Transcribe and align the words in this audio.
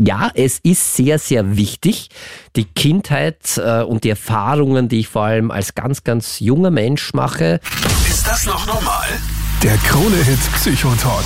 Ja, 0.00 0.30
es 0.34 0.60
ist 0.60 0.94
sehr, 0.94 1.18
sehr 1.18 1.56
wichtig. 1.56 2.08
Die 2.54 2.64
Kindheit 2.64 3.58
äh, 3.58 3.82
und 3.82 4.04
die 4.04 4.10
Erfahrungen, 4.10 4.88
die 4.88 5.00
ich 5.00 5.08
vor 5.08 5.24
allem 5.24 5.50
als 5.50 5.74
ganz, 5.74 6.04
ganz 6.04 6.38
junger 6.38 6.70
Mensch 6.70 7.14
mache. 7.14 7.58
Ist 8.08 8.24
das 8.24 8.46
noch 8.46 8.64
normal? 8.64 9.08
Der 9.64 9.76
Krone-Hit 9.78 10.38
Psychotalk. 10.54 11.24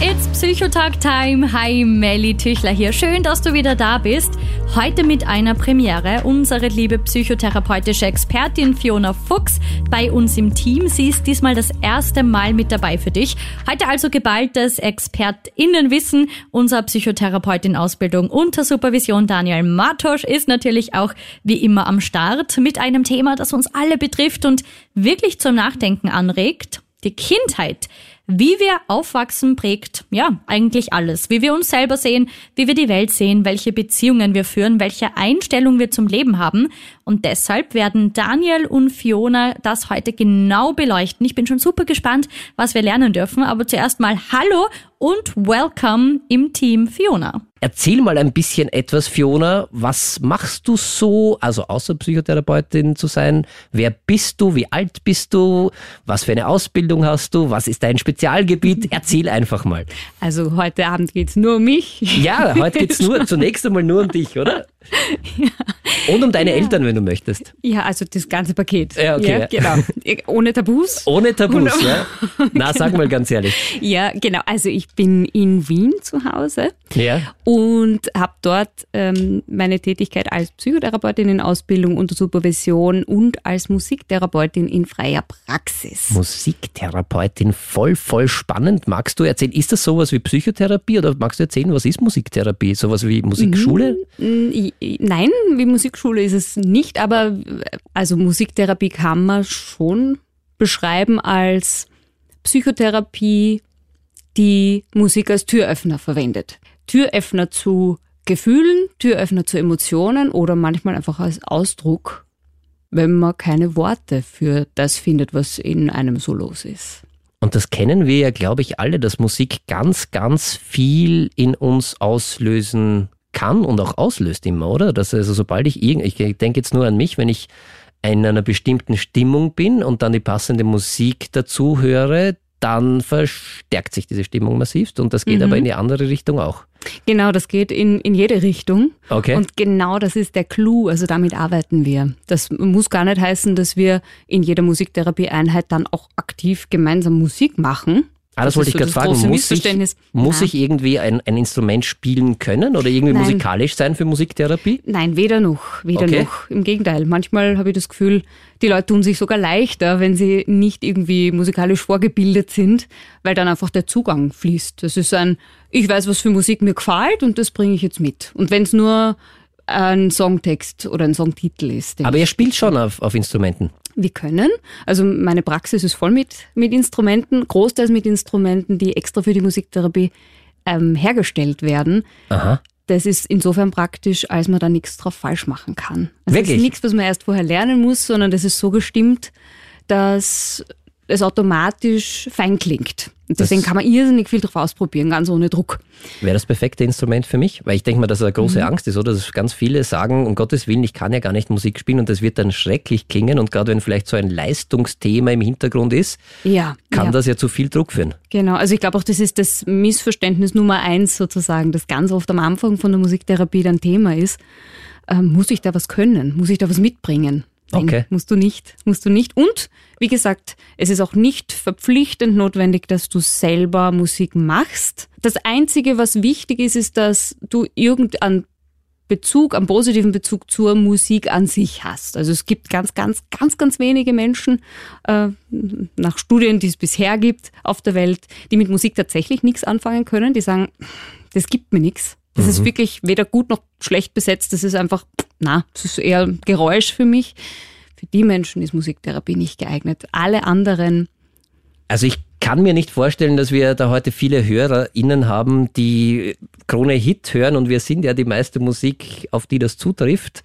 It's 0.00 0.28
Psychotag 0.28 1.00
Time. 1.00 1.52
Hi, 1.52 1.84
Melly 1.84 2.36
Tüchler 2.36 2.70
hier. 2.70 2.92
Schön, 2.92 3.24
dass 3.24 3.42
du 3.42 3.52
wieder 3.52 3.74
da 3.74 3.98
bist. 3.98 4.30
Heute 4.76 5.02
mit 5.02 5.26
einer 5.26 5.56
Premiere. 5.56 6.20
Unsere 6.22 6.68
liebe 6.68 7.00
psychotherapeutische 7.00 8.06
Expertin 8.06 8.76
Fiona 8.76 9.12
Fuchs 9.12 9.58
bei 9.90 10.12
uns 10.12 10.38
im 10.38 10.54
Team. 10.54 10.86
Sie 10.86 11.08
ist 11.08 11.26
diesmal 11.26 11.56
das 11.56 11.70
erste 11.82 12.22
Mal 12.22 12.54
mit 12.54 12.70
dabei 12.70 12.96
für 12.96 13.10
dich. 13.10 13.34
Heute 13.68 13.88
also 13.88 14.08
geballtes 14.08 14.78
ExpertInnenwissen. 14.78 16.30
Unser 16.52 16.82
Psychotherapeut 16.82 17.64
in 17.64 17.74
Ausbildung 17.74 18.30
unter 18.30 18.62
Supervision 18.62 19.26
Daniel 19.26 19.64
Matosch 19.64 20.22
ist 20.22 20.46
natürlich 20.46 20.94
auch 20.94 21.12
wie 21.42 21.64
immer 21.64 21.88
am 21.88 22.00
Start 22.00 22.56
mit 22.58 22.78
einem 22.78 23.02
Thema, 23.02 23.34
das 23.34 23.52
uns 23.52 23.66
alle 23.74 23.98
betrifft 23.98 24.44
und 24.44 24.62
wirklich 24.94 25.40
zum 25.40 25.56
Nachdenken 25.56 26.08
anregt. 26.08 26.82
Die 27.02 27.14
Kindheit. 27.14 27.88
Wie 28.30 28.58
wir 28.58 28.82
aufwachsen, 28.88 29.56
prägt 29.56 30.04
ja 30.10 30.38
eigentlich 30.46 30.92
alles. 30.92 31.30
Wie 31.30 31.40
wir 31.40 31.54
uns 31.54 31.70
selber 31.70 31.96
sehen, 31.96 32.28
wie 32.56 32.66
wir 32.66 32.74
die 32.74 32.90
Welt 32.90 33.10
sehen, 33.10 33.46
welche 33.46 33.72
Beziehungen 33.72 34.34
wir 34.34 34.44
führen, 34.44 34.80
welche 34.80 35.16
Einstellung 35.16 35.78
wir 35.78 35.90
zum 35.90 36.08
Leben 36.08 36.38
haben. 36.38 36.68
Und 37.04 37.24
deshalb 37.24 37.72
werden 37.72 38.12
Daniel 38.12 38.66
und 38.66 38.90
Fiona 38.90 39.54
das 39.62 39.88
heute 39.88 40.12
genau 40.12 40.74
beleuchten. 40.74 41.24
Ich 41.24 41.34
bin 41.34 41.46
schon 41.46 41.58
super 41.58 41.86
gespannt, 41.86 42.28
was 42.54 42.74
wir 42.74 42.82
lernen 42.82 43.14
dürfen. 43.14 43.42
Aber 43.42 43.66
zuerst 43.66 43.98
mal 43.98 44.18
Hallo 44.30 44.68
und 44.98 45.34
Welcome 45.34 46.20
im 46.28 46.52
Team 46.52 46.86
Fiona. 46.86 47.40
Erzähl 47.60 48.00
mal 48.00 48.18
ein 48.18 48.32
bisschen 48.32 48.68
etwas, 48.68 49.08
Fiona. 49.08 49.66
Was 49.70 50.20
machst 50.20 50.68
du 50.68 50.76
so, 50.76 51.38
also 51.40 51.64
außer 51.64 51.94
Psychotherapeutin 51.96 52.94
zu 52.94 53.06
sein? 53.08 53.46
Wer 53.72 53.90
bist 53.90 54.40
du? 54.40 54.54
Wie 54.54 54.70
alt 54.70 55.02
bist 55.04 55.34
du? 55.34 55.70
Was 56.06 56.24
für 56.24 56.32
eine 56.32 56.46
Ausbildung 56.46 57.04
hast 57.04 57.34
du? 57.34 57.50
Was 57.50 57.66
ist 57.66 57.82
dein 57.82 57.98
Spezialgebiet? 57.98 58.88
Erzähl 58.90 59.28
einfach 59.28 59.64
mal. 59.64 59.86
Also 60.20 60.56
heute 60.56 60.86
Abend 60.86 61.12
geht's 61.12 61.36
nur 61.36 61.56
um 61.56 61.64
mich. 61.64 62.00
Ja, 62.00 62.54
heute 62.56 62.78
geht's 62.78 63.00
nur, 63.00 63.26
zunächst 63.26 63.66
einmal 63.66 63.82
nur 63.82 64.02
um 64.02 64.08
dich, 64.08 64.38
oder? 64.38 64.66
Ja. 65.36 66.14
Und 66.14 66.24
um 66.24 66.32
deine 66.32 66.50
ja. 66.50 66.56
Eltern, 66.56 66.84
wenn 66.84 66.94
du 66.94 67.00
möchtest. 67.00 67.52
Ja, 67.62 67.82
also 67.82 68.04
das 68.10 68.28
ganze 68.28 68.54
Paket. 68.54 68.94
Ja, 68.96 69.16
okay. 69.16 69.40
Ja, 69.40 69.46
genau. 69.46 69.82
Ohne 70.26 70.52
Tabus. 70.52 71.02
Ohne 71.06 71.34
Tabus, 71.34 71.82
ja. 71.82 72.06
Na, 72.52 72.72
sag 72.72 72.96
mal 72.96 73.08
ganz 73.08 73.30
ehrlich. 73.30 73.78
Ja, 73.80 74.12
genau. 74.14 74.40
Also 74.46 74.68
ich 74.68 74.88
bin 74.94 75.26
in 75.26 75.68
Wien 75.68 75.94
zu 76.00 76.24
Hause 76.24 76.72
ja. 76.94 77.20
Und 77.48 78.10
habe 78.14 78.34
dort 78.42 78.86
ähm, 78.92 79.42
meine 79.46 79.80
Tätigkeit 79.80 80.30
als 80.30 80.52
Psychotherapeutin 80.52 81.30
in 81.30 81.40
Ausbildung 81.40 81.96
unter 81.96 82.14
Supervision 82.14 83.04
und 83.04 83.46
als 83.46 83.70
Musiktherapeutin 83.70 84.68
in 84.68 84.84
freier 84.84 85.22
Praxis. 85.22 86.10
Musiktherapeutin, 86.10 87.54
voll, 87.54 87.96
voll 87.96 88.28
spannend. 88.28 88.86
Magst 88.86 89.18
du 89.18 89.24
erzählen, 89.24 89.52
ist 89.52 89.72
das 89.72 89.82
sowas 89.82 90.12
wie 90.12 90.18
Psychotherapie 90.18 90.98
oder 90.98 91.16
magst 91.18 91.40
du 91.40 91.44
erzählen, 91.44 91.72
was 91.72 91.86
ist 91.86 92.02
Musiktherapie? 92.02 92.74
Sowas 92.74 93.06
wie 93.06 93.22
Musikschule? 93.22 93.96
Mhm. 94.18 94.70
Nein, 94.98 95.30
wie 95.56 95.64
Musikschule 95.64 96.22
ist 96.22 96.34
es 96.34 96.56
nicht, 96.56 97.00
aber 97.00 97.34
also 97.94 98.18
Musiktherapie 98.18 98.90
kann 98.90 99.24
man 99.24 99.44
schon 99.44 100.18
beschreiben 100.58 101.18
als 101.18 101.86
Psychotherapie, 102.42 103.62
die 104.36 104.84
Musik 104.94 105.30
als 105.30 105.46
Türöffner 105.46 105.98
verwendet. 105.98 106.60
Türöffner 106.88 107.50
zu 107.50 107.98
Gefühlen, 108.24 108.88
Türöffner 108.98 109.46
zu 109.46 109.58
Emotionen 109.58 110.30
oder 110.30 110.56
manchmal 110.56 110.96
einfach 110.96 111.20
als 111.20 111.40
Ausdruck, 111.44 112.26
wenn 112.90 113.12
man 113.12 113.36
keine 113.36 113.76
Worte 113.76 114.22
für 114.22 114.66
das 114.74 114.98
findet, 114.98 115.32
was 115.32 115.58
in 115.58 115.88
einem 115.88 116.16
so 116.16 116.34
los 116.34 116.64
ist. 116.64 117.02
Und 117.40 117.54
das 117.54 117.70
kennen 117.70 118.06
wir 118.06 118.18
ja, 118.18 118.30
glaube 118.30 118.62
ich, 118.62 118.80
alle, 118.80 118.98
dass 118.98 119.20
Musik 119.20 119.60
ganz, 119.68 120.10
ganz 120.10 120.56
viel 120.56 121.30
in 121.36 121.54
uns 121.54 122.00
auslösen 122.00 123.10
kann 123.32 123.64
und 123.64 123.80
auch 123.80 123.96
auslöst 123.96 124.44
immer, 124.46 124.68
oder? 124.68 124.92
Dass 124.92 125.14
also 125.14 125.32
sobald 125.32 125.66
ich 125.66 125.82
irgend, 125.82 126.04
ich 126.04 126.16
denke 126.16 126.58
jetzt 126.58 126.74
nur 126.74 126.86
an 126.86 126.96
mich, 126.96 127.16
wenn 127.16 127.28
ich 127.28 127.48
in 128.02 128.26
einer 128.26 128.42
bestimmten 128.42 128.96
Stimmung 128.96 129.54
bin 129.54 129.82
und 129.82 130.02
dann 130.02 130.12
die 130.12 130.20
passende 130.20 130.64
Musik 130.64 131.28
dazu 131.32 131.80
höre, 131.80 132.34
dann 132.60 133.00
verstärkt 133.00 133.94
sich 133.94 134.06
diese 134.06 134.24
Stimmung 134.24 134.58
massivst 134.58 135.00
und 135.00 135.12
das 135.12 135.24
geht 135.24 135.38
mhm. 135.38 135.44
aber 135.44 135.56
in 135.56 135.64
die 135.64 135.72
andere 135.72 136.08
Richtung 136.08 136.38
auch. 136.38 136.64
Genau, 137.06 137.32
das 137.32 137.48
geht 137.48 137.72
in, 137.72 138.00
in 138.00 138.14
jede 138.14 138.42
Richtung. 138.42 138.92
Okay. 139.08 139.34
Und 139.34 139.56
genau 139.56 139.98
das 139.98 140.16
ist 140.16 140.34
der 140.34 140.44
Clou, 140.44 140.88
also 140.88 141.06
damit 141.06 141.34
arbeiten 141.34 141.84
wir. 141.84 142.14
Das 142.26 142.50
muss 142.50 142.90
gar 142.90 143.04
nicht 143.04 143.20
heißen, 143.20 143.56
dass 143.56 143.76
wir 143.76 144.00
in 144.26 144.42
jeder 144.42 144.62
Musiktherapieeinheit 144.62 145.66
dann 145.68 145.86
auch 145.88 146.08
aktiv 146.16 146.68
gemeinsam 146.70 147.18
Musik 147.18 147.58
machen, 147.58 148.04
Ah, 148.38 148.44
das, 148.44 148.54
das 148.54 148.56
wollte 148.56 148.70
ich 148.70 148.76
gerade 148.76 148.92
fragen. 148.92 149.28
Muss, 149.28 149.50
ich, 149.50 149.96
muss 150.12 150.42
ich 150.42 150.54
irgendwie 150.54 150.98
ein, 150.98 151.20
ein 151.26 151.36
Instrument 151.36 151.84
spielen 151.84 152.38
können 152.38 152.76
oder 152.76 152.88
irgendwie 152.88 153.14
Nein. 153.14 153.22
musikalisch 153.22 153.74
sein 153.74 153.94
für 153.94 154.04
Musiktherapie? 154.04 154.80
Nein, 154.86 155.16
weder 155.16 155.40
noch. 155.40 155.84
Weder 155.84 156.02
okay. 156.02 156.22
noch. 156.22 156.48
Im 156.50 156.64
Gegenteil. 156.64 157.04
Manchmal 157.04 157.58
habe 157.58 157.70
ich 157.70 157.74
das 157.74 157.88
Gefühl, 157.88 158.22
die 158.62 158.68
Leute 158.68 158.86
tun 158.86 159.02
sich 159.02 159.18
sogar 159.18 159.38
leichter, 159.38 160.00
wenn 160.00 160.14
sie 160.14 160.44
nicht 160.46 160.84
irgendwie 160.84 161.32
musikalisch 161.32 161.80
vorgebildet 161.80 162.50
sind, 162.50 162.88
weil 163.22 163.34
dann 163.34 163.48
einfach 163.48 163.70
der 163.70 163.86
Zugang 163.86 164.32
fließt. 164.32 164.82
Das 164.82 164.96
ist 164.96 165.14
ein, 165.14 165.38
ich 165.70 165.88
weiß, 165.88 166.06
was 166.06 166.20
für 166.20 166.30
Musik 166.30 166.62
mir 166.62 166.74
gefällt 166.74 167.22
und 167.22 167.38
das 167.38 167.50
bringe 167.50 167.74
ich 167.74 167.82
jetzt 167.82 168.00
mit. 168.00 168.32
Und 168.34 168.50
wenn 168.50 168.62
es 168.62 168.72
nur 168.72 169.16
ein 169.68 170.10
Songtext 170.10 170.86
oder 170.86 171.04
ein 171.04 171.14
Songtitel 171.14 171.70
ist. 171.70 172.04
Aber 172.04 172.16
ihr 172.16 172.26
spielt 172.26 172.54
schon 172.54 172.76
auf, 172.76 173.00
auf 173.02 173.14
Instrumenten. 173.14 173.70
Wir 173.94 174.10
können. 174.10 174.50
Also 174.86 175.04
meine 175.04 175.42
Praxis 175.42 175.84
ist 175.84 175.94
voll 175.94 176.10
mit, 176.10 176.36
mit 176.54 176.72
Instrumenten, 176.72 177.46
großteils 177.46 177.90
mit 177.90 178.06
Instrumenten, 178.06 178.78
die 178.78 178.96
extra 178.96 179.22
für 179.22 179.32
die 179.32 179.40
Musiktherapie 179.40 180.12
ähm, 180.66 180.94
hergestellt 180.94 181.62
werden. 181.62 182.04
Aha. 182.28 182.60
Das 182.86 183.04
ist 183.04 183.26
insofern 183.26 183.70
praktisch, 183.70 184.30
als 184.30 184.48
man 184.48 184.60
da 184.60 184.68
nichts 184.68 184.96
drauf 184.96 185.14
falsch 185.14 185.46
machen 185.46 185.74
kann. 185.74 186.10
Also 186.24 186.38
Wirklich? 186.38 186.46
Das 186.46 186.56
ist 186.56 186.62
nichts, 186.62 186.84
was 186.84 186.92
man 186.94 187.04
erst 187.04 187.24
vorher 187.24 187.42
lernen 187.42 187.82
muss, 187.82 188.06
sondern 188.06 188.30
das 188.30 188.44
ist 188.44 188.58
so 188.58 188.70
gestimmt, 188.70 189.32
dass 189.88 190.64
es 191.08 191.22
automatisch 191.22 192.28
fein 192.30 192.58
klingt. 192.58 193.10
Und 193.28 193.38
deswegen 193.38 193.60
das 193.60 193.66
kann 193.66 193.76
man 193.76 193.84
irrsinnig 193.84 194.28
viel 194.28 194.40
drauf 194.40 194.56
ausprobieren, 194.56 195.10
ganz 195.10 195.28
ohne 195.28 195.50
Druck. 195.50 195.80
Wäre 196.22 196.32
das 196.32 196.46
perfekte 196.46 196.84
Instrument 196.84 197.26
für 197.26 197.36
mich? 197.36 197.60
Weil 197.64 197.76
ich 197.76 197.82
denke 197.82 198.00
mal, 198.00 198.06
dass 198.06 198.20
es 198.20 198.22
eine 198.22 198.32
große 198.32 198.58
mhm. 198.58 198.64
Angst 198.64 198.88
ist, 198.88 198.96
oder? 198.96 199.12
Dass 199.12 199.32
ganz 199.32 199.52
viele 199.52 199.84
sagen, 199.84 200.26
um 200.26 200.34
Gottes 200.34 200.66
Willen, 200.66 200.82
ich 200.82 200.94
kann 200.94 201.12
ja 201.12 201.20
gar 201.20 201.32
nicht 201.32 201.50
Musik 201.50 201.78
spielen 201.78 201.98
und 201.98 202.08
das 202.08 202.22
wird 202.22 202.38
dann 202.38 202.52
schrecklich 202.52 203.08
klingen. 203.08 203.38
Und 203.38 203.50
gerade 203.50 203.70
wenn 203.70 203.82
vielleicht 203.82 204.06
so 204.08 204.16
ein 204.16 204.30
Leistungsthema 204.30 205.32
im 205.32 205.42
Hintergrund 205.42 205.92
ist, 205.92 206.18
ja, 206.44 206.76
kann 206.90 207.06
ja. 207.06 207.10
das 207.10 207.26
ja 207.26 207.36
zu 207.36 207.48
viel 207.48 207.68
Druck 207.68 207.92
führen. 207.92 208.14
Genau, 208.30 208.54
also 208.54 208.72
ich 208.72 208.80
glaube 208.80 208.96
auch, 208.96 209.02
das 209.04 209.20
ist 209.20 209.38
das 209.38 209.66
Missverständnis 209.66 210.54
Nummer 210.54 210.80
eins 210.80 211.18
sozusagen, 211.18 211.70
das 211.70 211.86
ganz 211.86 212.12
oft 212.12 212.30
am 212.30 212.38
Anfang 212.38 212.78
von 212.78 212.92
der 212.92 212.98
Musiktherapie 212.98 213.62
dann 213.62 213.80
Thema 213.80 214.16
ist. 214.16 214.40
Ähm, 215.06 215.32
muss 215.32 215.50
ich 215.50 215.60
da 215.60 215.74
was 215.74 215.88
können? 215.88 216.34
Muss 216.36 216.48
ich 216.48 216.58
da 216.58 216.70
was 216.70 216.78
mitbringen? 216.78 217.44
Nein, 217.72 217.82
okay. 217.82 218.04
musst 218.08 218.30
du 218.30 218.36
nicht, 218.36 218.76
musst 218.84 219.04
du 219.04 219.10
nicht. 219.10 219.36
Und 219.36 219.68
wie 220.00 220.08
gesagt, 220.08 220.56
es 220.76 220.90
ist 220.90 221.00
auch 221.00 221.14
nicht 221.14 221.52
verpflichtend 221.52 222.36
notwendig, 222.36 222.88
dass 222.88 223.08
du 223.08 223.20
selber 223.20 223.92
Musik 223.92 224.34
machst. 224.34 225.08
Das 225.20 225.34
einzige, 225.44 225.98
was 225.98 226.22
wichtig 226.22 226.60
ist, 226.60 226.76
ist, 226.76 226.96
dass 226.96 227.36
du 227.40 227.66
irgendeinen 227.74 228.46
Bezug, 229.08 229.54
einen 229.54 229.66
positiven 229.66 230.12
Bezug 230.12 230.50
zur 230.50 230.74
Musik 230.74 231.32
an 231.32 231.46
sich 231.46 231.82
hast. 231.82 232.16
Also 232.16 232.30
es 232.30 232.44
gibt 232.44 232.68
ganz, 232.68 232.94
ganz, 232.94 233.22
ganz, 233.30 233.56
ganz 233.56 233.78
wenige 233.78 234.12
Menschen 234.12 234.62
äh, 235.04 235.28
nach 235.96 236.18
Studien, 236.18 236.60
die 236.60 236.66
es 236.68 236.76
bisher 236.76 237.16
gibt 237.16 237.50
auf 237.64 237.80
der 237.80 237.94
Welt, 237.94 238.26
die 238.50 238.58
mit 238.58 238.68
Musik 238.68 238.94
tatsächlich 238.94 239.42
nichts 239.42 239.64
anfangen 239.64 240.04
können. 240.04 240.34
Die 240.34 240.42
sagen, 240.42 240.68
das 241.32 241.46
gibt 241.46 241.72
mir 241.72 241.80
nichts. 241.80 242.18
Das 242.34 242.44
mhm. 242.44 242.50
ist 242.50 242.64
wirklich 242.66 243.00
weder 243.02 243.24
gut 243.24 243.48
noch 243.48 243.62
schlecht 243.80 244.12
besetzt. 244.12 244.52
Das 244.52 244.62
ist 244.62 244.74
einfach, 244.74 245.06
na, 245.38 245.64
das 245.72 245.84
ist 245.84 245.98
eher 245.98 246.26
Geräusch 246.44 246.92
für 246.92 247.04
mich. 247.04 247.34
Für 247.96 248.06
die 248.06 248.24
Menschen 248.24 248.62
ist 248.62 248.74
Musiktherapie 248.74 249.36
nicht 249.36 249.58
geeignet. 249.58 250.04
Alle 250.12 250.44
anderen. 250.44 251.08
Also 251.88 252.06
ich 252.06 252.18
kann 252.40 252.62
mir 252.62 252.74
nicht 252.74 252.90
vorstellen, 252.90 253.36
dass 253.36 253.50
wir 253.50 253.74
da 253.74 253.90
heute 253.90 254.12
viele 254.12 254.46
HörerInnen 254.46 255.26
haben, 255.26 255.72
die 255.74 256.36
Krone 256.66 256.94
Hit 256.94 257.34
hören 257.34 257.56
und 257.56 257.68
wir 257.68 257.80
sind 257.80 258.04
ja 258.04 258.14
die 258.14 258.24
meiste 258.24 258.60
Musik, 258.60 259.28
auf 259.32 259.46
die 259.46 259.58
das 259.58 259.76
zutrifft. 259.76 260.42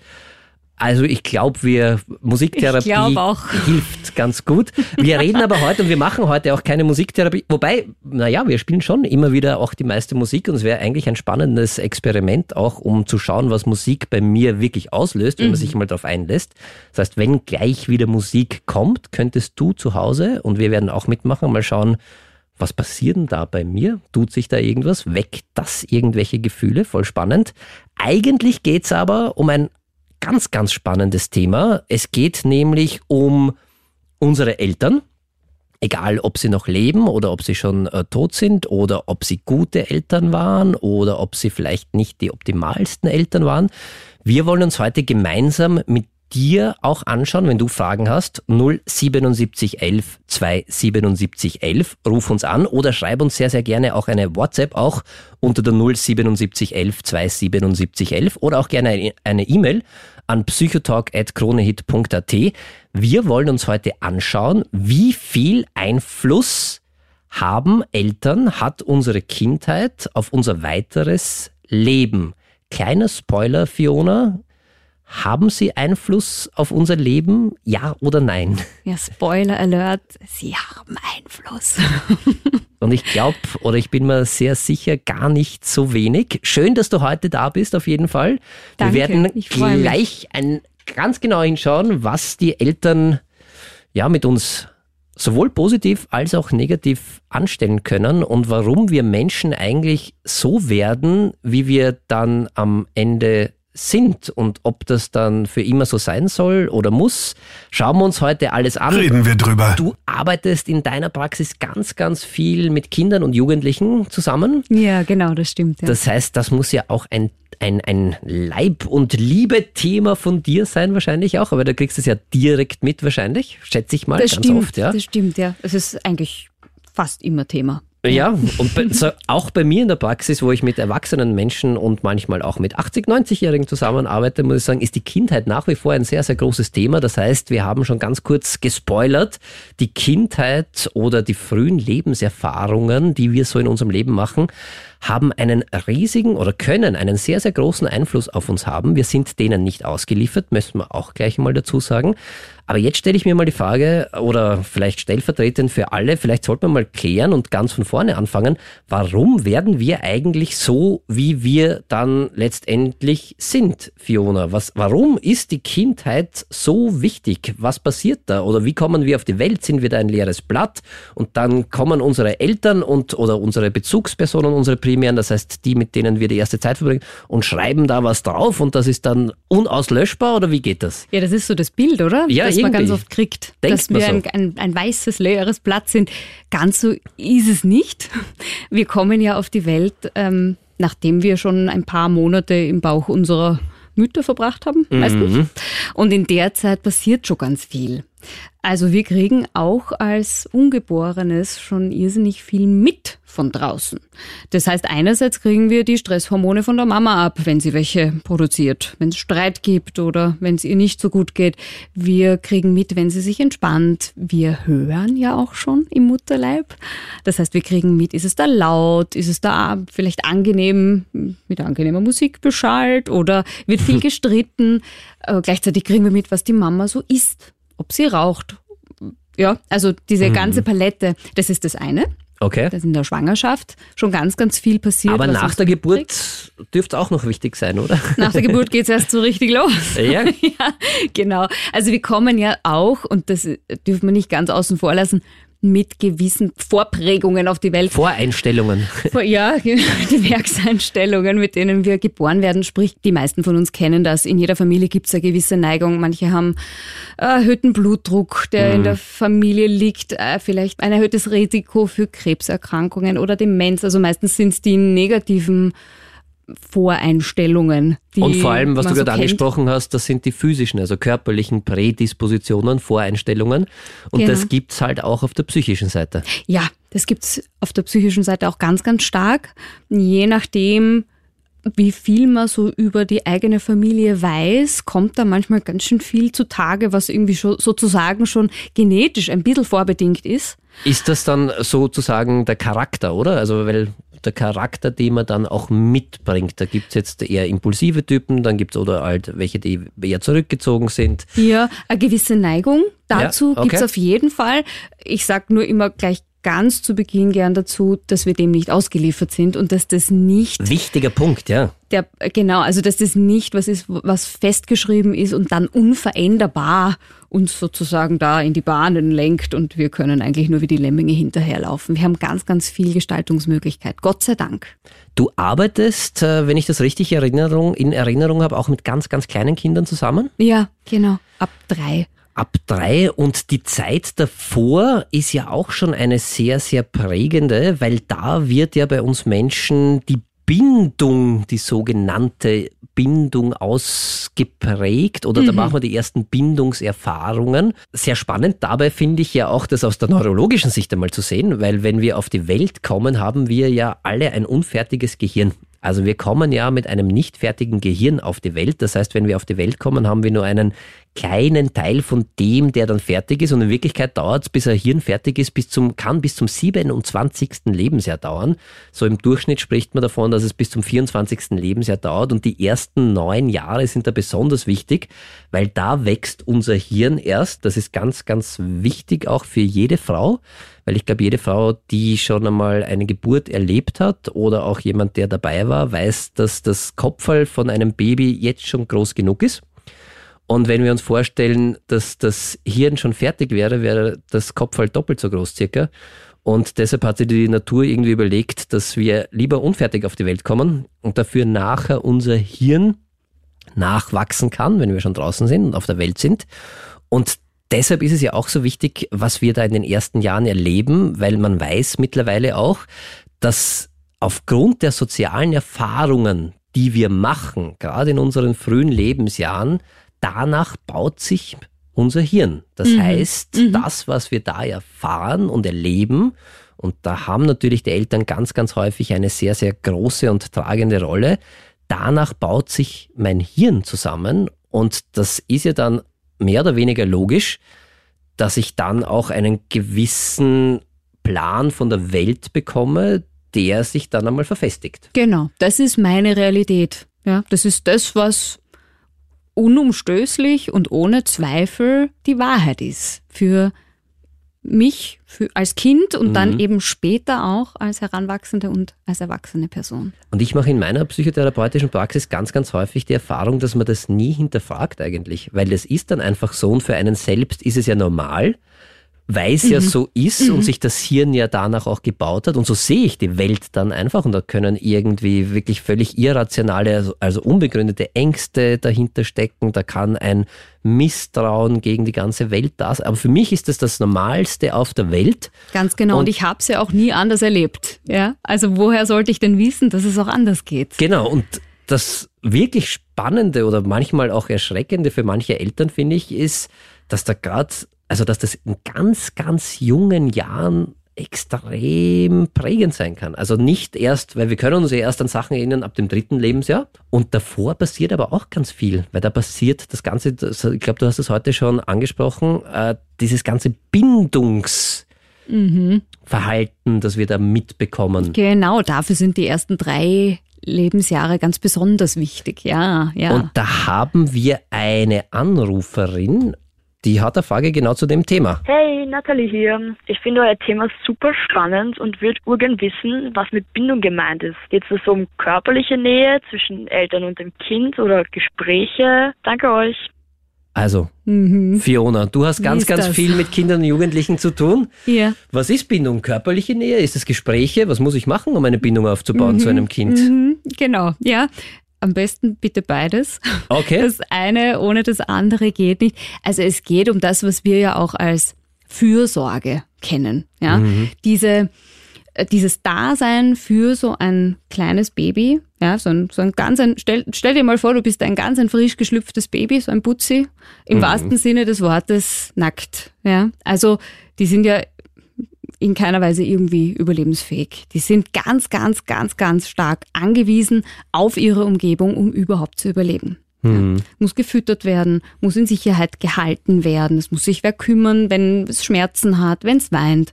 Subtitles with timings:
[0.83, 4.71] Also ich glaube, wir Musiktherapie glaub hilft ganz gut.
[4.97, 7.45] Wir reden aber heute und wir machen heute auch keine Musiktherapie.
[7.47, 11.07] Wobei, naja, wir spielen schon immer wieder auch die meiste Musik und es wäre eigentlich
[11.07, 15.51] ein spannendes Experiment auch, um zu schauen, was Musik bei mir wirklich auslöst, wenn mhm.
[15.51, 16.53] man sich mal darauf einlässt.
[16.91, 21.07] Das heißt, wenn gleich wieder Musik kommt, könntest du zu Hause und wir werden auch
[21.07, 21.95] mitmachen, mal schauen,
[22.57, 24.01] was passiert denn da bei mir?
[24.11, 25.13] Tut sich da irgendwas?
[25.13, 26.83] Weckt das irgendwelche Gefühle?
[26.83, 27.53] Voll spannend.
[27.95, 29.69] Eigentlich geht es aber um ein
[30.23, 31.83] ganz, ganz spannendes Thema.
[31.89, 33.57] Es geht nämlich um
[34.19, 35.01] unsere Eltern.
[35.81, 39.41] Egal, ob sie noch leben oder ob sie schon äh, tot sind oder ob sie
[39.43, 43.67] gute Eltern waren oder ob sie vielleicht nicht die optimalsten Eltern waren.
[44.23, 48.43] Wir wollen uns heute gemeinsam mit dir auch anschauen, wenn du Fragen hast.
[48.47, 51.97] 07711 27711.
[52.07, 55.03] Ruf uns an oder schreib uns sehr, sehr gerne auch eine WhatsApp auch
[55.39, 59.83] unter der 07711 27711 oder auch gerne eine E-Mail
[60.27, 62.33] an psychotalk.kronehit.at.
[62.93, 66.81] Wir wollen uns heute anschauen, wie viel Einfluss
[67.29, 72.33] haben Eltern, hat unsere Kindheit auf unser weiteres Leben.
[72.69, 74.39] Kleiner Spoiler, Fiona,
[75.13, 77.53] haben sie Einfluss auf unser Leben?
[77.63, 78.59] Ja oder nein?
[78.83, 81.77] Ja, Spoiler Alert, sie haben Einfluss.
[82.79, 86.39] Und ich glaube, oder ich bin mir sehr sicher, gar nicht so wenig.
[86.43, 88.39] Schön, dass du heute da bist, auf jeden Fall.
[88.75, 89.31] Danke, Wir werden
[89.81, 90.61] gleich ein,
[90.93, 93.19] ganz genau hinschauen, was die Eltern
[93.93, 94.67] ja mit uns
[95.15, 101.67] sowohl positiv als auch negativ anstellen können und warum wir Menschen eigentlich so werden, wie
[101.67, 106.91] wir dann am Ende sind und ob das dann für immer so sein soll oder
[106.91, 107.35] muss,
[107.71, 108.93] schauen wir uns heute alles an.
[108.93, 109.73] Reden wir drüber.
[109.75, 114.63] Du arbeitest in deiner Praxis ganz, ganz viel mit Kindern und Jugendlichen zusammen.
[114.69, 115.81] Ja, genau, das stimmt.
[115.81, 115.87] Ja.
[115.87, 120.93] Das heißt, das muss ja auch ein, ein, ein Leib- und Liebe-Thema von dir sein,
[120.93, 121.51] wahrscheinlich auch.
[121.51, 124.77] Aber du kriegst es ja direkt mit, wahrscheinlich, schätze ich mal, das ganz stimmt, oft.
[124.77, 124.91] Ja?
[124.91, 125.55] das stimmt, ja.
[125.63, 126.49] Es ist eigentlich
[126.93, 127.81] fast immer Thema.
[128.05, 131.77] Ja, und bei, so, auch bei mir in der Praxis, wo ich mit erwachsenen Menschen
[131.77, 135.75] und manchmal auch mit 80, 90-Jährigen zusammenarbeite, muss ich sagen, ist die Kindheit nach wie
[135.75, 136.99] vor ein sehr, sehr großes Thema.
[136.99, 139.39] Das heißt, wir haben schon ganz kurz gespoilert,
[139.79, 144.47] die Kindheit oder die frühen Lebenserfahrungen, die wir so in unserem Leben machen,
[144.99, 148.97] haben einen riesigen oder können einen sehr, sehr großen Einfluss auf uns haben.
[148.97, 152.15] Wir sind denen nicht ausgeliefert, müssen wir auch gleich mal dazu sagen.
[152.65, 156.65] Aber jetzt stelle ich mir mal die Frage, oder vielleicht stellvertretend für alle, vielleicht sollte
[156.67, 158.57] man mal klären und ganz von vorne anfangen,
[158.87, 164.51] warum werden wir eigentlich so, wie wir dann letztendlich sind, Fiona?
[164.53, 167.53] Was, warum ist die Kindheit so wichtig?
[167.57, 168.41] Was passiert da?
[168.41, 169.65] Oder wie kommen wir auf die Welt?
[169.65, 170.79] Sind wir da ein leeres Blatt?
[171.15, 175.95] Und dann kommen unsere Eltern und, oder unsere Bezugspersonen, unsere primären, das heißt die, mit
[175.95, 179.33] denen wir die erste Zeit verbringen, und schreiben da was drauf und das ist dann
[179.49, 181.07] unauslöschbar oder wie geht das?
[181.11, 182.25] Ja, das ist so das Bild, oder?
[182.29, 182.89] Ja, das man irgendwie.
[182.89, 184.13] ganz oft kriegt, dass man wir so.
[184.13, 186.11] ein, ein, ein weißes, leeres Blatt sind.
[186.49, 188.09] Ganz so ist es nicht.
[188.69, 193.07] Wir kommen ja auf die Welt, ähm, nachdem wir schon ein paar Monate im Bauch
[193.09, 193.59] unserer
[193.95, 194.99] Mütter verbracht haben, Mhm.
[194.99, 195.47] meistens.
[195.93, 198.03] Und in der Zeit passiert schon ganz viel.
[198.65, 203.99] Also wir kriegen auch als Ungeborenes schon irrsinnig viel mit von draußen.
[204.51, 208.95] Das heißt, einerseits kriegen wir die Stresshormone von der Mama ab, wenn sie welche produziert,
[208.99, 211.57] wenn es Streit gibt oder wenn es ihr nicht so gut geht.
[211.93, 214.13] Wir kriegen mit, wenn sie sich entspannt.
[214.15, 216.77] Wir hören ja auch schon im Mutterleib.
[217.25, 221.59] Das heißt, wir kriegen mit, ist es da laut, ist es da vielleicht angenehm, mit
[221.59, 224.81] angenehmer Musik beschallt oder wird viel gestritten.
[225.19, 228.57] Äh, gleichzeitig kriegen wir mit, was die Mama so isst ob sie raucht.
[229.37, 232.05] Ja, also diese ganze Palette, das ist das eine.
[232.43, 232.65] Okay.
[232.65, 235.13] Das ist in der Schwangerschaft schon ganz, ganz viel passiert.
[235.13, 235.65] Aber nach der.
[235.65, 237.99] Geburt dürfte auch noch wichtig sein, oder?
[238.17, 239.71] Nach der Geburt geht's erst so richtig los.
[239.95, 240.23] Ja.
[240.41, 240.73] ja,
[241.13, 241.47] genau.
[241.71, 243.47] Also wir kommen ja auch, und das
[243.87, 245.21] dürfen wir nicht ganz außen vor lassen,
[245.63, 247.91] mit gewissen Vorprägungen auf die Welt.
[247.91, 248.87] Voreinstellungen.
[249.23, 252.63] Ja, die Werkseinstellungen, mit denen wir geboren werden.
[252.63, 254.25] Sprich, die meisten von uns kennen das.
[254.25, 255.99] In jeder Familie gibt es eine gewisse Neigung.
[255.99, 256.55] Manche haben
[257.17, 260.13] äh, erhöhten Blutdruck, der in der Familie liegt.
[260.13, 263.83] Äh, vielleicht ein erhöhtes Risiko für Krebserkrankungen oder Demenz.
[263.83, 265.73] Also meistens sind es die negativen
[266.69, 267.97] Voreinstellungen.
[268.15, 269.21] Die Und vor allem, was du so gerade kennt.
[269.21, 273.65] angesprochen hast, das sind die physischen, also körperlichen Prädispositionen, Voreinstellungen.
[274.11, 274.31] Und Genau.
[274.31, 276.23] das gibt's halt auch auf der psychischen Seite.
[276.47, 279.55] Ja, das gibt's auf der psychischen Seite auch ganz, ganz stark.
[279.89, 281.05] Je nachdem,
[281.75, 286.31] wie viel man so über die eigene Familie weiß, kommt da manchmal ganz schön viel
[286.31, 290.57] zutage, was irgendwie schon, sozusagen schon genetisch ein bisschen vorbedingt ist.
[290.85, 293.37] Ist das dann sozusagen der Charakter, oder?
[293.37, 293.93] Also, weil
[294.25, 296.53] der Charakter, den man dann auch mitbringt.
[296.59, 301.25] Da gibt's jetzt eher impulsive Typen, dann gibt's oder halt welche, die eher zurückgezogen sind.
[301.35, 303.69] Ja, eine gewisse Neigung dazu Ja, okay.
[303.69, 304.63] gibt's auf jeden Fall.
[305.03, 309.31] Ich sag nur immer gleich ganz zu Beginn gern dazu, dass wir dem nicht ausgeliefert
[309.31, 310.69] sind und dass das nicht.
[310.69, 311.71] Wichtiger Punkt, ja.
[311.91, 316.97] Der, genau, also dass das nicht was ist, was festgeschrieben ist und dann unveränderbar
[317.29, 321.13] uns sozusagen da in die Bahnen lenkt und wir können eigentlich nur wie die Lemminge
[321.13, 321.95] hinterherlaufen.
[321.95, 324.01] Wir haben ganz, ganz viel Gestaltungsmöglichkeit.
[324.01, 324.67] Gott sei Dank.
[325.15, 329.55] Du arbeitest, äh, wenn ich das richtig in Erinnerung habe, auch mit ganz, ganz kleinen
[329.55, 330.29] Kindern zusammen?
[330.37, 331.17] Ja, genau.
[331.39, 336.83] Ab drei ab drei und die Zeit davor ist ja auch schon eine sehr, sehr
[336.83, 345.41] prägende, weil da wird ja bei uns Menschen die Bindung, die sogenannte Bindung ausgeprägt oder
[345.41, 345.45] mhm.
[345.47, 347.73] da machen wir die ersten Bindungserfahrungen.
[347.91, 351.59] Sehr spannend dabei finde ich ja auch das aus der neurologischen Sicht einmal zu sehen,
[351.59, 355.53] weil wenn wir auf die Welt kommen, haben wir ja alle ein unfertiges Gehirn.
[355.81, 358.81] Also wir kommen ja mit einem nicht fertigen Gehirn auf die Welt.
[358.81, 360.73] Das heißt, wenn wir auf die Welt kommen, haben wir nur einen
[361.15, 363.51] kleinen Teil von dem, der dann fertig ist.
[363.51, 366.47] Und in Wirklichkeit dauert es, bis ein Hirn fertig ist, bis zum, kann bis zum
[366.47, 367.49] 27.
[367.65, 368.55] Lebensjahr dauern.
[368.91, 371.51] So im Durchschnitt spricht man davon, dass es bis zum 24.
[371.51, 372.31] Lebensjahr dauert.
[372.31, 375.09] Und die ersten neun Jahre sind da besonders wichtig,
[375.51, 377.65] weil da wächst unser Hirn erst.
[377.65, 380.39] Das ist ganz, ganz wichtig auch für jede Frau
[380.85, 385.17] weil ich glaube, jede Frau, die schon einmal eine Geburt erlebt hat oder auch jemand,
[385.17, 389.61] der dabei war, weiß, dass das Kopfball von einem Baby jetzt schon groß genug ist.
[390.53, 395.19] Und wenn wir uns vorstellen, dass das Hirn schon fertig wäre, wäre das Kopfball doppelt
[395.19, 395.89] so groß circa.
[396.43, 400.43] Und deshalb hat sich die Natur irgendwie überlegt, dass wir lieber unfertig auf die Welt
[400.43, 402.97] kommen und dafür nachher unser Hirn
[403.73, 406.45] nachwachsen kann, wenn wir schon draußen sind und auf der Welt sind.
[407.09, 407.39] Und
[407.71, 411.19] deshalb ist es ja auch so wichtig, was wir da in den ersten Jahren erleben,
[411.19, 412.81] weil man weiß mittlerweile auch,
[413.39, 419.79] dass aufgrund der sozialen Erfahrungen, die wir machen, gerade in unseren frühen Lebensjahren,
[420.23, 421.57] danach baut sich
[421.93, 422.63] unser Hirn.
[422.75, 423.01] Das mhm.
[423.01, 423.71] heißt, mhm.
[423.73, 426.33] das, was wir da erfahren und erleben,
[426.77, 431.01] und da haben natürlich die Eltern ganz, ganz häufig eine sehr, sehr große und tragende
[431.01, 431.39] Rolle,
[431.87, 436.01] danach baut sich mein Hirn zusammen und das ist ja dann
[436.39, 437.59] mehr oder weniger logisch,
[438.37, 440.81] dass ich dann auch einen gewissen
[441.21, 445.11] Plan von der Welt bekomme, der sich dann einmal verfestigt.
[445.13, 447.07] Genau, das ist meine Realität.
[447.23, 448.59] Ja, das ist das, was
[449.53, 453.71] unumstößlich und ohne Zweifel die Wahrheit ist für
[454.63, 456.33] mich für, als Kind und mhm.
[456.33, 460.13] dann eben später auch als heranwachsende und als erwachsene Person.
[460.31, 464.07] Und ich mache in meiner psychotherapeutischen Praxis ganz, ganz häufig die Erfahrung, dass man das
[464.07, 467.85] nie hinterfragt eigentlich, weil es ist dann einfach so und für einen selbst ist es
[467.85, 468.55] ja normal,
[469.27, 469.71] weil es mhm.
[469.71, 470.55] ja so ist mhm.
[470.55, 472.57] und sich das Hirn ja danach auch gebaut hat.
[472.57, 474.25] Und so sehe ich die Welt dann einfach.
[474.25, 479.71] Und da können irgendwie wirklich völlig irrationale, also, also unbegründete Ängste dahinter stecken.
[479.71, 480.45] Da kann ein
[480.83, 483.07] Misstrauen gegen die ganze Welt da sein.
[483.07, 485.51] Aber für mich ist das das Normalste auf der Welt.
[485.71, 486.15] Ganz genau.
[486.15, 488.01] Und, und ich habe es ja auch nie anders erlebt.
[488.05, 488.35] Ja?
[488.43, 490.97] Also woher sollte ich denn wissen, dass es auch anders geht?
[490.97, 491.29] Genau.
[491.29, 491.45] Und
[491.87, 496.69] das wirklich Spannende oder manchmal auch Erschreckende für manche Eltern, finde ich, ist,
[497.07, 497.73] dass da gerade
[498.13, 503.33] also, dass das in ganz, ganz jungen Jahren extrem prägend sein kann.
[503.33, 506.39] Also nicht erst, weil wir können uns ja erst an Sachen erinnern ab dem dritten
[506.39, 510.79] Lebensjahr und davor passiert aber auch ganz viel, weil da passiert das Ganze, das, ich
[510.79, 515.07] glaube, du hast es heute schon angesprochen, äh, dieses ganze Bindungsverhalten,
[516.85, 516.99] mhm.
[516.99, 518.31] das wir da mitbekommen.
[518.31, 523.33] Genau, dafür sind die ersten drei Lebensjahre ganz besonders wichtig, ja, ja.
[523.33, 526.55] Und da haben wir eine Anruferin
[527.05, 528.61] die hat eine Frage genau zu dem Thema.
[528.65, 529.95] Hey, Nathalie hier.
[530.07, 534.55] Ich finde euer Thema super spannend und würde urgern wissen, was mit Bindung gemeint ist.
[534.69, 539.33] Geht es um körperliche Nähe zwischen Eltern und dem Kind oder Gespräche?
[539.43, 540.09] Danke euch.
[540.75, 541.79] Also, mhm.
[541.79, 543.15] Fiona, du hast ganz, ganz das?
[543.15, 544.87] viel mit Kindern und Jugendlichen zu tun.
[545.05, 545.33] Ja.
[545.51, 546.23] Was ist Bindung?
[546.23, 546.97] Körperliche Nähe?
[546.97, 547.87] Ist es Gespräche?
[547.87, 549.59] Was muss ich machen, um eine Bindung aufzubauen mhm.
[549.59, 550.17] zu einem Kind?
[550.17, 550.57] Mhm.
[550.75, 551.47] Genau, ja.
[552.03, 553.39] Am besten bitte beides.
[553.69, 554.01] Okay.
[554.01, 556.17] Das eine ohne das andere geht nicht.
[556.43, 558.55] Also es geht um das, was wir ja auch als
[558.87, 560.45] Fürsorge kennen.
[560.59, 561.09] Ja, mhm.
[561.23, 561.69] diese
[562.33, 566.95] äh, dieses Dasein für so ein kleines Baby, ja, so ein, so ein ganz ein,
[566.97, 570.01] stell, stell dir mal vor, du bist ein ganz ein frisch geschlüpftes Baby, so ein
[570.01, 570.47] Putzi,
[570.85, 571.01] im mhm.
[571.01, 573.49] wahrsten Sinne des Wortes nackt, ja.
[573.63, 573.99] Also,
[574.39, 574.81] die sind ja
[575.83, 577.83] in keiner Weise irgendwie überlebensfähig.
[577.91, 583.37] Die sind ganz, ganz, ganz, ganz stark angewiesen auf ihre Umgebung, um überhaupt zu überleben.
[583.61, 583.97] Mhm.
[583.97, 588.63] Ja, muss gefüttert werden, muss in Sicherheit gehalten werden, es muss sich wer kümmern, wenn
[588.63, 590.31] es Schmerzen hat, wenn es weint.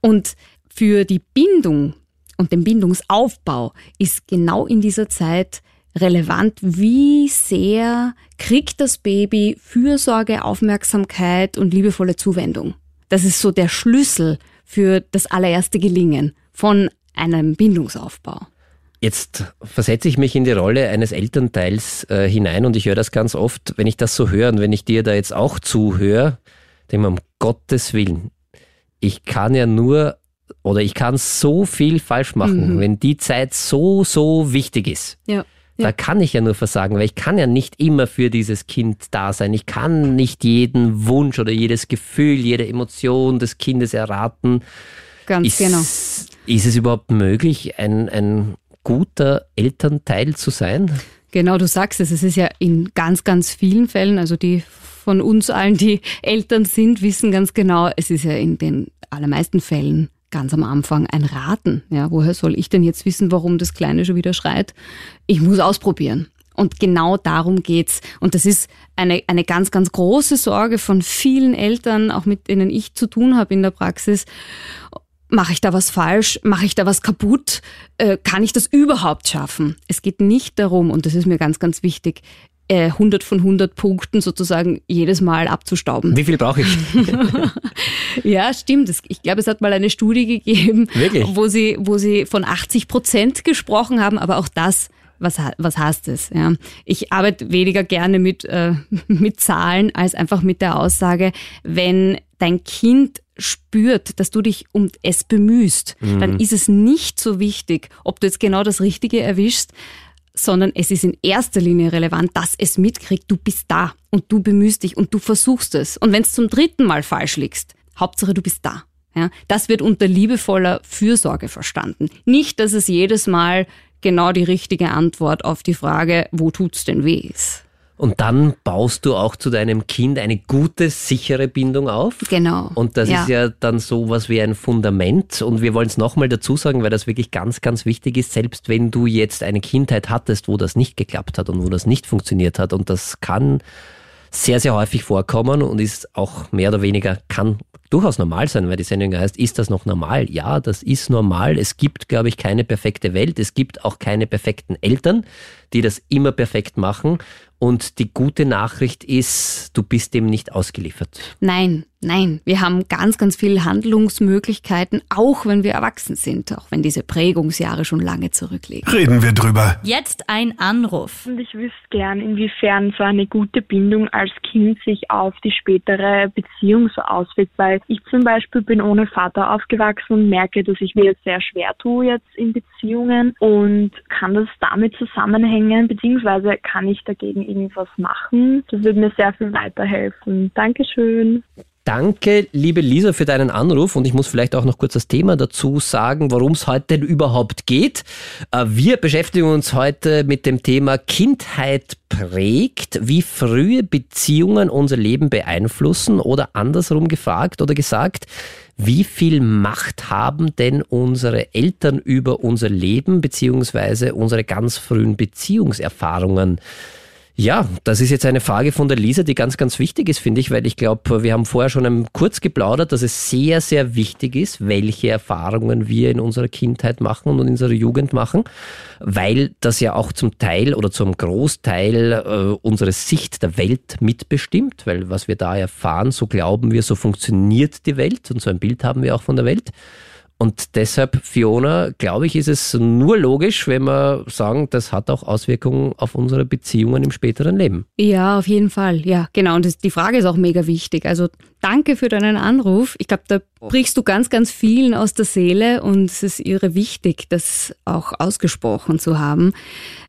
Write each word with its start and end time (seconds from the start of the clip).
Und 0.00 0.34
für 0.72 1.04
die 1.04 1.20
Bindung 1.34 1.94
und 2.38 2.52
den 2.52 2.64
Bindungsaufbau 2.64 3.72
ist 3.98 4.26
genau 4.26 4.66
in 4.66 4.80
dieser 4.80 5.08
Zeit 5.08 5.62
relevant, 5.98 6.58
wie 6.62 7.28
sehr 7.28 8.14
kriegt 8.38 8.80
das 8.80 8.96
Baby 8.96 9.56
Fürsorge, 9.60 10.44
Aufmerksamkeit 10.44 11.58
und 11.58 11.74
liebevolle 11.74 12.16
Zuwendung. 12.16 12.74
Das 13.10 13.24
ist 13.24 13.40
so 13.40 13.50
der 13.50 13.68
Schlüssel 13.68 14.38
für 14.70 15.00
das 15.00 15.26
allererste 15.26 15.80
Gelingen 15.80 16.32
von 16.52 16.90
einem 17.16 17.56
Bindungsaufbau. 17.56 18.46
Jetzt 19.00 19.52
versetze 19.60 20.06
ich 20.06 20.16
mich 20.16 20.36
in 20.36 20.44
die 20.44 20.52
Rolle 20.52 20.90
eines 20.90 21.10
Elternteils 21.10 22.04
äh, 22.08 22.28
hinein 22.28 22.64
und 22.64 22.76
ich 22.76 22.86
höre 22.86 22.94
das 22.94 23.10
ganz 23.10 23.34
oft, 23.34 23.74
wenn 23.78 23.88
ich 23.88 23.96
das 23.96 24.14
so 24.14 24.30
höre 24.30 24.48
und 24.50 24.60
wenn 24.60 24.72
ich 24.72 24.84
dir 24.84 25.02
da 25.02 25.12
jetzt 25.12 25.32
auch 25.32 25.58
zuhöre, 25.58 26.38
denke 26.88 26.92
ich 26.92 26.98
mir, 26.98 27.08
um 27.08 27.18
Gottes 27.40 27.94
Willen, 27.94 28.30
ich 29.00 29.24
kann 29.24 29.56
ja 29.56 29.66
nur 29.66 30.18
oder 30.62 30.82
ich 30.82 30.94
kann 30.94 31.16
so 31.16 31.66
viel 31.66 31.98
falsch 31.98 32.36
machen, 32.36 32.76
mhm. 32.76 32.78
wenn 32.78 33.00
die 33.00 33.16
Zeit 33.16 33.54
so, 33.54 34.04
so 34.04 34.52
wichtig 34.52 34.86
ist. 34.86 35.18
Ja. 35.26 35.44
Da 35.82 35.92
kann 35.92 36.20
ich 36.20 36.32
ja 36.32 36.40
nur 36.40 36.54
versagen, 36.54 36.96
weil 36.96 37.04
ich 37.04 37.14
kann 37.14 37.38
ja 37.38 37.46
nicht 37.46 37.80
immer 37.80 38.06
für 38.06 38.30
dieses 38.30 38.66
Kind 38.66 39.06
da 39.10 39.32
sein. 39.32 39.54
Ich 39.54 39.66
kann 39.66 40.16
nicht 40.16 40.44
jeden 40.44 41.06
Wunsch 41.06 41.38
oder 41.38 41.52
jedes 41.52 41.88
Gefühl, 41.88 42.34
jede 42.34 42.66
Emotion 42.66 43.38
des 43.38 43.58
Kindes 43.58 43.94
erraten. 43.94 44.62
Ganz 45.26 45.46
ist, 45.46 45.58
genau. 45.58 45.80
Ist 45.80 46.66
es 46.66 46.76
überhaupt 46.76 47.10
möglich, 47.10 47.78
ein, 47.78 48.08
ein 48.08 48.54
guter 48.84 49.46
Elternteil 49.56 50.34
zu 50.34 50.50
sein? 50.50 50.90
Genau, 51.30 51.58
du 51.58 51.68
sagst 51.68 52.00
es. 52.00 52.10
Es 52.10 52.22
ist 52.22 52.36
ja 52.36 52.48
in 52.58 52.90
ganz, 52.94 53.24
ganz 53.24 53.54
vielen 53.54 53.88
Fällen, 53.88 54.18
also 54.18 54.36
die 54.36 54.62
von 55.04 55.20
uns 55.20 55.50
allen, 55.50 55.76
die 55.76 56.00
Eltern 56.22 56.64
sind, 56.64 57.02
wissen 57.02 57.32
ganz 57.32 57.54
genau, 57.54 57.90
es 57.96 58.10
ist 58.10 58.24
ja 58.24 58.32
in 58.32 58.58
den 58.58 58.88
allermeisten 59.10 59.60
Fällen 59.60 60.10
ganz 60.30 60.54
am 60.54 60.62
Anfang 60.62 61.06
ein 61.06 61.24
Raten. 61.24 61.82
Ja, 61.90 62.10
woher 62.10 62.34
soll 62.34 62.58
ich 62.58 62.68
denn 62.68 62.82
jetzt 62.82 63.04
wissen, 63.04 63.32
warum 63.32 63.58
das 63.58 63.74
Kleine 63.74 64.04
schon 64.04 64.16
wieder 64.16 64.32
schreit? 64.32 64.74
Ich 65.26 65.40
muss 65.40 65.58
ausprobieren. 65.58 66.28
Und 66.54 66.78
genau 66.78 67.16
darum 67.16 67.62
geht's. 67.62 68.00
Und 68.20 68.34
das 68.34 68.44
ist 68.44 68.68
eine, 68.96 69.22
eine 69.26 69.44
ganz, 69.44 69.70
ganz 69.70 69.92
große 69.92 70.36
Sorge 70.36 70.78
von 70.78 71.00
vielen 71.00 71.54
Eltern, 71.54 72.10
auch 72.10 72.26
mit 72.26 72.48
denen 72.48 72.70
ich 72.70 72.94
zu 72.94 73.06
tun 73.06 73.36
habe 73.36 73.54
in 73.54 73.62
der 73.62 73.70
Praxis. 73.70 74.26
Mache 75.28 75.52
ich 75.52 75.60
da 75.60 75.72
was 75.72 75.90
falsch? 75.90 76.40
Mache 76.42 76.66
ich 76.66 76.74
da 76.74 76.86
was 76.86 77.02
kaputt? 77.02 77.62
Äh, 77.98 78.18
kann 78.22 78.42
ich 78.42 78.52
das 78.52 78.66
überhaupt 78.66 79.28
schaffen? 79.28 79.76
Es 79.86 80.02
geht 80.02 80.20
nicht 80.20 80.58
darum, 80.58 80.90
und 80.90 81.06
das 81.06 81.14
ist 81.14 81.26
mir 81.26 81.38
ganz, 81.38 81.60
ganz 81.60 81.82
wichtig, 81.82 82.22
100 82.70 83.22
äh, 83.22 83.26
von 83.26 83.38
100 83.38 83.74
Punkten 83.74 84.20
sozusagen 84.20 84.80
jedes 84.86 85.20
Mal 85.20 85.48
abzustauben. 85.48 86.16
Wie 86.16 86.24
viel 86.24 86.38
brauche 86.38 86.62
ich? 86.62 86.68
ja, 88.24 88.54
stimmt. 88.54 88.90
Ich 89.08 89.22
glaube, 89.22 89.40
es 89.40 89.46
hat 89.46 89.60
mal 89.60 89.72
eine 89.72 89.90
Studie 89.90 90.26
gegeben, 90.26 90.88
Wirklich? 90.94 91.26
wo 91.34 91.48
sie, 91.48 91.76
wo 91.80 91.98
sie 91.98 92.26
von 92.26 92.44
80 92.44 92.88
Prozent 92.88 93.44
gesprochen 93.44 94.00
haben, 94.00 94.18
aber 94.18 94.38
auch 94.38 94.48
das 94.48 94.88
was, 95.22 95.36
was 95.58 95.76
heißt 95.76 96.08
es? 96.08 96.30
Ja? 96.30 96.54
Ich 96.86 97.12
arbeite 97.12 97.52
weniger 97.52 97.84
gerne 97.84 98.18
mit, 98.18 98.44
äh, 98.46 98.72
mit 99.06 99.38
Zahlen 99.38 99.94
als 99.94 100.14
einfach 100.14 100.42
mit 100.42 100.62
der 100.62 100.78
Aussage, 100.78 101.32
wenn 101.62 102.18
dein 102.38 102.64
Kind 102.64 103.20
spürt, 103.36 104.18
dass 104.18 104.30
du 104.30 104.42
dich 104.42 104.64
um 104.72 104.88
es 105.02 105.24
bemühst, 105.24 105.96
mhm. 106.00 106.20
dann 106.20 106.40
ist 106.40 106.52
es 106.52 106.68
nicht 106.68 107.20
so 107.20 107.38
wichtig, 107.38 107.90
ob 108.02 108.20
du 108.20 108.26
jetzt 108.26 108.40
genau 108.40 108.62
das 108.62 108.80
Richtige 108.80 109.20
erwischst, 109.20 109.72
sondern 110.44 110.72
es 110.74 110.90
ist 110.90 111.04
in 111.04 111.16
erster 111.22 111.60
Linie 111.60 111.92
relevant, 111.92 112.30
dass 112.34 112.54
es 112.58 112.78
mitkriegt, 112.78 113.24
du 113.28 113.36
bist 113.36 113.64
da 113.68 113.94
und 114.10 114.24
du 114.28 114.40
bemühst 114.40 114.82
dich 114.82 114.96
und 114.96 115.12
du 115.14 115.18
versuchst 115.18 115.74
es. 115.74 115.96
Und 115.96 116.12
wenn 116.12 116.22
es 116.22 116.32
zum 116.32 116.48
dritten 116.48 116.84
Mal 116.84 117.02
falsch 117.02 117.36
liegst, 117.36 117.74
Hauptsache 117.98 118.34
du 118.34 118.42
bist 118.42 118.60
da. 118.62 118.84
Ja, 119.14 119.30
das 119.48 119.68
wird 119.68 119.82
unter 119.82 120.06
liebevoller 120.06 120.80
Fürsorge 120.84 121.48
verstanden. 121.48 122.08
Nicht, 122.24 122.60
dass 122.60 122.72
es 122.72 122.86
jedes 122.86 123.26
Mal 123.26 123.66
genau 124.00 124.32
die 124.32 124.44
richtige 124.44 124.90
Antwort 124.90 125.44
auf 125.44 125.62
die 125.62 125.74
Frage, 125.74 126.28
wo 126.30 126.50
tut's 126.50 126.84
denn 126.84 127.04
weh 127.04 127.18
ist. 127.18 127.64
Und 128.00 128.18
dann 128.18 128.54
baust 128.64 129.04
du 129.04 129.14
auch 129.14 129.36
zu 129.36 129.50
deinem 129.50 129.86
Kind 129.86 130.18
eine 130.18 130.38
gute, 130.38 130.88
sichere 130.88 131.48
Bindung 131.48 131.90
auf. 131.90 132.16
Genau. 132.30 132.70
Und 132.74 132.96
das 132.96 133.10
ja. 133.10 133.20
ist 133.20 133.28
ja 133.28 133.48
dann 133.50 133.78
so 133.78 134.08
was 134.08 134.30
wie 134.30 134.40
ein 134.40 134.54
Fundament. 134.54 135.42
Und 135.42 135.60
wir 135.60 135.74
wollen 135.74 135.88
es 135.88 135.98
nochmal 135.98 136.30
dazu 136.30 136.56
sagen, 136.56 136.82
weil 136.82 136.88
das 136.88 137.06
wirklich 137.06 137.30
ganz, 137.30 137.60
ganz 137.60 137.84
wichtig 137.84 138.16
ist. 138.16 138.32
Selbst 138.32 138.70
wenn 138.70 138.90
du 138.90 139.04
jetzt 139.04 139.42
eine 139.42 139.60
Kindheit 139.60 140.08
hattest, 140.08 140.48
wo 140.48 140.56
das 140.56 140.76
nicht 140.76 140.96
geklappt 140.96 141.36
hat 141.36 141.50
und 141.50 141.62
wo 141.62 141.68
das 141.68 141.84
nicht 141.84 142.06
funktioniert 142.06 142.58
hat. 142.58 142.72
Und 142.72 142.88
das 142.88 143.20
kann 143.20 143.62
sehr, 144.30 144.60
sehr 144.60 144.74
häufig 144.74 145.02
vorkommen 145.02 145.60
und 145.60 145.78
ist 145.78 146.16
auch 146.16 146.50
mehr 146.52 146.70
oder 146.70 146.80
weniger, 146.80 147.18
kann 147.28 147.58
durchaus 147.90 148.18
normal 148.18 148.48
sein, 148.48 148.68
weil 148.68 148.76
die 148.76 148.84
Sendung 148.84 149.14
heißt, 149.14 149.36
ist 149.36 149.58
das 149.58 149.68
noch 149.68 149.84
normal? 149.84 150.30
Ja, 150.30 150.60
das 150.60 150.82
ist 150.82 151.10
normal. 151.10 151.58
Es 151.58 151.76
gibt, 151.76 152.08
glaube 152.08 152.28
ich, 152.28 152.36
keine 152.36 152.64
perfekte 152.64 153.12
Welt. 153.12 153.38
Es 153.38 153.52
gibt 153.52 153.84
auch 153.84 153.98
keine 153.98 154.26
perfekten 154.26 154.76
Eltern, 154.80 155.26
die 155.72 155.82
das 155.82 156.00
immer 156.08 156.32
perfekt 156.32 156.76
machen. 156.76 157.18
Und 157.60 157.98
die 157.98 158.12
gute 158.12 158.46
Nachricht 158.46 159.04
ist, 159.04 159.70
du 159.74 159.82
bist 159.82 160.14
dem 160.14 160.24
nicht 160.24 160.50
ausgeliefert. 160.50 161.20
Nein, 161.40 161.84
nein. 162.00 162.40
Wir 162.44 162.60
haben 162.60 162.84
ganz, 162.88 163.18
ganz 163.18 163.36
viele 163.36 163.64
Handlungsmöglichkeiten, 163.64 165.02
auch 165.14 165.46
wenn 165.46 165.64
wir 165.64 165.72
erwachsen 165.72 166.16
sind, 166.16 166.56
auch 166.56 166.70
wenn 166.70 166.82
diese 166.82 167.02
Prägungsjahre 167.02 167.84
schon 167.84 168.00
lange 168.00 168.30
zurückliegen. 168.30 168.90
Reden 168.92 169.22
wir 169.22 169.32
drüber. 169.32 169.76
Jetzt 169.82 170.28
ein 170.28 170.58
Anruf. 170.58 171.26
Und 171.26 171.38
ich 171.38 171.54
wüsste 171.54 171.76
gern, 171.90 172.20
inwiefern 172.20 172.94
so 172.96 173.04
eine 173.04 173.26
gute 173.26 173.62
Bindung 173.62 174.08
als 174.08 174.30
Kind 174.42 174.78
sich 174.84 175.10
auf 175.10 175.34
die 175.44 175.52
spätere 175.52 176.28
Beziehung 176.34 176.90
so 176.94 177.02
auswirkt, 177.02 177.52
weil 177.56 177.80
ich 177.86 178.00
zum 178.10 178.20
Beispiel 178.20 178.62
bin 178.62 178.80
ohne 178.80 179.06
Vater 179.06 179.50
aufgewachsen 179.50 180.12
und 180.12 180.28
merke, 180.28 180.62
dass 180.64 180.80
ich 180.80 180.94
mir 180.94 181.04
jetzt 181.04 181.24
sehr 181.24 181.40
schwer 181.40 181.74
tue 181.78 182.10
jetzt 182.10 182.34
in 182.34 182.52
Beziehungen 182.52 183.34
und 183.38 183.92
kann 184.08 184.34
das 184.34 184.48
damit 184.60 184.94
zusammenhängen, 184.96 185.88
beziehungsweise 185.88 186.56
kann 186.62 186.88
ich 186.88 187.02
dagegen 187.04 187.42
irgendwas 187.42 187.88
machen. 187.96 188.64
Das 188.70 188.82
würde 188.82 189.00
mir 189.00 189.12
sehr 189.16 189.32
viel 189.34 189.52
weiterhelfen. 189.52 190.50
Dankeschön. 190.54 191.42
Danke, 191.84 192.46
liebe 192.52 192.82
Lisa, 192.82 193.14
für 193.14 193.24
deinen 193.24 193.50
Anruf. 193.50 193.96
Und 193.96 194.06
ich 194.06 194.12
muss 194.12 194.26
vielleicht 194.26 194.54
auch 194.54 194.64
noch 194.64 194.76
kurz 194.76 194.92
das 194.92 195.08
Thema 195.08 195.36
dazu 195.36 195.80
sagen, 195.80 196.30
worum 196.30 196.52
es 196.52 196.66
heute 196.66 196.98
denn 196.98 197.02
überhaupt 197.02 197.66
geht. 197.66 198.04
Äh, 198.50 198.66
wir 198.68 198.98
beschäftigen 198.98 199.46
uns 199.46 199.72
heute 199.72 200.24
mit 200.24 200.44
dem 200.44 200.62
Thema 200.62 200.98
Kindheit 200.98 201.96
prägt, 202.10 202.98
wie 203.00 203.22
frühe 203.22 203.82
Beziehungen 203.82 204.68
unser 204.68 204.98
Leben 204.98 205.30
beeinflussen 205.30 206.20
oder 206.20 206.50
andersrum 206.52 207.08
gefragt 207.08 207.62
oder 207.62 207.74
gesagt, 207.74 208.26
wie 208.76 209.04
viel 209.04 209.40
Macht 209.40 210.10
haben 210.10 210.54
denn 210.56 210.82
unsere 210.82 211.54
Eltern 211.54 211.98
über 211.98 212.40
unser 212.40 212.68
Leben 212.68 213.20
beziehungsweise 213.20 214.14
unsere 214.14 214.44
ganz 214.44 214.76
frühen 214.76 215.16
Beziehungserfahrungen? 215.16 216.60
Ja, 217.40 217.66
das 217.84 218.02
ist 218.02 218.10
jetzt 218.10 218.26
eine 218.26 218.40
Frage 218.40 218.70
von 218.70 218.88
der 218.88 218.98
Lisa, 218.98 219.22
die 219.22 219.34
ganz, 219.34 219.56
ganz 219.56 219.78
wichtig 219.78 220.10
ist, 220.10 220.18
finde 220.18 220.42
ich, 220.42 220.50
weil 220.50 220.66
ich 220.66 220.76
glaube, 220.76 221.22
wir 221.22 221.32
haben 221.32 221.46
vorher 221.46 221.70
schon 221.70 222.06
kurz 222.12 222.42
geplaudert, 222.42 222.92
dass 222.92 223.00
es 223.00 223.30
sehr, 223.30 223.62
sehr 223.62 223.94
wichtig 223.94 224.36
ist, 224.36 224.68
welche 224.68 225.08
Erfahrungen 225.08 225.88
wir 225.88 226.10
in 226.10 226.20
unserer 226.20 226.48
Kindheit 226.48 227.00
machen 227.00 227.30
und 227.30 227.40
in 227.40 227.52
unserer 227.52 227.72
Jugend 227.72 228.12
machen, 228.12 228.44
weil 228.98 229.52
das 229.60 229.80
ja 229.80 229.94
auch 229.94 230.12
zum 230.12 230.36
Teil 230.36 230.74
oder 230.74 230.90
zum 230.90 231.16
Großteil 231.16 232.12
äh, 232.12 232.58
unsere 232.60 232.92
Sicht 232.92 233.42
der 233.42 233.56
Welt 233.56 233.96
mitbestimmt, 234.00 234.82
weil 234.84 235.08
was 235.08 235.26
wir 235.26 235.36
da 235.36 235.56
erfahren, 235.56 236.10
so 236.10 236.26
glauben 236.26 236.72
wir, 236.72 236.82
so 236.82 236.94
funktioniert 236.94 237.86
die 237.86 237.96
Welt 237.96 238.30
und 238.30 238.42
so 238.42 238.50
ein 238.50 238.58
Bild 238.58 238.84
haben 238.84 239.02
wir 239.02 239.14
auch 239.14 239.22
von 239.22 239.36
der 239.36 239.46
Welt. 239.46 239.70
Und 240.42 240.74
deshalb, 240.74 241.20
Fiona, 241.22 241.90
glaube 241.98 242.24
ich, 242.24 242.34
ist 242.34 242.48
es 242.48 242.72
nur 242.72 243.18
logisch, 243.18 243.68
wenn 243.68 243.82
wir 243.82 244.24
sagen, 244.26 244.68
das 244.70 244.90
hat 244.90 245.10
auch 245.10 245.22
Auswirkungen 245.22 245.92
auf 245.98 246.14
unsere 246.14 246.46
Beziehungen 246.46 247.04
im 247.04 247.10
späteren 247.10 247.58
Leben. 247.58 247.84
Ja, 247.98 248.38
auf 248.38 248.48
jeden 248.48 248.70
Fall. 248.70 249.06
Ja, 249.06 249.28
genau. 249.34 249.56
Und 249.56 249.66
das, 249.66 249.76
die 249.76 249.90
Frage 249.90 250.16
ist 250.16 250.24
auch 250.24 250.38
mega 250.38 250.66
wichtig. 250.66 251.04
Also 251.04 251.28
danke 251.60 251.94
für 251.94 252.08
deinen 252.08 252.38
Anruf. 252.38 252.96
Ich 252.98 253.06
glaube, 253.06 253.24
da 253.28 253.40
brichst 253.60 253.98
du 253.98 254.02
ganz, 254.02 254.30
ganz 254.30 254.50
vielen 254.50 254.94
aus 254.94 255.12
der 255.12 255.26
Seele 255.26 255.82
und 255.82 256.06
es 256.06 256.22
ist 256.22 256.40
irre 256.40 256.74
wichtig, 256.74 257.26
das 257.28 257.76
auch 257.84 258.14
ausgesprochen 258.18 258.98
zu 258.98 259.18
haben. 259.18 259.52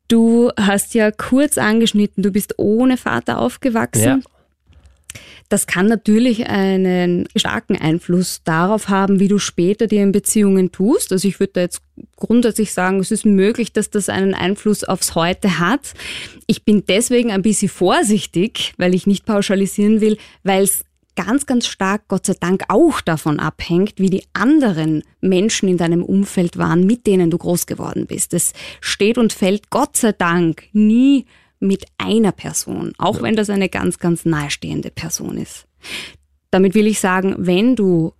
Du 0.08 0.50
hast 0.58 0.94
ja 0.94 1.10
kurz 1.10 1.58
angeschnitten, 1.58 2.22
du 2.22 2.32
bist 2.32 2.54
ohne 2.56 2.96
Vater 2.96 3.38
aufgewachsen. 3.38 4.02
Ja. 4.02 4.18
Das 5.52 5.66
kann 5.66 5.84
natürlich 5.84 6.46
einen 6.46 7.28
starken 7.36 7.76
Einfluss 7.76 8.40
darauf 8.42 8.88
haben, 8.88 9.20
wie 9.20 9.28
du 9.28 9.38
später 9.38 9.86
dir 9.86 10.02
in 10.02 10.10
Beziehungen 10.10 10.72
tust. 10.72 11.12
Also 11.12 11.28
ich 11.28 11.40
würde 11.40 11.52
da 11.52 11.60
jetzt 11.60 11.82
grundsätzlich 12.16 12.72
sagen, 12.72 13.00
es 13.00 13.10
ist 13.10 13.26
möglich, 13.26 13.70
dass 13.70 13.90
das 13.90 14.08
einen 14.08 14.32
Einfluss 14.32 14.82
aufs 14.82 15.14
Heute 15.14 15.58
hat. 15.58 15.92
Ich 16.46 16.64
bin 16.64 16.84
deswegen 16.88 17.30
ein 17.30 17.42
bisschen 17.42 17.68
vorsichtig, 17.68 18.72
weil 18.78 18.94
ich 18.94 19.06
nicht 19.06 19.26
pauschalisieren 19.26 20.00
will, 20.00 20.16
weil 20.42 20.62
es 20.62 20.86
ganz, 21.16 21.44
ganz 21.44 21.66
stark, 21.66 22.08
Gott 22.08 22.24
sei 22.24 22.34
Dank, 22.40 22.62
auch 22.68 23.02
davon 23.02 23.38
abhängt, 23.38 23.98
wie 23.98 24.08
die 24.08 24.24
anderen 24.32 25.02
Menschen 25.20 25.68
in 25.68 25.76
deinem 25.76 26.02
Umfeld 26.02 26.56
waren, 26.56 26.86
mit 26.86 27.06
denen 27.06 27.30
du 27.30 27.36
groß 27.36 27.66
geworden 27.66 28.06
bist. 28.06 28.32
Es 28.32 28.54
steht 28.80 29.18
und 29.18 29.34
fällt, 29.34 29.68
Gott 29.68 29.98
sei 29.98 30.12
Dank, 30.12 30.64
nie 30.72 31.26
mit 31.62 31.84
einer 31.96 32.32
Person, 32.32 32.92
auch 32.98 33.16
ja. 33.16 33.22
wenn 33.22 33.36
das 33.36 33.48
eine 33.48 33.68
ganz, 33.68 33.98
ganz 33.98 34.24
nahestehende 34.24 34.90
Person 34.90 35.38
ist. 35.38 35.66
Damit 36.50 36.74
will 36.74 36.86
ich 36.86 37.00
sagen, 37.00 37.34
wenn 37.38 37.76
du 37.76 38.12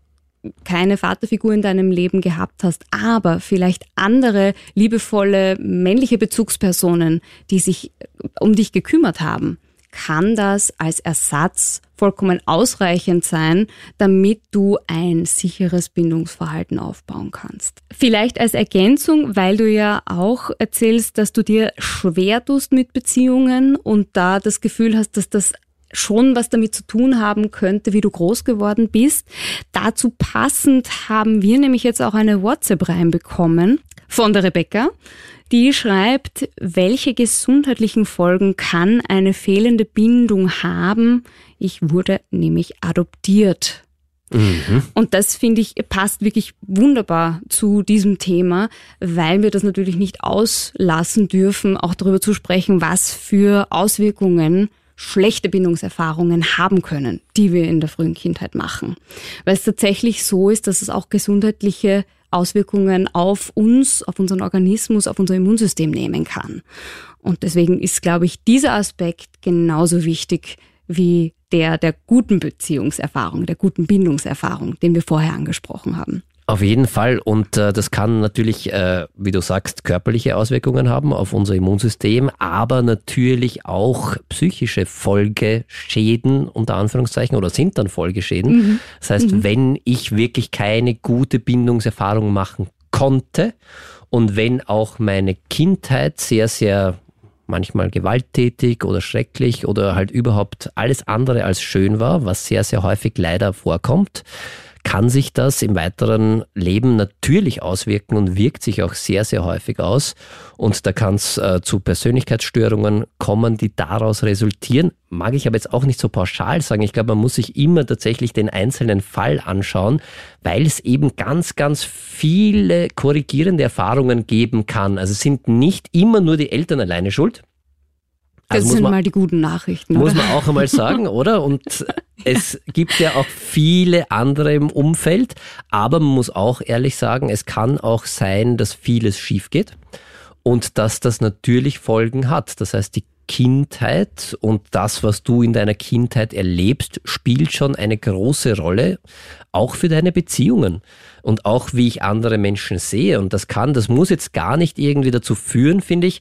keine 0.64 0.96
Vaterfigur 0.96 1.52
in 1.52 1.62
deinem 1.62 1.90
Leben 1.90 2.20
gehabt 2.20 2.64
hast, 2.64 2.84
aber 2.90 3.40
vielleicht 3.40 3.84
andere 3.94 4.54
liebevolle 4.74 5.56
männliche 5.60 6.18
Bezugspersonen, 6.18 7.20
die 7.50 7.58
sich 7.58 7.92
um 8.40 8.54
dich 8.54 8.72
gekümmert 8.72 9.20
haben, 9.20 9.58
kann 9.92 10.34
das 10.34 10.72
als 10.78 10.98
Ersatz 10.98 11.80
vollkommen 11.94 12.40
ausreichend 12.46 13.24
sein, 13.24 13.68
damit 13.98 14.40
du 14.50 14.76
ein 14.88 15.24
sicheres 15.24 15.88
Bindungsverhalten 15.88 16.80
aufbauen 16.80 17.30
kannst. 17.30 17.78
Vielleicht 17.96 18.40
als 18.40 18.54
Ergänzung, 18.54 19.36
weil 19.36 19.56
du 19.56 19.70
ja 19.70 20.02
auch 20.06 20.50
erzählst, 20.58 21.18
dass 21.18 21.32
du 21.32 21.44
dir 21.44 21.72
schwer 21.78 22.44
tust 22.44 22.72
mit 22.72 22.92
Beziehungen 22.92 23.76
und 23.76 24.08
da 24.14 24.40
das 24.40 24.60
Gefühl 24.60 24.96
hast, 24.96 25.16
dass 25.16 25.30
das 25.30 25.52
schon 25.92 26.34
was 26.34 26.48
damit 26.48 26.74
zu 26.74 26.86
tun 26.86 27.20
haben 27.20 27.50
könnte, 27.50 27.92
wie 27.92 28.00
du 28.00 28.10
groß 28.10 28.44
geworden 28.44 28.88
bist. 28.90 29.28
Dazu 29.72 30.10
passend 30.18 31.08
haben 31.08 31.42
wir 31.42 31.58
nämlich 31.58 31.84
jetzt 31.84 32.02
auch 32.02 32.14
eine 32.14 32.42
WhatsApp 32.42 32.88
reinbekommen 32.88 33.80
von 34.12 34.32
der 34.32 34.44
Rebecca. 34.44 34.90
Die 35.50 35.72
schreibt, 35.72 36.48
welche 36.58 37.14
gesundheitlichen 37.14 38.06
Folgen 38.06 38.56
kann 38.56 39.02
eine 39.08 39.34
fehlende 39.34 39.84
Bindung 39.84 40.50
haben? 40.62 41.24
Ich 41.58 41.78
wurde 41.82 42.20
nämlich 42.30 42.74
adoptiert. 42.82 43.82
Mhm. 44.30 44.82
Und 44.94 45.12
das 45.12 45.36
finde 45.36 45.60
ich 45.60 45.74
passt 45.88 46.22
wirklich 46.22 46.54
wunderbar 46.62 47.42
zu 47.48 47.82
diesem 47.82 48.18
Thema, 48.18 48.70
weil 49.00 49.42
wir 49.42 49.50
das 49.50 49.62
natürlich 49.62 49.96
nicht 49.96 50.22
auslassen 50.22 51.28
dürfen, 51.28 51.76
auch 51.76 51.94
darüber 51.94 52.20
zu 52.20 52.32
sprechen, 52.32 52.80
was 52.80 53.12
für 53.12 53.66
Auswirkungen 53.70 54.70
schlechte 54.96 55.48
Bindungserfahrungen 55.48 56.56
haben 56.56 56.80
können, 56.80 57.20
die 57.36 57.52
wir 57.52 57.64
in 57.64 57.80
der 57.80 57.88
frühen 57.88 58.14
Kindheit 58.14 58.54
machen. 58.54 58.96
Weil 59.44 59.54
es 59.54 59.64
tatsächlich 59.64 60.24
so 60.24 60.48
ist, 60.48 60.66
dass 60.66 60.80
es 60.80 60.90
auch 60.90 61.08
gesundheitliche 61.10 62.04
Auswirkungen 62.32 63.08
auf 63.12 63.50
uns, 63.54 64.02
auf 64.02 64.18
unseren 64.18 64.42
Organismus, 64.42 65.06
auf 65.06 65.18
unser 65.18 65.34
Immunsystem 65.34 65.90
nehmen 65.90 66.24
kann. 66.24 66.62
Und 67.18 67.42
deswegen 67.42 67.80
ist, 67.80 68.02
glaube 68.02 68.24
ich, 68.24 68.42
dieser 68.44 68.72
Aspekt 68.72 69.42
genauso 69.42 70.04
wichtig 70.04 70.56
wie 70.86 71.34
der 71.52 71.78
der 71.78 71.94
guten 72.06 72.40
Beziehungserfahrung, 72.40 73.46
der 73.46 73.56
guten 73.56 73.86
Bindungserfahrung, 73.86 74.78
den 74.80 74.94
wir 74.94 75.02
vorher 75.02 75.34
angesprochen 75.34 75.96
haben. 75.96 76.22
Auf 76.46 76.60
jeden 76.60 76.86
Fall. 76.86 77.18
Und 77.18 77.56
äh, 77.56 77.72
das 77.72 77.90
kann 77.92 78.20
natürlich, 78.20 78.72
äh, 78.72 79.06
wie 79.16 79.30
du 79.30 79.40
sagst, 79.40 79.84
körperliche 79.84 80.36
Auswirkungen 80.36 80.88
haben 80.88 81.12
auf 81.12 81.32
unser 81.32 81.54
Immunsystem, 81.54 82.30
aber 82.38 82.82
natürlich 82.82 83.64
auch 83.64 84.16
psychische 84.28 84.84
Folgeschäden, 84.84 86.48
unter 86.48 86.76
Anführungszeichen, 86.76 87.36
oder 87.36 87.48
sind 87.48 87.78
dann 87.78 87.88
Folgeschäden. 87.88 88.52
Mhm. 88.52 88.78
Das 88.98 89.10
heißt, 89.10 89.30
mhm. 89.30 89.44
wenn 89.44 89.80
ich 89.84 90.16
wirklich 90.16 90.50
keine 90.50 90.94
gute 90.94 91.38
Bindungserfahrung 91.38 92.32
machen 92.32 92.68
konnte 92.90 93.54
und 94.10 94.34
wenn 94.34 94.62
auch 94.62 94.98
meine 94.98 95.36
Kindheit 95.48 96.20
sehr, 96.20 96.48
sehr 96.48 96.98
manchmal 97.46 97.90
gewalttätig 97.90 98.84
oder 98.84 99.00
schrecklich 99.00 99.66
oder 99.66 99.94
halt 99.94 100.10
überhaupt 100.10 100.70
alles 100.74 101.06
andere 101.06 101.44
als 101.44 101.62
schön 101.62 102.00
war, 102.00 102.24
was 102.24 102.46
sehr, 102.46 102.64
sehr 102.64 102.82
häufig 102.82 103.12
leider 103.16 103.52
vorkommt, 103.52 104.24
kann 104.84 105.08
sich 105.08 105.32
das 105.32 105.62
im 105.62 105.74
weiteren 105.74 106.44
Leben 106.54 106.96
natürlich 106.96 107.62
auswirken 107.62 108.16
und 108.16 108.36
wirkt 108.36 108.62
sich 108.62 108.82
auch 108.82 108.94
sehr, 108.94 109.24
sehr 109.24 109.44
häufig 109.44 109.78
aus. 109.78 110.14
Und 110.56 110.84
da 110.86 110.92
kann 110.92 111.14
es 111.14 111.38
äh, 111.38 111.60
zu 111.62 111.80
Persönlichkeitsstörungen 111.80 113.04
kommen, 113.18 113.56
die 113.56 113.74
daraus 113.74 114.22
resultieren. 114.22 114.92
Mag 115.08 115.34
ich 115.34 115.46
aber 115.46 115.56
jetzt 115.56 115.72
auch 115.72 115.84
nicht 115.84 116.00
so 116.00 116.08
pauschal 116.08 116.62
sagen. 116.62 116.82
Ich 116.82 116.92
glaube, 116.92 117.14
man 117.14 117.18
muss 117.18 117.36
sich 117.36 117.56
immer 117.56 117.86
tatsächlich 117.86 118.32
den 118.32 118.48
einzelnen 118.48 119.00
Fall 119.00 119.40
anschauen, 119.44 120.00
weil 120.42 120.66
es 120.66 120.80
eben 120.80 121.16
ganz, 121.16 121.54
ganz 121.54 121.84
viele 121.84 122.88
korrigierende 122.88 123.62
Erfahrungen 123.62 124.26
geben 124.26 124.66
kann. 124.66 124.98
Also 124.98 125.14
sind 125.14 125.48
nicht 125.48 125.88
immer 125.92 126.20
nur 126.20 126.36
die 126.36 126.50
Eltern 126.50 126.80
alleine 126.80 127.12
schuld. 127.12 127.42
Also 128.52 128.66
das 128.66 128.72
sind 128.74 128.82
man, 128.82 128.92
mal 128.92 129.02
die 129.02 129.10
guten 129.10 129.40
Nachrichten. 129.40 129.94
Muss 129.94 130.12
oder? 130.12 130.22
man 130.22 130.32
auch 130.32 130.48
einmal 130.48 130.68
sagen, 130.68 131.06
oder? 131.08 131.42
Und 131.42 131.84
es 132.24 132.60
gibt 132.72 132.98
ja 132.98 133.14
auch 133.14 133.26
viele 133.26 134.10
andere 134.10 134.54
im 134.54 134.70
Umfeld, 134.70 135.34
aber 135.70 136.00
man 136.00 136.14
muss 136.14 136.30
auch 136.30 136.60
ehrlich 136.64 136.96
sagen, 136.96 137.28
es 137.30 137.44
kann 137.44 137.78
auch 137.78 138.06
sein, 138.06 138.56
dass 138.56 138.74
vieles 138.74 139.18
schief 139.18 139.50
geht 139.50 139.76
und 140.42 140.78
dass 140.78 141.00
das 141.00 141.20
natürlich 141.20 141.78
Folgen 141.78 142.28
hat. 142.28 142.60
Das 142.60 142.74
heißt, 142.74 142.96
die 142.96 143.04
Kindheit 143.28 144.36
und 144.40 144.62
das, 144.72 145.02
was 145.02 145.22
du 145.22 145.42
in 145.42 145.52
deiner 145.52 145.74
Kindheit 145.74 146.34
erlebst, 146.34 147.00
spielt 147.04 147.52
schon 147.52 147.74
eine 147.76 147.96
große 147.96 148.56
Rolle, 148.58 148.98
auch 149.52 149.74
für 149.74 149.88
deine 149.88 150.12
Beziehungen 150.12 150.82
und 151.22 151.44
auch 151.44 151.70
wie 151.72 151.86
ich 151.86 152.02
andere 152.02 152.36
Menschen 152.36 152.78
sehe. 152.78 153.18
Und 153.18 153.32
das 153.32 153.46
kann, 153.46 153.72
das 153.72 153.88
muss 153.88 154.10
jetzt 154.10 154.32
gar 154.32 154.56
nicht 154.56 154.78
irgendwie 154.78 155.10
dazu 155.10 155.34
führen, 155.34 155.80
finde 155.80 156.08
ich, 156.08 156.20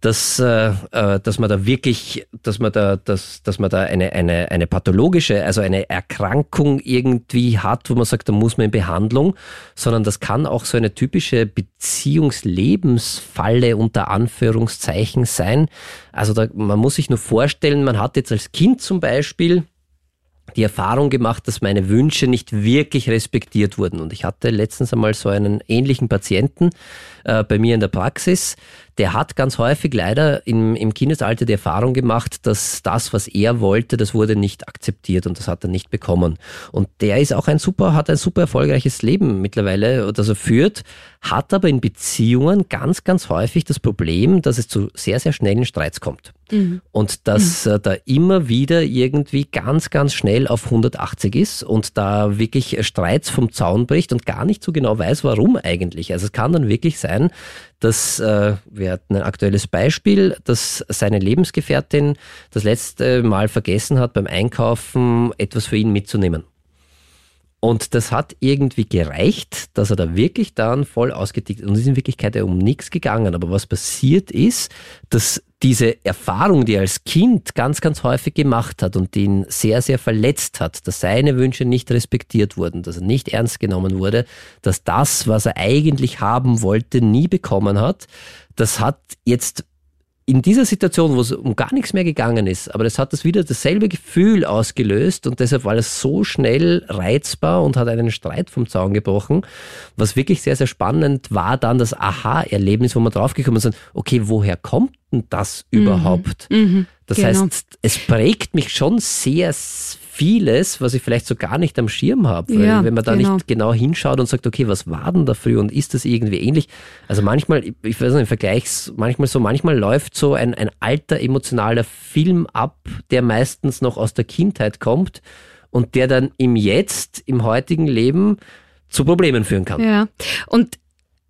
dass, 0.00 0.38
äh, 0.38 0.70
äh, 0.92 1.18
dass 1.20 1.38
man 1.38 1.48
da 1.48 1.64
wirklich, 1.66 2.26
dass 2.42 2.58
man 2.58 2.72
da, 2.72 2.96
dass, 2.96 3.42
dass 3.42 3.58
man 3.58 3.70
da 3.70 3.82
eine, 3.82 4.12
eine, 4.12 4.50
eine 4.50 4.66
pathologische, 4.66 5.44
also 5.44 5.60
eine 5.60 5.90
Erkrankung 5.90 6.80
irgendwie 6.80 7.58
hat, 7.58 7.90
wo 7.90 7.94
man 7.94 8.04
sagt, 8.04 8.28
da 8.28 8.32
muss 8.32 8.56
man 8.56 8.64
in 8.66 8.70
Behandlung, 8.70 9.34
sondern 9.74 10.04
das 10.04 10.20
kann 10.20 10.46
auch 10.46 10.64
so 10.64 10.76
eine 10.76 10.94
typische 10.94 11.46
Beziehungslebensfalle 11.46 13.76
unter 13.76 14.06
Anführungszeichen 14.08 15.24
sein. 15.24 15.66
Also 16.12 16.32
da, 16.32 16.46
man 16.54 16.78
muss 16.78 16.94
sich 16.94 17.10
nur 17.10 17.18
vorstellen, 17.18 17.82
man 17.82 17.98
hat 17.98 18.14
jetzt 18.16 18.30
als 18.30 18.52
Kind 18.52 18.80
zum 18.80 19.00
Beispiel 19.00 19.64
die 20.56 20.62
Erfahrung 20.62 21.10
gemacht, 21.10 21.46
dass 21.46 21.60
meine 21.60 21.88
Wünsche 21.88 22.26
nicht 22.26 22.52
wirklich 22.52 23.08
respektiert 23.08 23.78
wurden. 23.78 24.00
Und 24.00 24.12
ich 24.12 24.24
hatte 24.24 24.50
letztens 24.50 24.92
einmal 24.92 25.14
so 25.14 25.28
einen 25.28 25.60
ähnlichen 25.68 26.08
Patienten 26.08 26.70
äh, 27.24 27.44
bei 27.44 27.58
mir 27.58 27.74
in 27.74 27.80
der 27.80 27.88
Praxis, 27.88 28.56
der 28.98 29.12
hat 29.12 29.36
ganz 29.36 29.58
häufig 29.58 29.94
leider 29.94 30.46
im, 30.46 30.74
im 30.74 30.92
Kindesalter 30.92 31.46
die 31.46 31.52
Erfahrung 31.52 31.94
gemacht, 31.94 32.46
dass 32.46 32.82
das, 32.82 33.12
was 33.12 33.28
er 33.28 33.60
wollte, 33.60 33.96
das 33.96 34.12
wurde 34.12 34.34
nicht 34.34 34.68
akzeptiert 34.68 35.26
und 35.26 35.38
das 35.38 35.46
hat 35.46 35.64
er 35.64 35.70
nicht 35.70 35.90
bekommen. 35.90 36.36
Und 36.72 36.88
der 37.00 37.20
ist 37.20 37.32
auch 37.32 37.46
ein 37.46 37.58
super, 37.58 37.94
hat 37.94 38.10
ein 38.10 38.16
super 38.16 38.42
erfolgreiches 38.42 39.02
Leben 39.02 39.40
mittlerweile, 39.40 40.12
das 40.12 40.28
er 40.28 40.34
führt, 40.34 40.82
hat 41.20 41.54
aber 41.54 41.68
in 41.68 41.80
Beziehungen 41.80 42.68
ganz, 42.68 43.04
ganz 43.04 43.28
häufig 43.28 43.64
das 43.64 43.78
Problem, 43.78 44.42
dass 44.42 44.58
es 44.58 44.66
zu 44.66 44.88
sehr, 44.94 45.20
sehr 45.20 45.32
schnellen 45.32 45.64
Streits 45.64 46.00
kommt. 46.00 46.32
Mhm. 46.50 46.80
Und 46.92 47.26
dass 47.28 47.66
mhm. 47.66 47.82
da 47.82 47.94
immer 48.04 48.48
wieder 48.48 48.82
irgendwie 48.82 49.44
ganz, 49.44 49.90
ganz 49.90 50.14
schnell 50.14 50.46
auf 50.48 50.66
180 50.66 51.34
ist 51.34 51.62
und 51.62 51.96
da 51.96 52.38
wirklich 52.38 52.84
Streits 52.86 53.30
vom 53.30 53.52
Zaun 53.52 53.86
bricht 53.86 54.12
und 54.12 54.26
gar 54.26 54.44
nicht 54.44 54.62
so 54.62 54.72
genau 54.72 54.98
weiß, 54.98 55.24
warum 55.24 55.56
eigentlich. 55.56 56.12
Also 56.12 56.26
es 56.26 56.32
kann 56.32 56.52
dann 56.52 56.68
wirklich 56.68 56.98
sein, 56.98 57.30
dass 57.80 58.18
äh, 58.18 58.54
wir 58.70 58.92
hatten 58.92 59.16
ein 59.16 59.22
aktuelles 59.22 59.66
Beispiel, 59.66 60.36
dass 60.44 60.84
seine 60.88 61.18
Lebensgefährtin 61.18 62.16
das 62.50 62.64
letzte 62.64 63.22
Mal 63.22 63.48
vergessen 63.48 63.98
hat, 63.98 64.12
beim 64.12 64.26
Einkaufen 64.26 65.32
etwas 65.38 65.66
für 65.66 65.76
ihn 65.76 65.92
mitzunehmen. 65.92 66.44
Und 67.60 67.94
das 67.94 68.12
hat 68.12 68.36
irgendwie 68.38 68.84
gereicht, 68.84 69.76
dass 69.76 69.90
er 69.90 69.96
da 69.96 70.14
wirklich 70.14 70.54
dann 70.54 70.84
voll 70.84 71.10
ausgetickt 71.10 71.60
ist. 71.60 71.66
Und 71.66 71.74
es 71.74 71.80
ist 71.80 71.88
in 71.88 71.96
Wirklichkeit 71.96 72.36
ja 72.36 72.44
um 72.44 72.56
nichts 72.56 72.90
gegangen. 72.90 73.34
Aber 73.34 73.50
was 73.50 73.66
passiert 73.66 74.30
ist, 74.30 74.72
dass 75.10 75.42
diese 75.62 76.04
Erfahrung, 76.04 76.64
die 76.64 76.74
er 76.74 76.82
als 76.82 77.02
Kind 77.04 77.54
ganz, 77.54 77.80
ganz 77.80 78.04
häufig 78.04 78.34
gemacht 78.34 78.82
hat 78.82 78.96
und 78.96 79.14
die 79.14 79.24
ihn 79.24 79.46
sehr, 79.48 79.82
sehr 79.82 79.98
verletzt 79.98 80.60
hat, 80.60 80.86
dass 80.86 81.00
seine 81.00 81.36
Wünsche 81.36 81.64
nicht 81.64 81.90
respektiert 81.90 82.56
wurden, 82.56 82.82
dass 82.82 82.96
er 82.96 83.02
nicht 83.02 83.28
ernst 83.28 83.58
genommen 83.58 83.98
wurde, 83.98 84.24
dass 84.62 84.84
das, 84.84 85.26
was 85.26 85.46
er 85.46 85.56
eigentlich 85.56 86.20
haben 86.20 86.62
wollte, 86.62 87.00
nie 87.00 87.26
bekommen 87.26 87.80
hat, 87.80 88.06
das 88.54 88.78
hat 88.78 89.00
jetzt 89.24 89.64
in 90.28 90.42
dieser 90.42 90.66
Situation, 90.66 91.16
wo 91.16 91.22
es 91.22 91.32
um 91.32 91.56
gar 91.56 91.72
nichts 91.72 91.94
mehr 91.94 92.04
gegangen 92.04 92.46
ist, 92.46 92.74
aber 92.74 92.84
das 92.84 92.98
hat 92.98 93.14
das 93.14 93.24
wieder 93.24 93.44
dasselbe 93.44 93.88
Gefühl 93.88 94.44
ausgelöst 94.44 95.26
und 95.26 95.40
deshalb 95.40 95.64
war 95.64 95.74
es 95.74 96.02
so 96.02 96.22
schnell 96.22 96.84
reizbar 96.86 97.64
und 97.64 97.78
hat 97.78 97.88
einen 97.88 98.10
Streit 98.10 98.50
vom 98.50 98.68
Zaun 98.68 98.92
gebrochen. 98.92 99.46
Was 99.96 100.16
wirklich 100.16 100.42
sehr, 100.42 100.54
sehr 100.54 100.66
spannend 100.66 101.28
war 101.32 101.56
dann 101.56 101.78
das 101.78 101.94
Aha-Erlebnis, 101.94 102.94
wo 102.94 103.00
man 103.00 103.10
draufgekommen 103.10 103.58
sind, 103.58 103.74
okay, 103.94 104.20
woher 104.24 104.58
kommt 104.58 104.96
denn 105.10 105.24
das 105.30 105.64
mhm. 105.70 105.80
überhaupt? 105.80 106.46
Mhm, 106.50 106.86
das 107.06 107.16
genau. 107.16 107.28
heißt, 107.28 107.78
es 107.80 107.98
prägt 107.98 108.54
mich 108.54 108.68
schon 108.68 108.98
sehr 108.98 109.54
vieles, 110.18 110.80
was 110.80 110.94
ich 110.94 111.02
vielleicht 111.02 111.26
so 111.26 111.36
gar 111.36 111.58
nicht 111.58 111.78
am 111.78 111.88
Schirm 111.88 112.26
habe. 112.26 112.52
Ja, 112.54 112.82
wenn 112.82 112.94
man 112.94 113.04
da 113.04 113.14
genau. 113.14 113.34
nicht 113.34 113.46
genau 113.46 113.72
hinschaut 113.72 114.18
und 114.18 114.26
sagt, 114.26 114.48
okay, 114.48 114.66
was 114.66 114.88
war 114.88 115.12
denn 115.12 115.26
da 115.26 115.34
früher 115.34 115.60
und 115.60 115.70
ist 115.70 115.94
das 115.94 116.04
irgendwie 116.04 116.38
ähnlich? 116.38 116.66
Also 117.06 117.22
manchmal, 117.22 117.62
ich 117.64 118.00
weiß 118.00 118.12
nicht, 118.14 118.22
im 118.22 118.26
Vergleich, 118.26 118.64
manchmal 118.96 119.28
so, 119.28 119.38
manchmal 119.38 119.78
läuft 119.78 120.16
so 120.16 120.34
ein, 120.34 120.54
ein 120.54 120.70
alter 120.80 121.20
emotionaler 121.20 121.84
Film 121.84 122.48
ab, 122.52 122.78
der 123.12 123.22
meistens 123.22 123.80
noch 123.80 123.96
aus 123.96 124.12
der 124.12 124.24
Kindheit 124.24 124.80
kommt 124.80 125.22
und 125.70 125.94
der 125.94 126.08
dann 126.08 126.32
im 126.36 126.56
Jetzt, 126.56 127.22
im 127.24 127.44
heutigen 127.44 127.86
Leben 127.86 128.38
zu 128.88 129.04
Problemen 129.04 129.44
führen 129.44 129.64
kann. 129.64 129.80
Ja, 129.80 130.08
und 130.48 130.80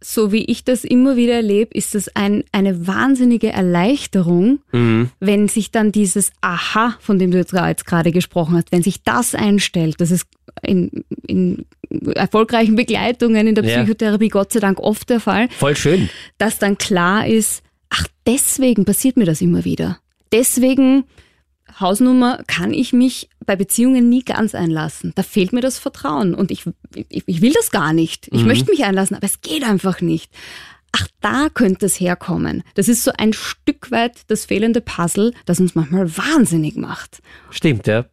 so 0.00 0.30
wie 0.32 0.44
ich 0.44 0.64
das 0.64 0.84
immer 0.84 1.16
wieder 1.16 1.34
erlebe, 1.34 1.74
ist 1.74 1.94
das 1.94 2.14
ein, 2.14 2.44
eine 2.52 2.86
wahnsinnige 2.86 3.50
Erleichterung, 3.50 4.60
mhm. 4.72 5.10
wenn 5.18 5.48
sich 5.48 5.70
dann 5.70 5.92
dieses 5.92 6.32
Aha, 6.40 6.96
von 7.00 7.18
dem 7.18 7.30
du 7.30 7.38
jetzt 7.38 7.86
gerade 7.86 8.12
gesprochen 8.12 8.56
hast, 8.56 8.70
wenn 8.70 8.82
sich 8.82 9.02
das 9.02 9.34
einstellt, 9.34 10.00
das 10.00 10.10
ist 10.10 10.26
in, 10.62 11.04
in 11.26 11.66
erfolgreichen 12.14 12.76
Begleitungen 12.76 13.46
in 13.46 13.54
der 13.54 13.62
Psychotherapie 13.62 14.26
ja. 14.26 14.30
Gott 14.30 14.52
sei 14.52 14.60
Dank 14.60 14.78
oft 14.80 15.08
der 15.10 15.20
Fall. 15.20 15.48
Voll 15.50 15.76
schön. 15.76 16.08
Dass 16.36 16.58
dann 16.58 16.78
klar 16.78 17.26
ist, 17.26 17.62
ach, 17.90 18.06
deswegen 18.26 18.84
passiert 18.84 19.16
mir 19.16 19.24
das 19.24 19.40
immer 19.40 19.64
wieder. 19.64 19.98
Deswegen 20.32 21.04
Hausnummer 21.80 22.42
kann 22.46 22.72
ich 22.72 22.92
mich 22.92 23.28
bei 23.44 23.56
Beziehungen 23.56 24.08
nie 24.08 24.24
ganz 24.24 24.54
einlassen. 24.54 25.12
Da 25.14 25.22
fehlt 25.22 25.52
mir 25.52 25.60
das 25.60 25.78
Vertrauen 25.78 26.34
und 26.34 26.50
ich, 26.50 26.64
ich, 26.94 27.22
ich 27.26 27.40
will 27.40 27.52
das 27.52 27.70
gar 27.70 27.92
nicht. 27.92 28.28
Ich 28.28 28.42
mhm. 28.42 28.48
möchte 28.48 28.70
mich 28.70 28.84
einlassen, 28.84 29.16
aber 29.16 29.26
es 29.26 29.40
geht 29.40 29.64
einfach 29.64 30.00
nicht. 30.00 30.32
Ach, 30.92 31.06
da 31.20 31.48
könnte 31.52 31.86
es 31.86 32.00
herkommen. 32.00 32.62
Das 32.74 32.88
ist 32.88 33.04
so 33.04 33.12
ein 33.16 33.32
Stück 33.32 33.90
weit 33.90 34.22
das 34.28 34.46
fehlende 34.46 34.80
Puzzle, 34.80 35.32
das 35.44 35.60
uns 35.60 35.74
manchmal 35.74 36.16
wahnsinnig 36.16 36.76
macht. 36.76 37.20
Stimmt, 37.50 37.86
ja. 37.86 38.06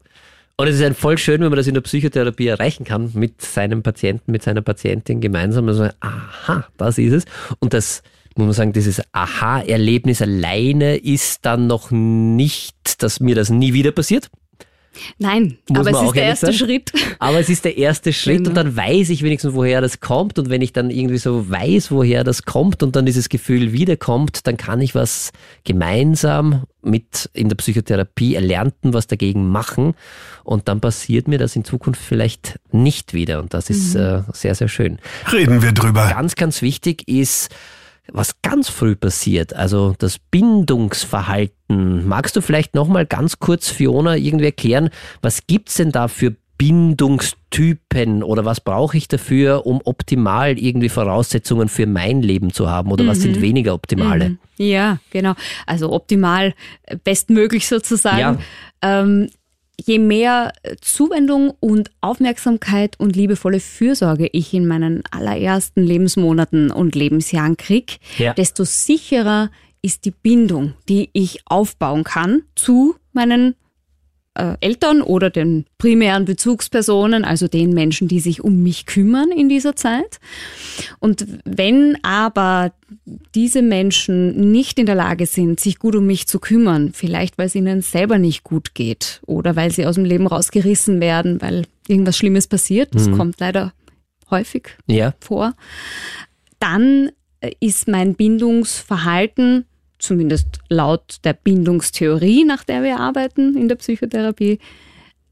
Und 0.58 0.68
es 0.68 0.76
ist 0.76 0.84
ein 0.84 0.96
voll 0.96 1.18
schön, 1.18 1.41
wenn 1.41 1.50
man 1.50 1.58
das 1.58 1.68
in 1.68 1.74
der 1.74 1.82
Psychotherapie 1.82 2.48
erreichen 2.48 2.86
kann, 2.86 3.12
mit 3.13 3.41
seinem 3.41 3.84
Patienten, 3.84 4.32
mit 4.32 4.44
seiner 4.44 4.62
Patientin 4.62 5.20
gemeinsam. 5.20 5.68
Also, 5.68 5.89
aha, 6.00 6.68
das 6.78 6.98
ist 6.98 7.13
es. 7.13 7.26
Und 7.60 7.74
das, 7.74 8.04
muss 8.36 8.45
man 8.45 8.54
sagen, 8.54 8.74
dieses 8.74 9.02
Aha-Erlebnis 9.13 10.21
alleine 10.21 10.98
ist 10.98 11.45
dann 11.45 11.67
noch 11.67 11.91
nicht, 11.91 13.02
dass 13.02 13.19
mir 13.19 13.36
das 13.36 13.50
nie 13.50 13.74
wieder 13.74 13.91
passiert. 13.91 14.30
Nein, 15.17 15.58
Muss 15.69 15.88
aber 15.88 15.91
es 15.91 16.08
ist 16.08 16.15
der 16.15 16.24
erste 16.24 16.45
sein. 16.48 16.56
Schritt. 16.56 16.91
Aber 17.19 17.39
es 17.39 17.50
ist 17.50 17.65
der 17.65 17.78
erste 17.78 18.13
Schritt 18.13 18.38
genau. 18.39 18.50
und 18.50 18.56
dann 18.56 18.76
weiß 18.76 19.10
ich 19.10 19.24
wenigstens, 19.24 19.54
woher 19.54 19.82
das 19.82 20.00
kommt. 20.00 20.39
Und 20.39 20.50
wenn 20.50 20.62
ich 20.62 20.74
dann 20.74 20.89
irgendwie 20.89 21.17
so 21.17 21.50
weiß, 21.50 21.91
woher 21.91 22.24
das 22.24 22.43
kommt 22.43 22.84
und 22.84 22.95
dann 22.95 23.06
dieses 23.06 23.30
Gefühl 23.30 23.71
wiederkommt, 23.71 24.48
dann 24.48 24.58
kann 24.58 24.82
ich 24.82 24.95
was 24.95 25.32
gemeinsam 25.63 26.63
mit 26.82 27.30
in 27.34 27.50
der 27.50 27.56
Psychotherapie 27.56 28.36
Erlernten 28.36 28.93
was 28.93 29.08
dagegen 29.08 29.50
machen. 29.50 29.95
Und 30.43 30.67
dann 30.67 30.82
passiert 30.82 31.28
mir 31.28 31.39
das 31.39 31.56
in 31.56 31.65
Zukunft 31.65 32.02
vielleicht 32.02 32.60
nicht 32.71 33.13
wieder. 33.13 33.39
Und 33.39 33.54
das 33.54 33.69
ist 33.69 33.95
mhm. 33.95 34.02
äh, 34.02 34.24
sehr, 34.34 34.56
sehr 34.56 34.67
schön. 34.67 35.00
Reden 35.32 35.62
wir 35.62 35.71
drüber. 35.71 36.10
Ganz, 36.10 36.36
ganz 36.36 36.62
wichtig 36.62 37.08
ist, 37.08 37.50
was 38.12 38.41
ganz 38.41 38.70
früh 38.70 38.96
passiert, 38.96 39.54
also 39.56 39.96
das 39.98 40.20
Bindungsverhalten. 40.20 42.08
Magst 42.08 42.36
du 42.36 42.41
vielleicht 42.41 42.76
nochmal 42.76 43.06
ganz 43.06 43.39
kurz, 43.39 43.70
Fiona, 43.70 44.15
irgendwie 44.15 44.46
erklären, 44.46 44.89
was 45.22 45.48
gibt's 45.48 45.76
denn 45.76 45.91
da 45.91 46.08
für 46.08 46.36
Bindungstypen 46.58 48.24
oder 48.24 48.46
was 48.46 48.62
brauche 48.62 48.98
ich 48.98 49.08
dafür, 49.08 49.65
um 49.65 49.82
optimal 49.84 50.58
irgendwie 50.58 50.89
Voraussetzungen 50.89 51.68
für 51.68 51.86
mein 51.86 52.22
Leben 52.22 52.54
zu 52.54 52.70
haben 52.70 52.91
oder 52.91 53.04
mhm. 53.04 53.08
was 53.10 53.22
sind 53.22 53.38
mhm. 53.38 53.41
weniger 53.41 53.74
optimale? 53.74 54.30
Mhm. 54.30 54.38
Ja, 54.58 55.00
genau. 55.10 55.34
Also 55.65 55.91
optimal, 55.91 56.54
bestmöglich 57.04 57.68
sozusagen. 57.68 58.20
Ja. 58.20 58.38
Ähm, 58.82 59.30
je 59.83 59.99
mehr 59.99 60.53
Zuwendung 60.81 61.53
und 61.59 61.91
Aufmerksamkeit 62.01 62.99
und 62.99 63.15
liebevolle 63.15 63.59
Fürsorge 63.59 64.29
ich 64.31 64.53
in 64.53 64.67
meinen 64.67 65.03
allerersten 65.11 65.83
Lebensmonaten 65.83 66.71
und 66.71 66.95
Lebensjahren 66.95 67.57
krieg, 67.57 67.99
ja. 68.17 68.33
desto 68.33 68.63
sicherer 68.63 69.51
ist 69.81 70.05
die 70.05 70.11
Bindung, 70.11 70.73
die 70.89 71.09
ich 71.13 71.41
aufbauen 71.45 72.03
kann 72.03 72.43
zu 72.55 72.95
meinen 73.13 73.55
äh, 74.36 74.58
Eltern 74.60 75.02
oder 75.02 75.30
den 75.30 75.65
primären 75.78 76.26
Bezugspersonen, 76.26 77.26
also 77.26 77.48
den 77.48 77.74
Menschen, 77.74 78.08
die 78.08 78.19
sich 78.19 78.43
um 78.43 78.62
mich 78.63 78.86
kümmern 78.86 79.32
in 79.32 79.50
dieser 79.50 79.76
Zeit. 79.76 80.19
Und 81.00 81.26
wenn 81.45 81.98
aber 82.04 82.74
diese 83.34 83.62
Menschen 83.62 84.52
nicht 84.52 84.78
in 84.78 84.86
der 84.86 84.95
Lage 84.95 85.26
sind, 85.26 85.60
sich 85.60 85.80
gut 85.80 85.95
um 85.95 86.06
mich 86.06 86.28
zu 86.28 86.39
kümmern, 86.39 86.91
vielleicht 86.93 87.38
weil 87.38 87.48
es 87.48 87.56
ihnen 87.56 87.82
selber 87.82 88.17
nicht 88.17 88.43
gut 88.43 88.76
geht 88.76 89.21
oder 89.26 89.56
weil 89.56 89.71
sie 89.71 89.86
aus 89.86 89.95
dem 89.95 90.06
Leben 90.06 90.28
rausgerissen 90.28 91.00
werden, 91.00 91.41
weil 91.41 91.65
irgendwas 91.88 92.17
Schlimmes 92.17 92.48
passiert, 92.48 92.93
das 92.93 93.08
mhm. 93.08 93.17
kommt 93.17 93.39
leider 93.39 93.74
häufig 94.30 94.69
ja. 94.88 95.13
vor, 95.19 95.54
dann 96.60 97.12
ist 97.60 97.88
mein 97.88 98.15
Bindungsverhalten 98.15 99.65
zumindest 99.99 100.60
laut 100.69 101.17
der 101.23 101.34
Bindungstheorie, 101.34 102.43
nach 102.43 102.63
der 102.63 102.84
wir 102.84 102.99
arbeiten 102.99 103.55
in 103.55 103.67
der 103.67 103.75
Psychotherapie, 103.75 104.60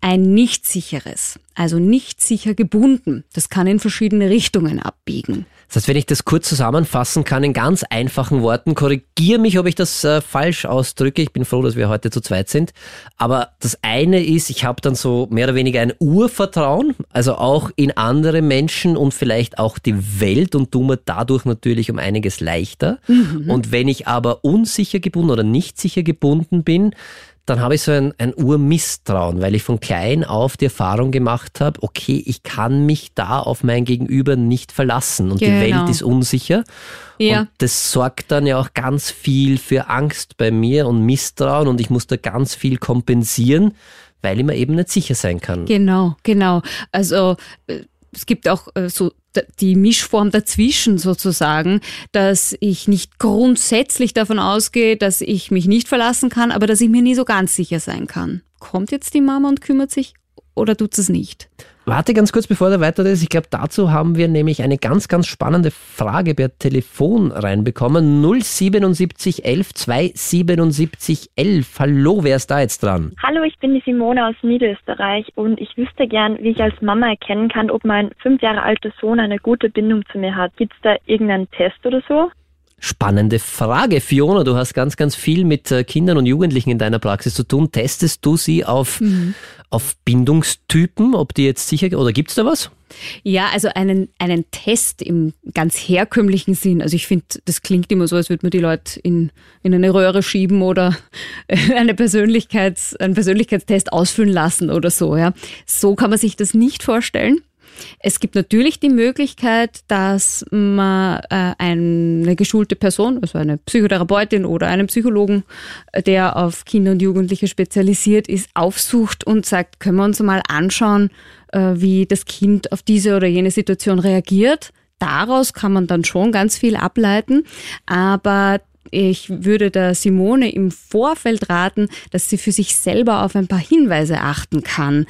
ein 0.02 0.34
nicht 0.34 0.66
sicheres, 0.66 1.40
also 1.56 1.80
nicht 1.80 2.22
sicher 2.22 2.54
gebunden. 2.54 3.24
Das 3.34 3.50
kann 3.50 3.68
in 3.68 3.80
verschiedene 3.80 4.30
Richtungen 4.30 4.80
abbiegen. 4.80 5.46
Das 5.68 5.78
heißt, 5.78 5.88
wenn 5.88 5.98
ich 5.98 6.06
das 6.06 6.26
kurz 6.26 6.50
zusammenfassen 6.50 7.24
kann 7.24 7.44
in 7.44 7.54
ganz 7.54 7.84
einfachen 7.84 8.42
Worten, 8.42 8.76
korrigiere 8.76 9.40
mich, 9.40 9.58
ob 9.60 9.66
ich 9.66 9.76
das 9.76 10.04
äh, 10.04 10.22
falsch 10.22 10.66
ausdrücke. 10.66 11.22
Ich 11.22 11.34
bin 11.34 11.46
froh, 11.46 11.62
dass 11.62 11.76
wir 11.76 11.90
heute 11.90 12.12
zu 12.12 12.22
zweit 12.22 12.50
sind. 12.50 12.74
Aber 13.18 13.50
das 13.60 13.78
eine 13.82 14.24
ist, 14.24 14.50
ich 14.50 14.66
habe 14.66 14.82
dann 14.82 14.96
so 14.96 15.28
mehr 15.32 15.46
oder 15.46 15.56
weniger 15.56 15.82
ein 15.82 15.94
Urvertrauen, 16.00 16.96
also 17.10 17.36
auch 17.36 17.72
in 17.76 17.96
andere 17.98 18.42
Menschen 18.42 18.98
und 18.98 19.14
vielleicht 19.14 19.60
auch 19.60 19.80
die 19.80 20.20
Welt 20.20 20.56
und 20.56 20.72
tue 20.72 20.86
mir 20.86 20.98
dadurch 20.98 21.46
natürlich 21.46 21.90
um 21.90 21.98
einiges 21.98 22.40
leichter. 22.40 23.00
Mhm. 23.08 23.50
Und 23.50 23.72
wenn 23.72 23.88
ich 23.88 24.08
aber 24.08 24.44
unsicher 24.44 25.00
gebunden 25.00 25.32
oder 25.32 25.44
nicht 25.44 25.80
sicher 25.80 26.04
gebunden 26.04 26.64
bin, 26.64 26.94
dann 27.46 27.60
habe 27.60 27.76
ich 27.76 27.82
so 27.82 27.92
ein, 27.92 28.14
ein 28.18 28.34
Urmisstrauen, 28.34 29.42
weil 29.42 29.54
ich 29.54 29.64
von 29.64 29.80
klein 29.80 30.24
auf 30.24 30.56
die 30.56 30.66
Erfahrung 30.66 31.12
gemacht 31.12 31.60
habe, 31.60 31.84
okay, 31.84 32.24
ich 32.26 32.44
kann 32.44 32.86
mich 32.86 33.14
da 33.14 33.40
auf 33.40 33.64
mein 33.64 33.84
Gegenüber 33.84 34.36
nicht 34.38 34.72
verlassen 34.72 35.32
und 35.32 35.40
genau. 35.40 35.52
die 35.52 35.72
Welt 35.74 35.90
ist 35.90 36.04
unsicher. 36.04 36.64
Ja. 37.20 37.42
Und 37.42 37.50
das 37.58 37.92
sorgt 37.92 38.32
dann 38.32 38.48
ja 38.48 38.60
auch 38.60 38.74
ganz 38.74 39.12
viel 39.12 39.58
für 39.58 39.90
Angst 39.90 40.38
bei 40.38 40.52
mir 40.52 40.88
und 40.88 41.06
Misstrauen 41.06 41.68
und 41.68 41.82
ich 41.82 41.90
muss 41.90 42.08
da 42.08 42.16
ganz 42.16 42.56
viel 42.56 42.78
kompensieren, 42.78 43.74
weil 44.22 44.40
ich 44.40 44.46
mir 44.46 44.56
eben 44.56 44.76
nicht 44.76 44.90
sicher 44.90 45.16
sein 45.16 45.42
kann. 45.42 45.66
Genau, 45.66 46.16
genau. 46.24 46.62
Also 46.94 47.36
äh, 47.68 47.82
es 48.14 48.26
gibt 48.26 48.48
auch 48.48 48.70
äh, 48.76 48.90
so 48.90 49.12
die 49.60 49.76
Mischform 49.76 50.32
dazwischen 50.32 50.98
sozusagen, 50.98 51.82
dass 52.12 52.56
ich 52.60 52.88
nicht 52.88 53.20
grundsätzlich 53.20 54.14
davon 54.14 54.40
ausgehe, 54.40 54.98
dass 54.98 55.22
ich 55.22 55.52
mich 55.52 55.68
nicht 55.68 55.88
verlassen 55.88 56.30
kann, 56.30 56.52
aber 56.52 56.68
dass 56.68 56.82
ich 56.82 56.90
mir 56.90 57.02
nie 57.02 57.16
so 57.16 57.26
ganz 57.26 57.56
sicher 57.56 57.80
sein 57.80 58.08
kann. 58.08 58.42
Kommt 58.60 58.92
jetzt 58.92 59.14
die 59.14 59.22
Mama 59.22 59.50
und 59.50 59.62
kümmert 59.62 59.92
sich 59.92 60.14
oder 60.56 60.78
tut 60.78 60.98
es 60.98 61.10
nicht? 61.10 61.50
Warte 61.86 62.14
ganz 62.14 62.32
kurz, 62.32 62.48
bevor 62.48 62.70
der 62.70 62.80
weiter 62.80 63.06
ist. 63.06 63.22
Ich 63.24 63.28
glaube, 63.28 63.48
dazu 63.50 63.92
haben 63.92 64.16
wir 64.16 64.30
nämlich 64.30 64.64
eine 64.64 64.78
ganz, 64.78 65.10
ganz 65.10 65.28
spannende 65.28 65.70
Frage 65.70 66.34
per 66.34 66.58
Telefon 66.58 67.34
reinbekommen. 67.34 68.24
077 68.24 69.44
11 69.44 69.74
277 69.74 71.32
11. 71.36 71.80
Hallo, 71.80 72.24
wer 72.24 72.38
ist 72.38 72.50
da 72.50 72.62
jetzt 72.62 72.84
dran? 72.84 73.12
Hallo, 73.22 73.44
ich 73.44 73.60
bin 73.60 73.74
die 73.74 73.84
Simone 73.86 74.26
aus 74.26 74.36
Niederösterreich 74.44 75.28
und 75.36 75.60
ich 75.60 75.76
wüsste 75.76 76.08
gern, 76.08 76.38
wie 76.40 76.52
ich 76.52 76.62
als 76.62 76.82
Mama 76.82 77.10
erkennen 77.10 77.50
kann, 77.50 77.70
ob 77.70 77.84
mein 77.84 78.12
fünf 78.22 78.42
Jahre 78.42 78.64
alter 78.64 78.94
Sohn 79.02 79.20
eine 79.20 79.40
gute 79.40 79.70
Bindung 79.70 80.04
zu 80.10 80.18
mir 80.20 80.38
hat. 80.38 80.56
Gibt 80.56 80.74
es 80.74 80.80
da 80.84 80.96
irgendeinen 81.06 81.52
Test 81.52 81.86
oder 81.86 82.02
so? 82.08 82.32
Spannende 82.86 83.40
Frage, 83.40 84.02
Fiona. 84.02 84.44
Du 84.44 84.58
hast 84.58 84.74
ganz, 84.74 84.98
ganz 84.98 85.16
viel 85.16 85.46
mit 85.46 85.72
äh, 85.72 85.86
Kindern 85.86 86.18
und 86.18 86.26
Jugendlichen 86.26 86.70
in 86.70 86.78
deiner 86.78 87.00
Praxis 87.00 87.34
zu 87.34 87.44
tun. 87.44 87.72
Testest 87.72 88.26
du 88.26 88.36
sie 88.36 88.66
auf, 88.66 89.00
mhm. 89.00 89.36
auf 89.70 89.96
Bindungstypen, 90.04 91.16
ob 91.16 91.34
die 91.34 91.46
jetzt 91.46 91.70
sicher, 91.70 91.98
oder 91.98 92.12
gibt 92.12 92.32
es 92.32 92.36
da 92.36 92.44
was? 92.44 92.72
Ja, 93.24 93.48
also 93.54 93.70
einen, 93.70 94.10
einen 94.20 94.44
Test 94.52 95.02
im 95.02 95.32
ganz 95.54 95.78
herkömmlichen 95.78 96.56
Sinn. 96.56 96.82
Also 96.82 96.98
ich 96.98 97.08
finde, 97.08 97.24
das 97.46 97.62
klingt 97.62 97.90
immer 97.90 98.06
so, 98.10 98.18
als 98.18 98.30
würde 98.30 98.46
man 98.46 98.52
die 98.52 98.60
Leute 98.60 99.00
in, 99.00 99.32
in 99.62 99.74
eine 99.74 99.94
Röhre 99.94 100.22
schieben 100.22 100.62
oder 100.62 100.94
eine 101.78 101.94
Persönlichkeits, 101.94 102.98
einen 102.98 103.14
Persönlichkeitstest 103.14 103.94
ausfüllen 103.94 104.34
lassen 104.34 104.70
oder 104.70 104.92
so. 104.92 105.16
Ja. 105.16 105.32
So 105.66 105.96
kann 105.96 106.10
man 106.10 106.20
sich 106.20 106.36
das 106.36 106.54
nicht 106.54 106.84
vorstellen. 106.84 107.40
Es 108.00 108.20
gibt 108.20 108.36
natürlich 108.36 108.80
die 108.80 108.90
Möglichkeit, 108.90 109.82
dass 109.88 110.46
man 110.52 111.22
äh, 111.30 111.54
eine 111.58 112.36
geschulte 112.36 112.76
Person, 112.76 113.20
also 113.22 113.38
eine 113.38 113.58
Psychotherapeutin 113.58 114.46
oder 114.46 114.68
einen 114.68 114.88
Psychologen, 114.88 115.44
der 116.06 116.38
auf 116.38 116.66
Kinder 116.66 116.92
und 116.92 117.02
Jugendliche 117.02 117.48
spezialisiert 117.48 118.28
ist, 118.28 118.50
aufsucht 118.54 119.26
und 119.26 119.46
sagt, 119.46 119.80
können 119.80 119.98
wir 119.98 120.06
uns 120.06 120.20
mal 120.20 120.42
anschauen, 120.48 121.10
äh, 121.52 121.74
wie 121.76 122.06
das 122.06 122.26
Kind 122.26 122.72
auf 122.72 122.82
diese 122.82 123.16
oder 123.16 123.28
jene 123.28 123.52
Situation 123.52 124.00
reagiert. 124.00 124.72
Daraus 125.00 125.54
kann 125.54 125.74
man 125.74 125.88
dann 125.88 126.04
schon 126.04 126.32
ganz 126.32 126.58
viel 126.58 126.76
ableiten, 126.76 127.44
aber 127.86 128.62
ich 128.92 129.30
würde 129.30 129.72
der 129.72 129.96
Simone 129.96 130.52
im 130.52 130.72
Vorfeld 130.72 131.50
raten, 131.50 131.90
dass 132.12 132.30
sie 132.30 132.38
für 132.38 132.52
sich 132.52 132.76
selber 132.76 133.24
auf 133.24 133.36
ein 133.36 133.48
paar 133.48 133.60
Hinweise 133.60 134.20
achten 134.22 134.62
kann 134.62 135.06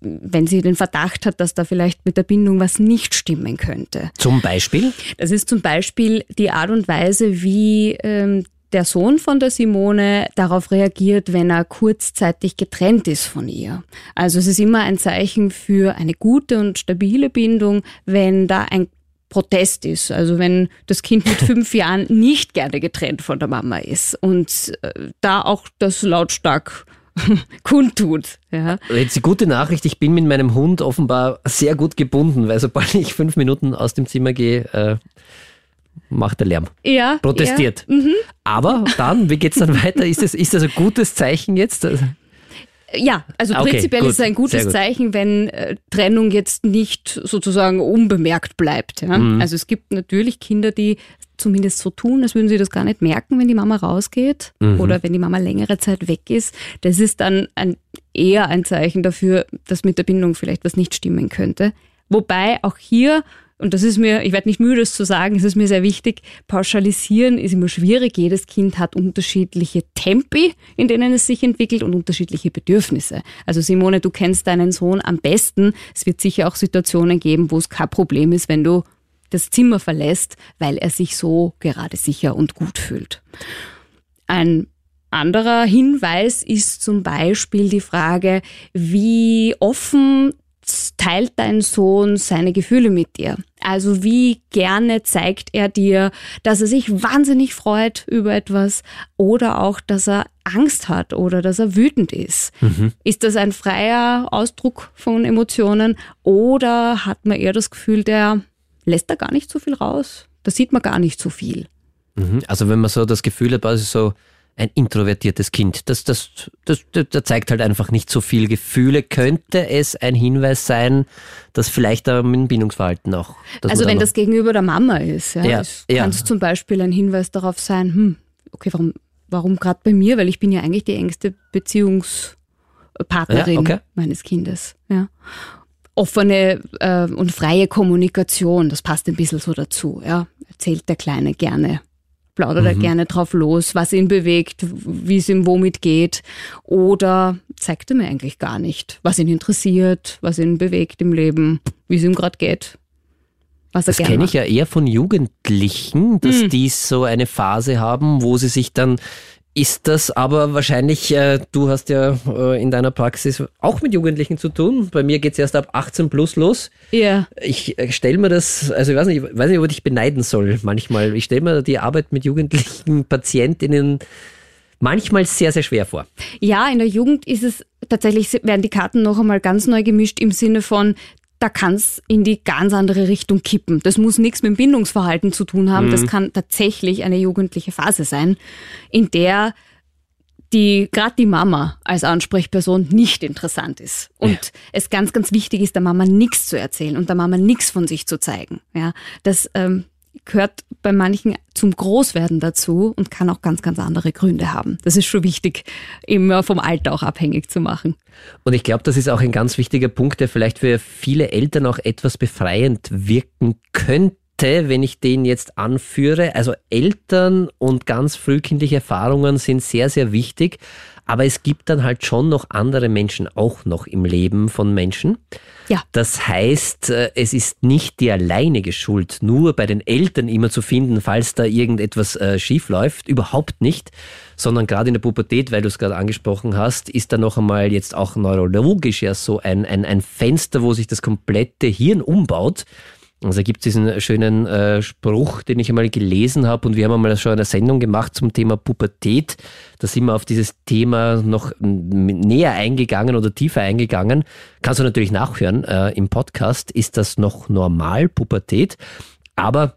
wenn 0.00 0.46
sie 0.46 0.62
den 0.62 0.76
Verdacht 0.76 1.26
hat, 1.26 1.40
dass 1.40 1.54
da 1.54 1.64
vielleicht 1.64 2.04
mit 2.04 2.16
der 2.16 2.22
Bindung 2.22 2.60
was 2.60 2.78
nicht 2.78 3.14
stimmen 3.14 3.56
könnte. 3.56 4.10
Zum 4.16 4.40
Beispiel? 4.40 4.92
Das 5.16 5.30
ist 5.30 5.48
zum 5.48 5.60
Beispiel 5.60 6.24
die 6.38 6.50
Art 6.50 6.70
und 6.70 6.86
Weise, 6.88 7.42
wie 7.42 7.92
ähm, 8.02 8.44
der 8.72 8.84
Sohn 8.84 9.18
von 9.18 9.40
der 9.40 9.50
Simone 9.50 10.28
darauf 10.34 10.70
reagiert, 10.70 11.32
wenn 11.32 11.50
er 11.50 11.64
kurzzeitig 11.64 12.56
getrennt 12.56 13.08
ist 13.08 13.26
von 13.26 13.48
ihr. 13.48 13.82
Also 14.14 14.38
es 14.38 14.46
ist 14.46 14.60
immer 14.60 14.80
ein 14.80 14.98
Zeichen 14.98 15.50
für 15.50 15.96
eine 15.96 16.14
gute 16.14 16.58
und 16.58 16.78
stabile 16.78 17.30
Bindung, 17.30 17.82
wenn 18.04 18.46
da 18.46 18.64
ein 18.64 18.88
Protest 19.30 19.84
ist. 19.84 20.10
Also 20.10 20.38
wenn 20.38 20.68
das 20.86 21.02
Kind 21.02 21.26
mit 21.26 21.36
fünf 21.38 21.74
Jahren 21.74 22.06
nicht 22.08 22.54
gerne 22.54 22.80
getrennt 22.80 23.22
von 23.22 23.38
der 23.38 23.48
Mama 23.48 23.78
ist 23.78 24.14
und 24.22 24.72
äh, 24.82 25.10
da 25.20 25.42
auch 25.42 25.68
das 25.78 26.02
lautstark 26.02 26.86
kundtut. 27.62 28.38
Ja. 28.50 28.78
Jetzt 28.94 29.16
die 29.16 29.20
gute 29.20 29.46
Nachricht, 29.46 29.84
ich 29.84 29.98
bin 29.98 30.14
mit 30.14 30.24
meinem 30.24 30.54
Hund 30.54 30.82
offenbar 30.82 31.40
sehr 31.44 31.74
gut 31.74 31.96
gebunden, 31.96 32.48
weil 32.48 32.60
sobald 32.60 32.94
ich 32.94 33.14
fünf 33.14 33.36
Minuten 33.36 33.74
aus 33.74 33.94
dem 33.94 34.06
Zimmer 34.06 34.32
gehe, 34.32 34.64
äh, 34.72 34.96
macht 36.10 36.40
er 36.40 36.46
Lärm. 36.46 36.66
Ja. 36.84 37.18
Protestiert. 37.22 37.84
Ja. 37.88 37.96
Mhm. 37.96 38.14
Aber 38.44 38.84
dann, 38.96 39.30
wie 39.30 39.36
geht 39.36 39.52
es 39.52 39.58
dann 39.58 39.82
weiter? 39.82 40.06
Ist 40.06 40.22
das, 40.22 40.34
ist 40.34 40.54
das 40.54 40.62
ein 40.62 40.72
gutes 40.74 41.14
Zeichen 41.14 41.56
jetzt? 41.56 41.86
Ja, 42.94 43.24
also 43.36 43.54
Okay, 43.54 43.70
prinzipiell 43.70 44.00
gut, 44.00 44.10
ist 44.10 44.18
es 44.18 44.24
ein 44.24 44.34
gutes. 44.34 44.70
Zeichen, 44.70 45.12
wenn 45.12 45.48
äh, 45.48 45.76
Trennung 45.90 46.30
jetzt 46.30 46.64
nicht 46.64 47.20
sozusagen 47.22 47.80
unbemerkt 47.80 48.56
bleibt. 48.56 49.02
Ja? 49.02 49.18
Mhm. 49.18 49.40
Also 49.40 49.56
es 49.56 49.66
gibt 49.66 49.92
natürlich 49.92 50.40
Kinder, 50.40 50.72
die 50.72 50.96
zumindest 51.38 51.78
so 51.78 51.90
tun, 51.90 52.22
als 52.22 52.34
würden 52.34 52.48
sie 52.48 52.58
das 52.58 52.70
gar 52.70 52.84
nicht 52.84 53.00
merken, 53.02 53.38
wenn 53.38 53.48
die 53.48 53.54
Mama 53.54 53.76
rausgeht 53.76 54.52
Mhm. 54.60 54.80
oder 54.80 55.02
wenn 55.02 55.12
die 55.12 55.18
Mama 55.18 55.38
längere 55.38 55.78
Zeit 55.78 56.08
weg 56.08 56.28
ist. 56.30 56.54
Das 56.82 56.98
ist 57.00 57.20
dann 57.20 57.48
ein, 57.54 57.76
eher 58.12 58.48
ein 58.48 58.64
Zeichen 58.64 59.02
dafür, 59.02 59.46
dass 59.66 59.84
mit 59.84 59.98
der 59.98 60.02
Bindung 60.04 60.34
vielleicht 60.34 60.64
was 60.64 60.76
nicht 60.76 60.94
stimmen 60.94 61.28
könnte. 61.28 61.72
Wobei 62.08 62.58
auch 62.62 62.78
hier, 62.78 63.22
und 63.58 63.74
das 63.74 63.82
ist 63.82 63.98
mir, 63.98 64.22
ich 64.22 64.32
werde 64.32 64.48
nicht 64.48 64.60
müde, 64.60 64.80
es 64.80 64.94
zu 64.94 65.04
sagen, 65.04 65.36
es 65.36 65.44
ist 65.44 65.56
mir 65.56 65.68
sehr 65.68 65.82
wichtig, 65.82 66.22
pauschalisieren 66.46 67.38
ist 67.38 67.52
immer 67.52 67.68
schwierig. 67.68 68.16
Jedes 68.16 68.46
Kind 68.46 68.78
hat 68.78 68.94
unterschiedliche 68.96 69.82
Tempi, 69.94 70.54
in 70.76 70.88
denen 70.88 71.12
es 71.12 71.26
sich 71.26 71.42
entwickelt 71.42 71.82
und 71.82 71.94
unterschiedliche 71.94 72.50
Bedürfnisse. 72.50 73.22
Also 73.46 73.60
Simone, 73.60 74.00
du 74.00 74.10
kennst 74.10 74.46
deinen 74.46 74.72
Sohn 74.72 75.00
am 75.02 75.18
besten. 75.18 75.72
Es 75.94 76.06
wird 76.06 76.20
sicher 76.20 76.48
auch 76.48 76.56
Situationen 76.56 77.20
geben, 77.20 77.50
wo 77.50 77.58
es 77.58 77.68
kein 77.68 77.88
Problem 77.88 78.32
ist, 78.32 78.48
wenn 78.48 78.64
du 78.64 78.82
das 79.30 79.50
Zimmer 79.50 79.78
verlässt, 79.78 80.36
weil 80.58 80.76
er 80.76 80.90
sich 80.90 81.16
so 81.16 81.54
gerade 81.60 81.96
sicher 81.96 82.36
und 82.36 82.54
gut 82.54 82.78
fühlt. 82.78 83.22
Ein 84.26 84.68
anderer 85.10 85.64
Hinweis 85.64 86.42
ist 86.42 86.82
zum 86.82 87.02
Beispiel 87.02 87.68
die 87.68 87.80
Frage, 87.80 88.42
wie 88.72 89.54
offen 89.58 90.34
teilt 90.98 91.32
dein 91.36 91.62
Sohn 91.62 92.16
seine 92.16 92.52
Gefühle 92.52 92.90
mit 92.90 93.16
dir? 93.16 93.36
Also 93.60 94.02
wie 94.02 94.42
gerne 94.50 95.02
zeigt 95.02 95.50
er 95.52 95.68
dir, 95.68 96.10
dass 96.42 96.60
er 96.60 96.66
sich 96.66 97.02
wahnsinnig 97.02 97.54
freut 97.54 98.04
über 98.06 98.34
etwas 98.34 98.82
oder 99.16 99.62
auch, 99.62 99.80
dass 99.80 100.08
er 100.08 100.26
Angst 100.44 100.88
hat 100.88 101.12
oder 101.12 101.42
dass 101.42 101.58
er 101.58 101.74
wütend 101.74 102.12
ist? 102.12 102.52
Ist 103.04 103.24
das 103.24 103.36
ein 103.36 103.52
freier 103.52 104.28
Ausdruck 104.30 104.90
von 104.94 105.24
Emotionen 105.24 105.96
oder 106.22 107.06
hat 107.06 107.24
man 107.24 107.38
eher 107.38 107.52
das 107.52 107.70
Gefühl, 107.70 108.04
der 108.04 108.42
lässt 108.88 109.10
da 109.10 109.14
gar 109.14 109.32
nicht 109.32 109.50
so 109.50 109.58
viel 109.58 109.74
raus? 109.74 110.26
Da 110.42 110.50
sieht 110.50 110.72
man 110.72 110.82
gar 110.82 110.98
nicht 110.98 111.20
so 111.20 111.30
viel. 111.30 111.66
Mhm. 112.14 112.42
Also 112.48 112.68
wenn 112.68 112.80
man 112.80 112.90
so 112.90 113.04
das 113.04 113.22
Gefühl 113.22 113.52
hat, 113.52 113.66
also 113.66 113.84
so 113.84 114.14
ein 114.56 114.70
introvertiertes 114.74 115.52
Kind, 115.52 115.88
das, 115.88 116.02
das, 116.02 116.30
das, 116.64 116.80
das, 116.90 117.06
das 117.10 117.22
zeigt 117.24 117.52
halt 117.52 117.60
einfach 117.60 117.92
nicht 117.92 118.10
so 118.10 118.20
viel 118.20 118.48
Gefühle. 118.48 119.04
Könnte 119.04 119.68
es 119.68 119.94
ein 119.94 120.16
Hinweis 120.16 120.66
sein, 120.66 121.06
dass 121.52 121.68
vielleicht 121.68 122.08
dem 122.08 122.48
Bindungsverhalten 122.48 123.14
auch. 123.14 123.36
Also 123.62 123.86
wenn 123.86 124.00
das 124.00 124.14
gegenüber 124.14 124.52
der 124.52 124.62
Mama 124.62 124.96
ist, 124.96 125.34
ja, 125.34 125.44
Ja, 125.44 125.62
ja. 125.88 126.02
kann 126.02 126.10
es 126.10 126.24
zum 126.24 126.40
Beispiel 126.40 126.80
ein 126.80 126.90
Hinweis 126.90 127.30
darauf 127.30 127.60
sein, 127.60 127.94
hm, 127.94 128.16
okay, 128.50 128.70
warum, 128.72 128.94
warum 129.28 129.56
gerade 129.56 129.78
bei 129.84 129.92
mir? 129.92 130.18
Weil 130.18 130.28
ich 130.28 130.40
bin 130.40 130.50
ja 130.50 130.60
eigentlich 130.60 130.84
die 130.84 130.96
engste 130.96 131.34
Beziehungspartnerin 131.52 133.54
Ja, 133.54 133.60
okay. 133.60 133.78
meines 133.94 134.24
Kindes. 134.24 134.74
Ja. 134.88 135.08
Offene 135.98 136.60
äh, 136.80 137.04
und 137.04 137.32
freie 137.32 137.66
Kommunikation, 137.66 138.68
das 138.68 138.82
passt 138.82 139.08
ein 139.08 139.16
bisschen 139.16 139.40
so 139.40 139.52
dazu. 139.52 140.00
Ja. 140.04 140.26
Erzählt 140.48 140.88
der 140.88 140.96
Kleine 140.96 141.34
gerne, 141.34 141.80
plaudert 142.34 142.66
er 142.66 142.74
gerne 142.74 143.04
drauf 143.04 143.32
los, 143.32 143.74
was 143.74 143.92
ihn 143.92 144.08
bewegt, 144.08 144.64
wie 144.64 145.16
es 145.16 145.28
ihm 145.28 145.44
womit 145.46 145.82
geht. 145.82 146.22
Oder 146.62 147.38
zeigt 147.56 147.90
er 147.90 147.96
mir 147.96 148.06
eigentlich 148.06 148.38
gar 148.38 148.58
nicht, 148.58 149.00
was 149.02 149.18
ihn 149.18 149.28
interessiert, 149.28 150.18
was 150.20 150.38
ihn 150.38 150.56
bewegt 150.58 151.02
im 151.02 151.12
Leben, 151.12 151.60
wie 151.88 151.96
es 151.96 152.04
ihm 152.04 152.14
gerade 152.14 152.38
geht. 152.38 152.78
Das 153.72 153.96
kenne 153.98 154.24
ich 154.24 154.32
ja 154.32 154.44
eher 154.44 154.66
von 154.66 154.86
Jugendlichen, 154.86 156.20
dass 156.20 156.42
Hm. 156.42 156.48
die 156.48 156.68
so 156.68 157.04
eine 157.04 157.26
Phase 157.26 157.78
haben, 157.78 158.22
wo 158.22 158.38
sie 158.38 158.48
sich 158.48 158.72
dann 158.72 158.98
ist 159.58 159.88
das 159.88 160.12
aber 160.12 160.54
wahrscheinlich, 160.54 161.12
äh, 161.12 161.40
du 161.50 161.68
hast 161.68 161.88
ja 161.88 162.16
äh, 162.28 162.62
in 162.62 162.70
deiner 162.70 162.92
Praxis 162.92 163.42
auch 163.58 163.82
mit 163.82 163.92
Jugendlichen 163.92 164.38
zu 164.38 164.50
tun. 164.50 164.88
Bei 164.92 165.02
mir 165.02 165.18
geht 165.18 165.32
es 165.32 165.38
erst 165.40 165.56
ab 165.56 165.70
18 165.72 166.08
plus 166.08 166.36
los. 166.36 166.70
Ja, 166.92 167.26
Ich 167.42 167.76
äh, 167.76 167.90
stelle 167.90 168.18
mir 168.18 168.28
das, 168.28 168.70
also 168.70 168.92
ich 168.92 168.98
weiß 168.98 169.08
nicht, 169.08 169.24
ich 169.24 169.36
weiß 169.36 169.50
nicht, 169.50 169.58
ob 169.58 169.70
ich 169.70 169.82
beneiden 169.82 170.22
soll 170.22 170.60
manchmal. 170.62 171.16
Ich 171.16 171.24
stelle 171.24 171.40
mir 171.40 171.62
die 171.62 171.78
Arbeit 171.80 172.12
mit 172.12 172.24
jugendlichen 172.24 173.04
Patientinnen 173.08 173.98
manchmal 174.78 175.24
sehr, 175.24 175.50
sehr 175.50 175.64
schwer 175.64 175.86
vor. 175.86 176.06
ja, 176.38 176.68
in 176.70 176.78
der 176.78 176.86
Jugend 176.86 177.26
ist 177.26 177.42
es 177.42 177.66
tatsächlich, 177.88 178.32
werden 178.44 178.62
die 178.62 178.68
Karten 178.68 179.02
noch 179.02 179.18
einmal 179.18 179.40
ganz 179.40 179.66
neu 179.66 179.82
gemischt 179.82 180.20
im 180.20 180.30
Sinne 180.30 180.62
von, 180.62 180.94
da 181.38 181.48
kann 181.48 181.74
es 181.74 182.02
in 182.08 182.24
die 182.24 182.42
ganz 182.42 182.72
andere 182.72 183.08
Richtung 183.08 183.42
kippen. 183.42 183.80
Das 183.80 183.96
muss 183.96 184.18
nichts 184.18 184.42
mit 184.42 184.50
dem 184.50 184.56
Bindungsverhalten 184.56 185.32
zu 185.32 185.44
tun 185.44 185.70
haben. 185.70 185.90
Das 185.90 186.06
kann 186.06 186.32
tatsächlich 186.32 187.04
eine 187.04 187.16
jugendliche 187.16 187.70
Phase 187.70 188.04
sein, 188.04 188.36
in 188.90 189.10
der 189.10 189.54
die 190.52 190.88
gerade 190.90 191.14
die 191.18 191.26
Mama 191.26 191.78
als 191.84 192.04
Ansprechperson 192.04 192.88
nicht 192.90 193.22
interessant 193.22 193.80
ist 193.80 194.08
und 194.16 194.52
es 194.72 194.88
ganz 194.88 195.12
ganz 195.12 195.30
wichtig 195.30 195.60
ist 195.60 195.74
der 195.74 195.82
Mama 195.82 196.06
nichts 196.06 196.46
zu 196.46 196.58
erzählen 196.58 196.96
und 196.96 197.10
der 197.10 197.16
Mama 197.16 197.36
nichts 197.36 197.70
von 197.70 197.86
sich 197.86 198.06
zu 198.06 198.18
zeigen 198.18 198.62
ja 198.72 198.94
das 199.24 199.50
ähm, 199.52 199.84
gehört 200.28 200.64
bei 200.82 200.92
manchen 200.92 201.34
zum 201.54 201.72
Großwerden 201.72 202.38
dazu 202.38 202.94
und 202.96 203.10
kann 203.10 203.28
auch 203.28 203.42
ganz 203.42 203.62
ganz 203.62 203.80
andere 203.80 204.12
Gründe 204.12 204.52
haben. 204.52 204.78
Das 204.84 204.96
ist 204.96 205.06
schon 205.06 205.24
wichtig 205.24 205.64
immer 206.06 206.44
vom 206.44 206.60
Alter 206.60 206.92
auch 206.92 207.02
abhängig 207.02 207.50
zu 207.50 207.60
machen. 207.60 207.96
Und 208.44 208.52
ich 208.52 208.62
glaube, 208.62 208.84
das 208.84 208.96
ist 208.96 209.08
auch 209.08 209.20
ein 209.20 209.32
ganz 209.32 209.58
wichtiger 209.58 209.88
Punkt, 209.88 210.20
der 210.20 210.28
vielleicht 210.28 210.60
für 210.60 210.78
viele 210.78 211.32
Eltern 211.32 211.66
auch 211.66 211.78
etwas 211.78 212.16
befreiend 212.16 212.88
wirken 212.90 213.56
könnte, 213.72 214.68
wenn 214.68 214.84
ich 214.84 215.00
den 215.00 215.24
jetzt 215.24 215.58
anführe. 215.58 216.36
Also 216.36 216.52
Eltern 216.70 217.48
und 217.58 217.86
ganz 217.86 218.14
frühkindliche 218.14 218.76
Erfahrungen 218.76 219.38
sind 219.38 219.62
sehr, 219.62 219.90
sehr 219.90 220.12
wichtig, 220.12 220.58
aber 221.08 221.24
es 221.24 221.42
gibt 221.42 221.70
dann 221.70 221.82
halt 221.82 222.04
schon 222.04 222.28
noch 222.28 222.46
andere 222.50 222.88
Menschen 222.88 223.28
auch 223.34 223.64
noch 223.64 223.86
im 223.86 224.04
Leben 224.04 224.48
von 224.48 224.74
Menschen. 224.74 225.16
Ja. 225.68 225.82
Das 225.92 226.28
heißt, 226.28 226.90
äh, 226.90 227.10
es 227.14 227.32
ist 227.32 227.62
nicht 227.62 228.00
die 228.00 228.10
alleinige 228.10 228.72
Schuld, 228.72 229.18
nur 229.22 229.54
bei 229.54 229.66
den 229.66 229.86
Eltern 229.86 230.28
immer 230.28 230.50
zu 230.50 230.60
finden, 230.60 231.00
falls 231.00 231.34
da 231.34 231.44
irgendetwas 231.44 232.14
äh, 232.16 232.38
schief 232.38 232.68
läuft. 232.68 233.08
Überhaupt 233.08 233.60
nicht. 233.60 233.90
Sondern 234.36 234.66
gerade 234.66 234.88
in 234.88 234.94
der 234.94 235.00
Pubertät, 235.00 235.50
weil 235.50 235.62
du 235.62 235.68
es 235.68 235.78
gerade 235.78 235.96
angesprochen 235.96 236.56
hast, 236.56 236.90
ist 236.90 237.12
da 237.12 237.18
noch 237.18 237.38
einmal 237.38 237.72
jetzt 237.72 237.94
auch 237.94 238.14
neurologisch 238.14 239.02
ja 239.02 239.14
so 239.14 239.40
ein, 239.40 239.64
ein, 239.64 239.84
ein 239.84 240.02
Fenster, 240.02 240.62
wo 240.62 240.74
sich 240.74 240.86
das 240.86 241.02
komplette 241.02 241.66
Hirn 241.66 242.02
umbaut. 242.02 242.64
Also 243.22 243.42
gibt 243.42 243.58
es 243.58 243.64
diesen 243.64 244.00
schönen 244.00 244.46
äh, 244.46 244.80
Spruch, 244.80 245.42
den 245.42 245.58
ich 245.58 245.68
einmal 245.68 245.90
gelesen 245.90 246.46
habe 246.46 246.68
und 246.68 246.76
wir 246.76 246.84
haben 246.84 246.92
einmal 246.92 247.16
schon 247.16 247.32
eine 247.32 247.44
Sendung 247.44 247.80
gemacht 247.80 248.14
zum 248.14 248.32
Thema 248.32 248.56
Pubertät. 248.56 249.36
Da 249.80 249.88
sind 249.88 250.04
wir 250.04 250.14
auf 250.14 250.24
dieses 250.24 250.54
Thema 250.66 251.20
noch 251.20 251.52
näher 251.58 252.52
eingegangen 252.52 253.16
oder 253.16 253.34
tiefer 253.34 253.62
eingegangen. 253.62 254.22
Kannst 254.62 254.78
du 254.78 254.84
natürlich 254.84 255.10
nachhören 255.10 255.64
äh, 255.64 255.90
im 255.90 256.08
Podcast. 256.08 256.70
Ist 256.70 256.96
das 256.96 257.18
noch 257.18 257.48
normal, 257.48 258.08
Pubertät? 258.08 258.76
Aber 259.34 259.74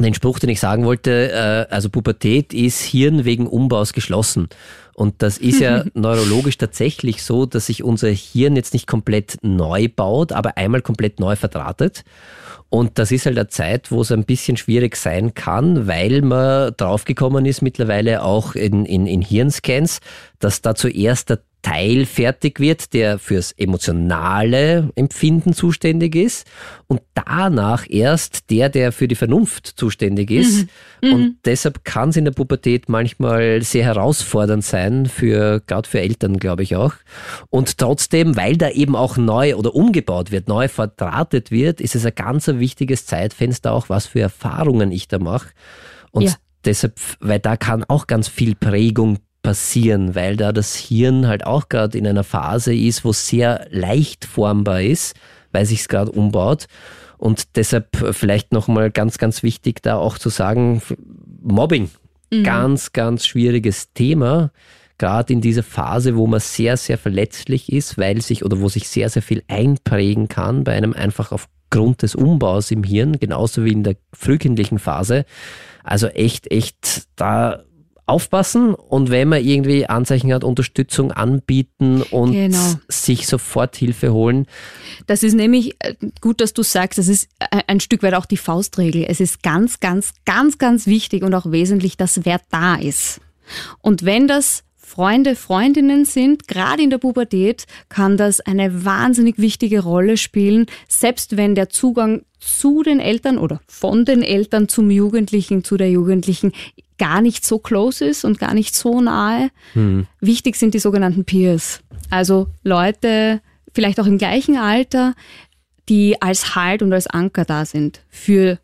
den 0.00 0.14
Spruch, 0.14 0.40
den 0.40 0.50
ich 0.50 0.58
sagen 0.58 0.84
wollte, 0.84 1.30
äh, 1.30 1.72
also 1.72 1.88
Pubertät 1.88 2.52
ist 2.52 2.80
Hirn 2.80 3.24
wegen 3.24 3.46
Umbaus 3.46 3.92
geschlossen. 3.92 4.48
Und 4.94 5.22
das 5.22 5.38
ist 5.38 5.60
ja 5.60 5.84
neurologisch 5.94 6.58
tatsächlich 6.58 7.22
so, 7.22 7.46
dass 7.46 7.66
sich 7.66 7.82
unser 7.82 8.08
Hirn 8.08 8.56
jetzt 8.56 8.74
nicht 8.74 8.86
komplett 8.86 9.38
neu 9.42 9.88
baut, 9.88 10.32
aber 10.32 10.56
einmal 10.56 10.82
komplett 10.82 11.20
neu 11.20 11.36
verdrahtet. 11.36 12.04
Und 12.68 12.98
das 12.98 13.12
ist 13.12 13.26
halt 13.26 13.38
eine 13.38 13.48
Zeit, 13.48 13.90
wo 13.90 14.00
es 14.00 14.10
ein 14.12 14.24
bisschen 14.24 14.56
schwierig 14.56 14.96
sein 14.96 15.34
kann, 15.34 15.86
weil 15.86 16.22
man 16.22 16.72
draufgekommen 16.78 17.44
ist 17.44 17.60
mittlerweile 17.60 18.22
auch 18.22 18.54
in, 18.54 18.86
in, 18.86 19.06
in 19.06 19.20
Hirnscans, 19.20 20.00
dass 20.38 20.62
da 20.62 20.74
zuerst 20.74 21.28
der 21.28 21.40
Teil 21.62 22.06
fertig 22.06 22.58
wird, 22.58 22.92
der 22.92 23.18
fürs 23.18 23.52
emotionale 23.52 24.90
Empfinden 24.96 25.52
zuständig 25.52 26.16
ist 26.16 26.46
und 26.88 27.00
danach 27.14 27.86
erst 27.88 28.50
der, 28.50 28.68
der 28.68 28.90
für 28.90 29.06
die 29.06 29.14
Vernunft 29.14 29.66
zuständig 29.66 30.30
ist. 30.30 30.66
Und 31.02 31.36
deshalb 31.44 31.84
kann 31.84 32.08
es 32.08 32.16
in 32.16 32.24
der 32.24 32.32
Pubertät 32.32 32.88
manchmal 32.88 33.62
sehr 33.62 33.84
herausfordernd 33.84 34.64
sein, 34.64 34.91
für 35.06 35.60
gerade 35.66 35.88
für 35.88 36.00
Eltern, 36.00 36.38
glaube 36.38 36.62
ich 36.62 36.76
auch. 36.76 36.94
Und 37.50 37.78
trotzdem, 37.78 38.36
weil 38.36 38.56
da 38.56 38.68
eben 38.70 38.96
auch 38.96 39.16
neu 39.16 39.56
oder 39.56 39.74
umgebaut 39.74 40.30
wird, 40.30 40.48
neu 40.48 40.68
verdrahtet 40.68 41.50
wird, 41.50 41.80
ist 41.80 41.94
es 41.94 42.04
ein 42.06 42.14
ganz 42.14 42.46
wichtiges 42.48 43.06
Zeitfenster 43.06 43.72
auch, 43.72 43.88
was 43.88 44.06
für 44.06 44.20
Erfahrungen 44.20 44.92
ich 44.92 45.08
da 45.08 45.18
mache. 45.18 45.48
Und 46.10 46.24
Ja. 46.24 46.34
deshalb, 46.64 46.98
weil 47.20 47.38
da 47.40 47.56
kann 47.56 47.84
auch 47.84 48.06
ganz 48.06 48.28
viel 48.28 48.54
Prägung 48.54 49.18
passieren, 49.42 50.14
weil 50.14 50.36
da 50.36 50.52
das 50.52 50.76
Hirn 50.76 51.26
halt 51.26 51.44
auch 51.44 51.68
gerade 51.68 51.98
in 51.98 52.06
einer 52.06 52.24
Phase 52.24 52.74
ist, 52.74 53.04
wo 53.04 53.10
es 53.10 53.26
sehr 53.28 53.66
leicht 53.70 54.24
formbar 54.24 54.82
ist, 54.82 55.16
weil 55.50 55.66
sich 55.66 55.80
es 55.80 55.88
gerade 55.88 56.12
umbaut. 56.12 56.66
Und 57.18 57.56
deshalb 57.56 57.88
vielleicht 58.12 58.52
nochmal 58.52 58.90
ganz, 58.90 59.18
ganz 59.18 59.42
wichtig, 59.42 59.82
da 59.82 59.96
auch 59.96 60.18
zu 60.18 60.28
sagen, 60.28 60.82
Mobbing, 61.42 61.90
ganz, 62.44 62.92
ganz 62.92 63.26
schwieriges 63.26 63.92
Thema, 63.92 64.52
gerade 65.02 65.32
in 65.32 65.40
dieser 65.40 65.64
Phase, 65.64 66.16
wo 66.16 66.28
man 66.28 66.38
sehr, 66.38 66.76
sehr 66.76 66.96
verletzlich 66.96 67.72
ist, 67.72 67.98
weil 67.98 68.22
sich 68.22 68.44
oder 68.44 68.60
wo 68.60 68.68
sich 68.68 68.88
sehr, 68.88 69.08
sehr 69.08 69.20
viel 69.22 69.42
einprägen 69.48 70.28
kann 70.28 70.62
bei 70.62 70.74
einem 70.74 70.92
einfach 70.92 71.32
aufgrund 71.32 72.02
des 72.02 72.14
Umbaus 72.14 72.70
im 72.70 72.84
Hirn, 72.84 73.18
genauso 73.18 73.64
wie 73.64 73.72
in 73.72 73.82
der 73.82 73.96
frühkindlichen 74.12 74.78
Phase. 74.78 75.24
Also 75.82 76.06
echt, 76.06 76.52
echt 76.52 77.08
da 77.16 77.64
aufpassen 78.06 78.74
und 78.74 79.10
wenn 79.10 79.28
man 79.28 79.44
irgendwie 79.44 79.86
Anzeichen 79.86 80.32
hat, 80.32 80.44
Unterstützung 80.44 81.10
anbieten 81.10 82.02
und 82.02 82.32
Genau. 82.32 82.74
sich 82.86 83.26
sofort 83.26 83.74
Hilfe 83.74 84.12
holen. 84.12 84.46
Das 85.08 85.24
ist 85.24 85.34
nämlich 85.34 85.74
äh, 85.80 85.94
gut, 86.20 86.40
dass 86.40 86.52
du 86.52 86.62
sagst, 86.62 86.98
das 87.00 87.08
ist 87.08 87.28
äh, 87.40 87.60
ein 87.66 87.80
Stück 87.80 88.04
weit 88.04 88.14
auch 88.14 88.26
die 88.26 88.36
Faustregel. 88.36 89.04
Es 89.08 89.18
ist 89.18 89.42
ganz, 89.42 89.80
ganz, 89.80 90.12
ganz, 90.24 90.58
ganz 90.58 90.86
wichtig 90.86 91.24
und 91.24 91.34
auch 91.34 91.50
wesentlich, 91.50 91.96
dass 91.96 92.24
wer 92.24 92.40
da 92.50 92.76
ist. 92.76 93.20
Und 93.80 94.04
wenn 94.04 94.28
das 94.28 94.62
Freunde, 94.92 95.36
Freundinnen 95.36 96.04
sind, 96.04 96.48
gerade 96.48 96.82
in 96.82 96.90
der 96.90 96.98
Pubertät, 96.98 97.64
kann 97.88 98.18
das 98.18 98.40
eine 98.40 98.84
wahnsinnig 98.84 99.38
wichtige 99.38 99.82
Rolle 99.82 100.18
spielen, 100.18 100.66
selbst 100.86 101.38
wenn 101.38 101.54
der 101.54 101.70
Zugang 101.70 102.26
zu 102.38 102.82
den 102.82 103.00
Eltern 103.00 103.38
oder 103.38 103.62
von 103.66 104.04
den 104.04 104.22
Eltern 104.22 104.68
zum 104.68 104.90
Jugendlichen, 104.90 105.64
zu 105.64 105.78
der 105.78 105.90
Jugendlichen 105.90 106.52
gar 106.98 107.22
nicht 107.22 107.46
so 107.46 107.58
close 107.58 108.04
ist 108.04 108.26
und 108.26 108.38
gar 108.38 108.52
nicht 108.52 108.74
so 108.74 109.00
nahe. 109.00 109.48
Wichtig 110.20 110.56
sind 110.56 110.74
die 110.74 110.78
sogenannten 110.78 111.24
Peers. 111.24 111.80
Also 112.10 112.48
Leute, 112.62 113.40
vielleicht 113.72 113.98
auch 113.98 114.06
im 114.06 114.18
gleichen 114.18 114.58
Alter, 114.58 115.14
die 115.88 116.20
als 116.20 116.54
Halt 116.54 116.82
und 116.82 116.92
als 116.92 117.06
Anker 117.06 117.46
da 117.46 117.64
sind 117.64 118.02
für 118.10 118.58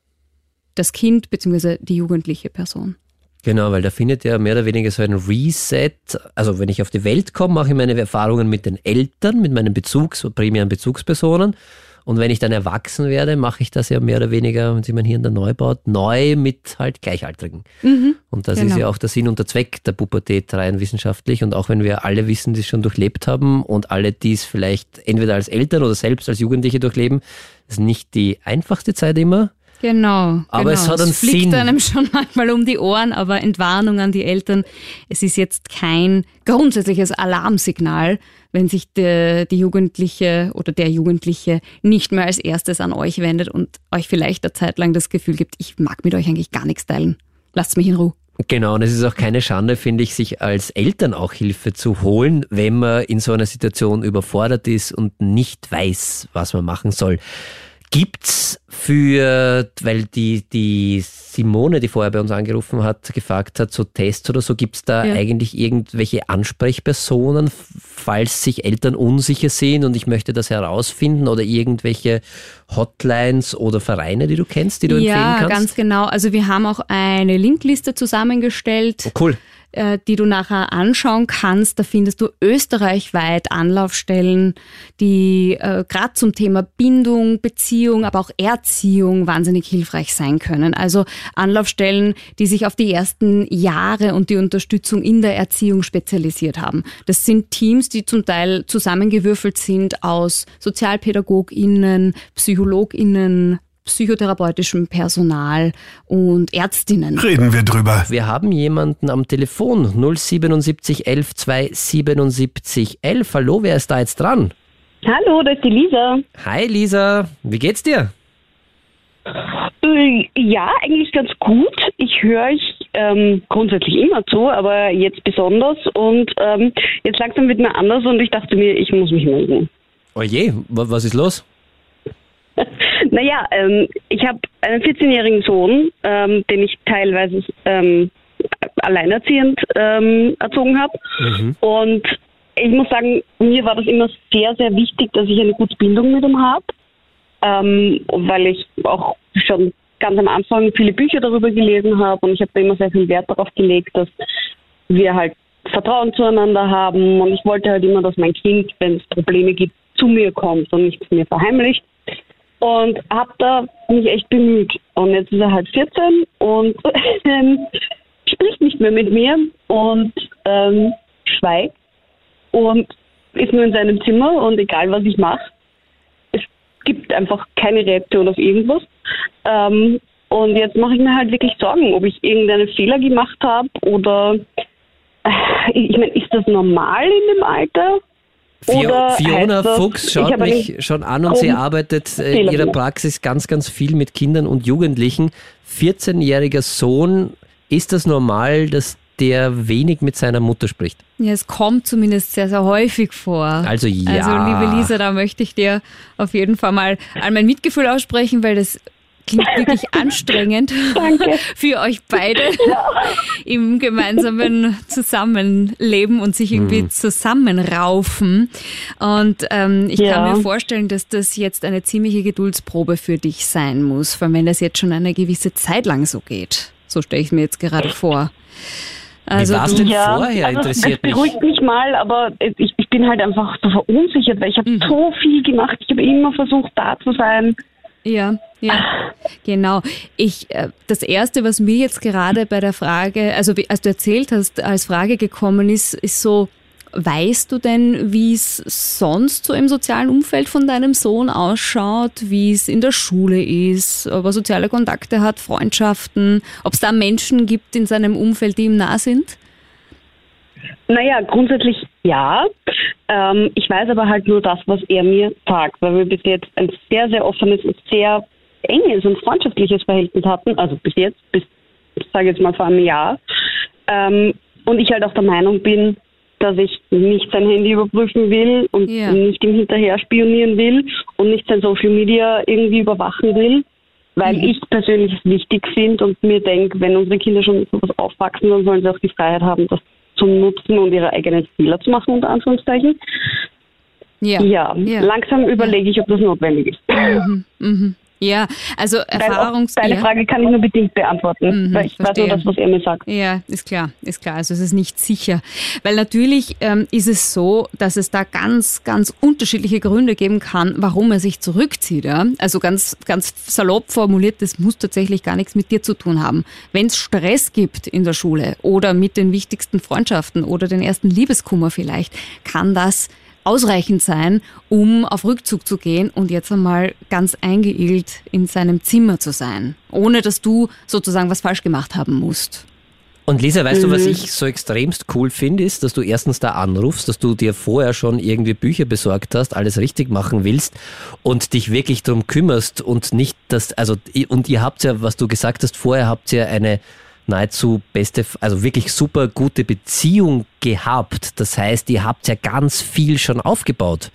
das 0.74 0.92
Kind 0.92 1.30
bzw. 1.30 1.78
die 1.80 1.96
jugendliche 1.96 2.50
Person. 2.50 2.96
Genau, 3.44 3.70
weil 3.70 3.82
da 3.82 3.90
findet 3.90 4.24
ja 4.24 4.38
mehr 4.38 4.54
oder 4.54 4.64
weniger 4.64 4.90
so 4.90 5.02
ein 5.02 5.12
Reset. 5.12 5.92
Also 6.34 6.58
wenn 6.58 6.68
ich 6.68 6.82
auf 6.82 6.90
die 6.90 7.04
Welt 7.04 7.34
komme, 7.34 7.54
mache 7.54 7.68
ich 7.68 7.74
meine 7.74 7.98
Erfahrungen 7.98 8.48
mit 8.48 8.66
den 8.66 8.78
Eltern, 8.84 9.40
mit 9.40 9.52
meinen 9.52 9.74
Bezugs-, 9.74 10.26
primären 10.34 10.68
Bezugspersonen. 10.68 11.54
Und 12.08 12.18
wenn 12.18 12.30
ich 12.30 12.38
dann 12.38 12.52
erwachsen 12.52 13.10
werde, 13.10 13.36
mache 13.36 13.62
ich 13.62 13.70
das 13.70 13.90
ja 13.90 14.00
mehr 14.00 14.16
oder 14.16 14.30
weniger, 14.30 14.74
wenn 14.74 14.82
sich 14.82 14.94
mein 14.94 15.04
Hirn 15.04 15.22
dann 15.22 15.34
neu 15.34 15.52
baut, 15.52 15.86
neu 15.86 16.36
mit 16.36 16.76
halt 16.78 17.02
Gleichaltrigen. 17.02 17.64
und 18.30 18.48
das 18.48 18.56
ist 18.56 18.68
genau. 18.68 18.78
ja 18.78 18.88
auch 18.88 18.96
der 18.96 19.10
Sinn 19.10 19.28
und 19.28 19.38
der 19.38 19.46
Zweck 19.46 19.84
der 19.84 19.92
Pubertät 19.92 20.54
rein 20.54 20.80
wissenschaftlich. 20.80 21.44
Und 21.44 21.54
auch 21.54 21.68
wenn 21.68 21.84
wir 21.84 22.06
alle 22.06 22.26
wissen, 22.26 22.54
die 22.54 22.60
es 22.60 22.66
schon 22.66 22.80
durchlebt 22.80 23.26
haben 23.26 23.62
und 23.62 23.90
alle, 23.90 24.12
die 24.12 24.32
es 24.32 24.44
vielleicht 24.44 25.06
entweder 25.06 25.34
als 25.34 25.48
Eltern 25.48 25.82
oder 25.82 25.94
selbst 25.94 26.30
als 26.30 26.38
Jugendliche 26.38 26.80
durchleben, 26.80 27.20
ist 27.68 27.78
nicht 27.78 28.14
die 28.14 28.38
einfachste 28.42 28.94
Zeit 28.94 29.18
immer. 29.18 29.50
Genau. 29.80 30.42
Aber 30.48 30.70
genau. 30.70 30.72
es 30.72 30.88
hat 30.88 31.00
einen 31.00 31.12
fliegt 31.12 31.42
Sinn. 31.44 31.54
einem 31.54 31.80
schon 31.80 32.08
manchmal 32.12 32.50
um 32.50 32.64
die 32.64 32.78
Ohren, 32.78 33.12
aber 33.12 33.42
Entwarnung 33.42 34.00
an 34.00 34.12
die 34.12 34.24
Eltern. 34.24 34.64
Es 35.08 35.22
ist 35.22 35.36
jetzt 35.36 35.68
kein 35.68 36.24
grundsätzliches 36.44 37.12
Alarmsignal, 37.12 38.18
wenn 38.52 38.68
sich 38.68 38.92
der, 38.92 39.44
die 39.44 39.58
Jugendliche 39.58 40.50
oder 40.54 40.72
der 40.72 40.90
Jugendliche 40.90 41.60
nicht 41.82 42.12
mehr 42.12 42.24
als 42.24 42.38
erstes 42.38 42.80
an 42.80 42.92
euch 42.92 43.18
wendet 43.18 43.48
und 43.48 43.76
euch 43.92 44.08
vielleicht 44.08 44.44
eine 44.44 44.52
Zeit 44.52 44.78
lang 44.78 44.92
das 44.92 45.10
Gefühl 45.10 45.36
gibt, 45.36 45.54
ich 45.58 45.78
mag 45.78 46.04
mit 46.04 46.14
euch 46.14 46.26
eigentlich 46.26 46.50
gar 46.50 46.64
nichts 46.64 46.86
teilen. 46.86 47.16
Lasst 47.54 47.76
mich 47.76 47.86
in 47.86 47.96
Ruhe. 47.96 48.14
Genau, 48.46 48.76
und 48.76 48.82
es 48.82 48.92
ist 48.92 49.02
auch 49.02 49.16
keine 49.16 49.42
Schande, 49.42 49.74
finde 49.74 50.04
ich, 50.04 50.14
sich 50.14 50.40
als 50.40 50.70
Eltern 50.70 51.12
auch 51.12 51.32
Hilfe 51.32 51.72
zu 51.72 52.02
holen, 52.02 52.46
wenn 52.50 52.76
man 52.76 53.02
in 53.02 53.18
so 53.18 53.32
einer 53.32 53.46
Situation 53.46 54.04
überfordert 54.04 54.68
ist 54.68 54.92
und 54.92 55.20
nicht 55.20 55.70
weiß, 55.72 56.28
was 56.32 56.52
man 56.52 56.64
machen 56.64 56.92
soll. 56.92 57.18
Gibt's 57.90 58.60
für, 58.68 59.70
weil 59.82 60.04
die, 60.04 60.44
die 60.52 61.02
Simone, 61.04 61.80
die 61.80 61.88
vorher 61.88 62.10
bei 62.10 62.20
uns 62.20 62.30
angerufen 62.30 62.82
hat, 62.82 63.12
gefragt 63.14 63.60
hat, 63.60 63.72
so 63.72 63.84
Tests 63.84 64.28
oder 64.30 64.40
so, 64.40 64.54
gibt's 64.54 64.82
da 64.82 65.04
Ja. 65.04 65.14
eigentlich 65.14 65.56
irgendwelche 65.58 66.28
Ansprechpersonen, 66.28 67.50
falls 67.80 68.42
sich 68.42 68.64
Eltern 68.64 68.94
unsicher 68.94 69.48
sind 69.48 69.84
und 69.84 69.96
ich 69.96 70.06
möchte 70.06 70.32
das 70.32 70.50
herausfinden 70.50 71.28
oder 71.28 71.42
irgendwelche 71.42 72.20
Hotlines 72.74 73.54
oder 73.54 73.80
Vereine, 73.80 74.26
die 74.26 74.36
du 74.36 74.44
kennst, 74.44 74.82
die 74.82 74.88
du 74.88 74.98
ja, 74.98 75.14
empfehlen 75.14 75.36
kannst? 75.40 75.56
ganz 75.56 75.74
genau. 75.74 76.04
Also 76.04 76.32
wir 76.32 76.46
haben 76.46 76.66
auch 76.66 76.80
eine 76.88 77.36
Linkliste 77.36 77.94
zusammengestellt. 77.94 79.04
Oh, 79.06 79.10
cool. 79.20 79.38
Äh, 79.72 79.98
die 80.06 80.16
du 80.16 80.24
nachher 80.24 80.72
anschauen 80.72 81.26
kannst. 81.26 81.78
Da 81.78 81.82
findest 81.82 82.20
du 82.20 82.28
österreichweit 82.42 83.52
Anlaufstellen, 83.52 84.54
die 85.00 85.58
äh, 85.60 85.84
gerade 85.88 86.14
zum 86.14 86.34
Thema 86.34 86.62
Bindung, 86.62 87.40
Beziehung, 87.40 88.04
aber 88.04 88.20
auch 88.20 88.30
Erziehung 88.38 89.26
wahnsinnig 89.26 89.66
hilfreich 89.66 90.14
sein 90.14 90.38
können. 90.38 90.74
Also 90.74 91.04
Anlaufstellen, 91.34 92.14
die 92.38 92.46
sich 92.46 92.66
auf 92.66 92.76
die 92.76 92.92
ersten 92.92 93.46
Jahre 93.50 94.14
und 94.14 94.30
die 94.30 94.36
Unterstützung 94.36 95.02
in 95.02 95.22
der 95.22 95.36
Erziehung 95.36 95.82
spezialisiert 95.82 96.58
haben. 96.58 96.84
Das 97.06 97.24
sind 97.24 97.50
Teams, 97.50 97.88
die 97.88 98.04
zum 98.04 98.24
Teil 98.24 98.64
zusammengewürfelt 98.66 99.58
sind 99.58 100.02
aus 100.02 100.46
SozialpädagogInnen, 100.60 102.14
PsychologInnen, 102.34 103.58
psychotherapeutischem 103.88 104.86
Personal 104.86 105.72
und 106.06 106.54
Ärztinnen. 106.54 107.18
Reden 107.18 107.52
wir 107.52 107.62
drüber. 107.62 108.04
Wir 108.08 108.26
haben 108.26 108.52
jemanden 108.52 109.10
am 109.10 109.26
Telefon 109.26 109.86
077 110.16 111.06
11 111.06 111.34
277 111.34 112.98
11. 113.02 113.34
Hallo, 113.34 113.62
wer 113.62 113.76
ist 113.76 113.90
da 113.90 113.98
jetzt 113.98 114.16
dran? 114.20 114.52
Hallo, 115.04 115.42
das 115.42 115.54
ist 115.56 115.64
die 115.64 115.70
Lisa. 115.70 116.18
Hi 116.44 116.66
Lisa, 116.66 117.28
wie 117.42 117.58
geht's 117.58 117.82
dir? 117.82 118.10
Äh, 119.82 120.28
Ja, 120.36 120.70
eigentlich 120.82 121.12
ganz 121.12 121.30
gut. 121.38 121.74
Ich 121.96 122.22
höre 122.22 122.44
euch 122.46 122.60
ähm, 122.94 123.42
grundsätzlich 123.48 123.96
immer 123.96 124.24
zu, 124.26 124.48
aber 124.48 124.90
jetzt 124.90 125.22
besonders. 125.24 125.76
Und 125.94 126.30
ähm, 126.40 126.72
jetzt 127.04 127.18
langsam 127.18 127.48
wird 127.48 127.58
mir 127.58 127.74
anders 127.74 128.04
und 128.04 128.20
ich 128.20 128.30
dachte 128.30 128.56
mir, 128.56 128.74
ich 128.76 128.90
muss 128.92 129.10
mich 129.10 129.24
melden. 129.24 129.68
Oje, 130.14 130.54
wa- 130.68 130.86
was 130.88 131.04
ist 131.04 131.14
los? 131.14 131.44
Naja, 133.10 133.46
ähm, 133.50 133.88
ich 134.08 134.24
habe 134.26 134.40
einen 134.60 134.82
14-jährigen 134.82 135.42
Sohn, 135.42 135.90
ähm, 136.02 136.44
den 136.50 136.62
ich 136.62 136.78
teilweise 136.84 137.42
ähm, 137.64 138.10
alleinerziehend 138.82 139.60
ähm, 139.76 140.36
erzogen 140.38 140.78
habe. 140.80 140.92
Und 141.60 142.02
ich 142.56 142.70
muss 142.70 142.88
sagen, 142.88 143.22
mir 143.38 143.64
war 143.64 143.76
das 143.76 143.86
immer 143.86 144.08
sehr, 144.32 144.54
sehr 144.56 144.74
wichtig, 144.74 145.12
dass 145.12 145.28
ich 145.28 145.40
eine 145.40 145.52
gute 145.52 145.76
Bindung 145.76 146.12
mit 146.12 146.24
ihm 146.24 146.40
habe, 146.40 146.64
ähm, 147.42 148.04
weil 148.08 148.48
ich 148.48 148.66
auch 148.84 149.16
schon 149.46 149.72
ganz 150.00 150.18
am 150.18 150.28
Anfang 150.28 150.72
viele 150.76 150.92
Bücher 150.92 151.20
darüber 151.20 151.50
gelesen 151.50 151.98
habe 151.98 152.24
und 152.24 152.32
ich 152.32 152.40
habe 152.40 152.50
da 152.54 152.60
immer 152.60 152.76
sehr 152.76 152.90
viel 152.90 153.08
Wert 153.08 153.28
darauf 153.28 153.48
gelegt, 153.54 153.90
dass 153.94 154.08
wir 154.88 155.14
halt 155.14 155.34
Vertrauen 155.70 156.12
zueinander 156.14 156.68
haben. 156.68 157.20
Und 157.20 157.32
ich 157.32 157.44
wollte 157.44 157.70
halt 157.70 157.84
immer, 157.84 158.00
dass 158.00 158.16
mein 158.16 158.32
Kind, 158.32 158.72
wenn 158.78 158.96
es 158.96 159.06
Probleme 159.08 159.52
gibt, 159.54 159.74
zu 159.96 160.06
mir 160.06 160.32
kommt 160.32 160.72
und 160.72 160.84
nichts 160.84 161.10
mir 161.10 161.26
verheimlicht 161.26 161.82
und 162.60 162.98
habe 163.10 163.32
da 163.38 163.64
mich 163.88 164.06
echt 164.06 164.28
bemüht. 164.28 164.72
Und 164.94 165.12
jetzt 165.12 165.32
ist 165.32 165.40
er 165.40 165.52
halt 165.52 165.68
14 165.68 166.24
und 166.38 166.76
ähm, 167.24 167.66
spricht 168.28 168.60
nicht 168.60 168.80
mehr 168.80 168.90
mit 168.90 169.10
mir 169.10 169.36
und 169.68 170.12
ähm, 170.44 170.92
schweigt 171.24 171.76
und 172.52 172.86
ist 173.34 173.52
nur 173.52 173.64
in 173.64 173.72
seinem 173.72 174.00
Zimmer 174.02 174.32
und 174.42 174.58
egal 174.58 174.90
was 174.90 175.04
ich 175.04 175.16
mache, 175.18 175.40
es 176.32 176.42
gibt 176.84 177.12
einfach 177.12 177.46
keine 177.56 177.84
Reaktion 177.84 178.28
auf 178.28 178.38
irgendwas. 178.38 178.82
Ähm, 179.44 180.00
und 180.30 180.56
jetzt 180.56 180.76
mache 180.76 180.94
ich 180.94 181.00
mir 181.00 181.14
halt 181.14 181.30
wirklich 181.30 181.52
Sorgen, 181.58 181.94
ob 181.94 182.04
ich 182.04 182.22
irgendeinen 182.22 182.68
Fehler 182.68 182.98
gemacht 182.98 183.38
habe 183.42 183.68
oder 183.82 184.34
äh, 185.24 185.72
ich 185.72 185.96
meine, 185.96 186.12
ist 186.12 186.32
das 186.32 186.46
normal 186.46 187.06
in 187.06 187.36
dem 187.36 187.42
Alter? 187.42 187.98
Oder 188.66 189.12
Fiona 189.12 189.62
Fuchs 189.62 190.12
schaut 190.12 190.38
mich 190.38 190.76
schon 190.80 191.02
an 191.02 191.24
und 191.24 191.38
sie 191.38 191.50
arbeitet 191.50 192.18
äh, 192.18 192.40
in 192.40 192.52
ihrer. 192.52 192.66
Praxis 192.66 193.22
ganz, 193.22 193.46
ganz 193.46 193.68
viel 193.68 193.94
mit 193.94 194.14
Kindern 194.14 194.46
und 194.46 194.66
Jugendlichen. 194.66 195.30
14-jähriger 195.80 196.62
Sohn, 196.62 197.32
ist 197.68 197.92
das 197.92 198.06
normal, 198.06 198.68
dass 198.68 198.96
der 199.20 199.68
wenig 199.68 200.00
mit 200.00 200.16
seiner 200.16 200.40
Mutter 200.40 200.68
spricht? 200.68 200.98
Ja, 201.18 201.32
es 201.32 201.46
kommt 201.46 201.86
zumindest 201.86 202.32
sehr, 202.32 202.48
sehr 202.48 202.62
häufig 202.64 203.12
vor. 203.12 203.44
Also 203.44 203.86
ja. 203.86 204.12
Also 204.12 204.30
liebe 204.30 204.76
Lisa, 204.76 204.98
da 204.98 205.12
möchte 205.12 205.42
ich 205.42 205.54
dir 205.54 205.82
auf 206.16 206.34
jeden 206.34 206.56
Fall 206.56 206.72
mal 206.72 206.98
all 207.20 207.30
mein 207.30 207.46
Mitgefühl 207.46 207.86
aussprechen, 207.86 208.42
weil 208.42 208.54
das 208.54 208.78
klingt 209.28 209.46
wirklich 209.56 209.82
anstrengend 209.94 210.72
für 211.56 211.78
euch 211.80 212.00
beide 212.08 212.42
im 213.44 213.78
gemeinsamen 213.78 214.76
Zusammenleben 214.88 216.20
und 216.20 216.34
sich 216.34 216.52
irgendwie 216.52 216.82
Mhm. 216.82 216.90
zusammenraufen. 216.90 218.50
Und 218.98 219.46
ähm, 219.50 219.88
ich 219.90 220.00
Ja. 220.00 220.14
kann 220.14 220.32
mir 220.36 220.42
vorstellen, 220.42 220.88
dass 220.88 221.08
das 221.08 221.36
jetzt 221.36 221.64
eine 221.64 221.82
ziemliche 221.82 222.22
Geduldsprobe 222.22 222.96
für 222.96 223.18
dich 223.18 223.46
sein 223.46 223.82
muss, 223.82 224.14
vor 224.14 224.26
allem 224.26 224.34
wenn 224.34 224.46
das 224.46 224.60
jetzt 224.60 224.78
schon 224.78 224.92
eine 224.92 225.14
gewisse 225.14 225.52
Zeit 225.54 225.86
lang 225.86 226.06
so 226.06 226.20
geht. 226.20 226.72
So 226.86 227.02
stelle 227.02 227.22
ich 227.22 227.32
mir 227.32 227.42
jetzt 227.42 227.60
gerade 227.60 227.88
vor. 227.90 228.30
Also 229.26 229.54
war's 229.54 229.74
du, 229.74 229.84
denn 229.84 229.88
vorher? 229.92 230.48
Interessiert 230.48 230.94
das 230.94 231.02
mich. 231.02 231.12
beruhigt 231.14 231.42
mich 231.42 231.60
mal, 231.60 231.94
aber 231.96 232.32
ich, 232.56 232.72
ich 232.78 232.88
bin 232.88 233.06
halt 233.06 233.20
einfach 233.20 233.58
so 233.62 233.68
verunsichert, 233.68 234.40
weil 234.40 234.48
ich 234.50 234.56
habe 234.56 234.70
Mhm. 234.70 234.82
so 234.88 235.12
viel 235.20 235.42
gemacht. 235.42 235.76
Ich 235.80 235.90
habe 235.90 236.02
immer 236.02 236.32
versucht, 236.32 236.72
da 236.76 236.96
zu 237.04 237.12
sein. 237.12 237.54
Ja, 238.08 238.38
ja, 238.60 239.12
genau. 239.44 239.82
Ich, 240.16 240.50
äh, 240.50 240.68
das 240.86 241.02
erste, 241.02 241.44
was 241.44 241.60
mir 241.60 241.76
jetzt 241.76 242.00
gerade 242.00 242.46
bei 242.46 242.60
der 242.60 242.72
Frage, 242.72 243.34
also 243.34 243.56
wie, 243.56 243.68
als 243.68 243.82
du 243.82 243.90
erzählt 243.90 244.32
hast, 244.32 244.60
als 244.60 244.86
Frage 244.86 245.16
gekommen 245.16 245.68
ist, 245.68 245.94
ist 245.94 246.22
so, 246.22 246.48
Weißt 246.92 247.52
du 247.52 247.58
denn, 247.58 248.12
wie 248.12 248.32
es 248.32 248.56
sonst 248.66 249.44
so 249.44 249.52
im 249.52 249.68
sozialen 249.68 250.08
Umfeld 250.08 250.48
von 250.48 250.66
deinem 250.66 250.94
Sohn 250.94 251.28
ausschaut, 251.28 252.12
wie 252.22 252.52
es 252.52 252.66
in 252.66 252.80
der 252.80 252.92
Schule 252.92 253.42
ist, 253.42 254.06
ob 254.06 254.24
er 254.24 254.32
soziale 254.32 254.70
Kontakte 254.70 255.20
hat, 255.20 255.38
Freundschaften, 255.38 256.40
ob 256.64 256.72
es 256.72 256.80
da 256.80 256.92
Menschen 256.92 257.44
gibt 257.44 257.76
in 257.76 257.84
seinem 257.86 258.16
Umfeld, 258.16 258.56
die 258.56 258.64
ihm 258.64 258.76
nah 258.76 258.98
sind? 258.98 259.36
Naja, 260.88 261.20
grundsätzlich 261.22 261.76
ja. 262.02 262.46
Ähm, 263.08 263.50
ich 263.54 263.68
weiß 263.68 263.88
aber 263.90 264.08
halt 264.08 264.26
nur 264.26 264.40
das, 264.40 264.58
was 264.66 264.82
er 264.88 265.02
mir 265.02 265.32
sagt, 265.46 265.80
weil 265.80 265.96
wir 265.96 266.04
bis 266.04 266.20
jetzt 266.24 266.48
ein 266.56 266.70
sehr, 266.90 267.08
sehr 267.08 267.24
offenes 267.24 267.64
und 267.64 267.76
sehr 267.90 268.24
enges 268.62 269.04
und 269.04 269.18
freundschaftliches 269.18 269.82
Verhältnis 269.84 270.24
hatten, 270.24 270.58
also 270.58 270.76
bis 270.82 270.94
jetzt, 270.96 271.20
bis, 271.32 271.42
ich 271.94 272.06
sage 272.12 272.28
jetzt 272.28 272.40
mal 272.40 272.54
vor 272.54 272.66
einem 272.66 272.84
Jahr. 272.84 273.18
Ähm, 273.86 274.34
und 274.64 274.78
ich 274.78 274.90
halt 274.90 275.04
auch 275.04 275.14
der 275.14 275.22
Meinung 275.22 275.60
bin, 275.62 275.96
dass 276.38 276.56
ich 276.56 276.80
nicht 276.90 277.30
sein 277.32 277.48
Handy 277.48 277.72
überprüfen 277.72 278.30
will 278.30 278.68
und 278.70 278.88
yeah. 278.88 279.12
nicht 279.12 279.42
ihm 279.42 279.54
hinterher 279.54 279.98
spionieren 279.98 280.56
will 280.56 280.84
und 281.16 281.30
nicht 281.30 281.48
sein 281.48 281.60
Social 281.60 281.90
Media 281.90 282.42
irgendwie 282.46 282.80
überwachen 282.80 283.34
will, 283.34 283.64
weil 284.14 284.36
mhm. 284.36 284.44
ich 284.44 284.60
persönlich 284.70 285.12
es 285.14 285.24
wichtig 285.24 285.66
finde 285.74 286.04
und 286.04 286.22
mir 286.22 286.40
denke, 286.40 286.78
wenn 286.80 286.96
unsere 286.96 287.18
Kinder 287.18 287.42
schon 287.42 287.66
sowas 287.72 287.90
aufwachsen, 287.98 288.50
dann 288.50 288.64
sollen 288.64 288.82
sie 288.82 288.88
auch 288.88 288.98
die 288.98 289.08
Freiheit 289.08 289.42
haben, 289.42 289.66
das 289.68 289.80
zu 290.18 290.26
nutzen 290.26 290.78
und 290.78 290.92
ihre 290.92 291.12
eigenen 291.12 291.46
Fehler 291.56 291.78
zu 291.80 291.90
machen, 291.90 292.14
unter 292.14 292.30
Anführungszeichen. 292.30 292.98
Ja, 294.20 294.42
ja, 294.42 294.74
ja. 294.76 295.00
langsam 295.00 295.48
überlege 295.48 295.90
ich, 295.90 296.00
ob 296.00 296.08
das 296.08 296.20
notwendig 296.20 296.68
ist. 296.68 296.80
Mhm. 296.88 297.44
Mhm. 297.58 297.94
Ja, 298.20 298.46
also 298.76 298.98
Erfahrungs... 298.98 299.74
Deine 299.74 299.94
ja. 299.94 300.00
Frage 300.00 300.26
kann 300.26 300.42
ich 300.42 300.50
nur 300.50 300.60
bedingt 300.60 300.94
beantworten, 300.94 301.68
mhm, 301.68 301.74
weil 301.74 301.86
ich 301.86 301.96
verstehe. 301.96 302.24
weiß 302.24 302.28
nur 302.28 302.36
das, 302.36 302.46
was 302.46 302.56
er 302.56 302.68
mir 302.68 302.80
sagt. 302.80 303.08
Ja, 303.08 303.40
ist 303.46 303.66
klar, 303.66 303.90
ist 304.02 304.20
klar. 304.20 304.36
Also 304.36 304.54
es 304.54 304.60
ist 304.60 304.72
nicht 304.72 304.98
sicher. 304.98 305.40
Weil 305.82 305.94
natürlich 305.94 306.56
ähm, 306.60 306.86
ist 306.90 307.06
es 307.06 307.32
so, 307.32 307.68
dass 307.78 307.96
es 307.96 308.10
da 308.10 308.24
ganz, 308.24 308.82
ganz 308.84 309.14
unterschiedliche 309.20 309.80
Gründe 309.80 310.14
geben 310.14 310.40
kann, 310.40 310.74
warum 310.76 311.12
er 311.12 311.20
sich 311.20 311.40
zurückzieht. 311.40 312.04
Ja? 312.04 312.26
Also 312.38 312.58
ganz, 312.58 312.96
ganz 313.04 313.32
salopp 313.46 313.90
formuliert, 313.90 314.42
das 314.42 314.58
muss 314.58 314.78
tatsächlich 314.78 315.22
gar 315.22 315.36
nichts 315.36 315.54
mit 315.54 315.70
dir 315.70 315.82
zu 315.82 315.94
tun 315.94 316.22
haben. 316.22 316.44
Wenn 316.72 316.86
es 316.86 316.96
Stress 316.96 317.52
gibt 317.52 317.86
in 317.86 318.04
der 318.04 318.12
Schule 318.12 318.56
oder 318.62 318.94
mit 318.94 319.16
den 319.16 319.32
wichtigsten 319.32 319.80
Freundschaften 319.80 320.44
oder 320.44 320.68
den 320.68 320.82
ersten 320.82 321.10
Liebeskummer 321.10 321.70
vielleicht, 321.70 322.12
kann 322.44 322.74
das 322.74 323.08
ausreichend 323.48 324.02
sein, 324.02 324.42
um 324.68 325.04
auf 325.04 325.24
Rückzug 325.24 325.66
zu 325.66 325.78
gehen 325.78 326.10
und 326.10 326.30
jetzt 326.30 326.52
einmal 326.52 326.94
ganz 327.10 327.36
eingeigelt 327.40 328.20
in 328.30 328.46
seinem 328.46 328.82
Zimmer 328.82 329.18
zu 329.18 329.32
sein, 329.32 329.74
ohne 329.90 330.22
dass 330.22 330.40
du 330.40 330.68
sozusagen 330.86 331.30
was 331.30 331.40
falsch 331.40 331.62
gemacht 331.62 331.96
haben 331.96 332.14
musst. 332.14 332.66
Und 333.24 333.42
Lisa, 333.42 333.62
weißt 333.62 333.82
mhm. 333.82 333.86
du, 333.86 333.90
was 333.94 334.02
mhm. 334.04 334.08
ich 334.08 334.32
so 334.32 334.46
extremst 334.46 335.04
cool 335.14 335.28
finde, 335.28 335.62
ist, 335.62 335.82
dass 335.82 335.92
du 335.92 336.00
erstens 336.00 336.40
da 336.40 336.52
anrufst, 336.52 337.08
dass 337.08 337.18
du 337.18 337.34
dir 337.34 337.52
vorher 337.52 337.92
schon 337.92 338.18
irgendwie 338.18 338.54
Bücher 338.54 338.86
besorgt 338.86 339.34
hast, 339.34 339.54
alles 339.54 339.76
richtig 339.76 340.08
machen 340.08 340.44
willst 340.44 340.72
und 341.22 341.52
dich 341.52 341.70
wirklich 341.70 342.02
darum 342.02 342.26
kümmerst 342.26 342.80
und 342.80 343.12
nicht 343.12 343.36
das, 343.48 343.74
also, 343.74 343.96
und 344.28 344.48
ihr 344.48 344.62
habt 344.62 344.82
ja, 344.82 345.02
was 345.02 345.16
du 345.16 345.28
gesagt 345.28 345.62
hast, 345.62 345.76
vorher 345.76 346.06
habt 346.06 346.32
ihr 346.32 346.48
eine 346.48 346.80
nahezu 347.28 347.80
beste, 347.92 348.24
also 348.40 348.62
wirklich 348.62 348.92
super 348.92 349.28
gute 349.28 349.64
Beziehung 349.64 350.46
gehabt. 350.60 351.38
Das 351.40 351.58
heißt, 351.58 351.90
ihr 351.90 352.04
habt 352.04 352.28
ja 352.28 352.34
ganz 352.34 352.82
viel 352.82 353.18
schon 353.18 353.40
aufgebaut, 353.40 354.10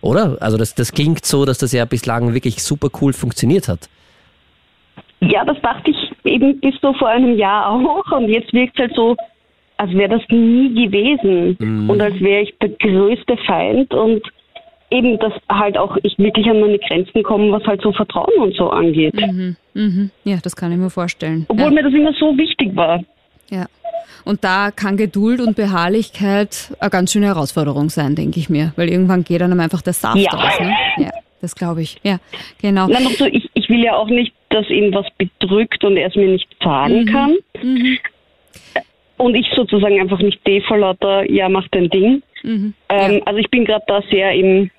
oder? 0.00 0.36
Also 0.40 0.56
das, 0.56 0.74
das 0.74 0.92
klingt 0.92 1.24
so, 1.24 1.44
dass 1.44 1.58
das 1.58 1.72
ja 1.72 1.84
bislang 1.84 2.34
wirklich 2.34 2.62
super 2.62 2.88
cool 3.00 3.12
funktioniert 3.12 3.68
hat. 3.68 3.88
Ja, 5.20 5.44
das 5.44 5.60
dachte 5.62 5.90
ich 5.90 6.12
eben 6.24 6.60
bis 6.60 6.74
so 6.80 6.92
vor 6.94 7.08
einem 7.08 7.36
Jahr 7.38 7.70
auch 7.70 8.12
und 8.12 8.28
jetzt 8.28 8.52
wirkt 8.52 8.78
es 8.78 8.80
halt 8.80 8.94
so, 8.94 9.16
als 9.76 9.92
wäre 9.92 10.18
das 10.18 10.22
nie 10.28 10.86
gewesen 10.86 11.56
mhm. 11.58 11.90
und 11.90 12.00
als 12.00 12.18
wäre 12.20 12.42
ich 12.42 12.54
der 12.58 12.70
größte 12.70 13.36
Feind 13.46 13.92
und 13.92 14.22
eben, 14.90 15.18
dass 15.18 15.32
halt 15.50 15.76
auch 15.76 15.96
ich 16.02 16.18
wirklich 16.18 16.46
an 16.46 16.60
meine 16.60 16.78
Grenzen 16.78 17.22
komme, 17.22 17.50
was 17.52 17.64
halt 17.64 17.82
so 17.82 17.92
Vertrauen 17.92 18.34
und 18.38 18.54
so 18.54 18.70
angeht. 18.70 19.14
Mhm. 19.14 19.56
Mhm. 19.74 20.10
Ja, 20.24 20.38
das 20.42 20.56
kann 20.56 20.72
ich 20.72 20.78
mir 20.78 20.90
vorstellen. 20.90 21.46
Obwohl 21.48 21.66
ja. 21.66 21.70
mir 21.70 21.82
das 21.82 21.92
immer 21.92 22.12
so 22.12 22.36
wichtig 22.36 22.74
war. 22.76 23.02
Ja. 23.50 23.66
Und 24.24 24.42
da 24.42 24.70
kann 24.70 24.96
Geduld 24.96 25.40
und 25.40 25.56
Beharrlichkeit 25.56 26.74
eine 26.80 26.90
ganz 26.90 27.12
schöne 27.12 27.26
Herausforderung 27.26 27.90
sein, 27.90 28.14
denke 28.14 28.40
ich 28.40 28.48
mir. 28.48 28.72
Weil 28.76 28.88
irgendwann 28.88 29.24
geht 29.24 29.42
einem 29.42 29.60
einfach 29.60 29.82
der 29.82 29.92
Saft 29.92 30.16
ja. 30.16 30.32
aus. 30.32 30.60
Ne? 30.60 30.74
Ja, 30.98 31.10
das 31.42 31.54
glaube 31.54 31.82
ich. 31.82 31.98
Ja, 32.02 32.18
genau. 32.60 32.86
Nein, 32.86 33.06
so, 33.18 33.26
ich, 33.26 33.50
ich 33.52 33.68
will 33.68 33.84
ja 33.84 33.96
auch 33.96 34.08
nicht, 34.08 34.32
dass 34.48 34.68
ihn 34.70 34.94
was 34.94 35.06
bedrückt 35.18 35.84
und 35.84 35.96
er 35.96 36.08
es 36.08 36.16
mir 36.16 36.28
nicht 36.28 36.48
sagen 36.62 37.02
mhm. 37.02 37.06
kann. 37.06 37.34
Mhm. 37.62 37.98
Und 39.16 39.34
ich 39.34 39.46
sozusagen 39.54 40.00
einfach 40.00 40.20
nicht 40.20 40.44
D 40.46 40.60
vor 40.62 40.78
lauter, 40.78 41.30
ja, 41.30 41.48
mach 41.48 41.68
dein 41.70 41.88
Ding. 41.90 42.22
Mhm. 42.44 42.74
Ähm, 42.88 43.12
ja. 43.12 43.20
Also 43.24 43.38
ich 43.40 43.50
bin 43.50 43.64
gerade 43.64 43.84
da 43.86 44.02
sehr 44.10 44.32
im 44.32 44.70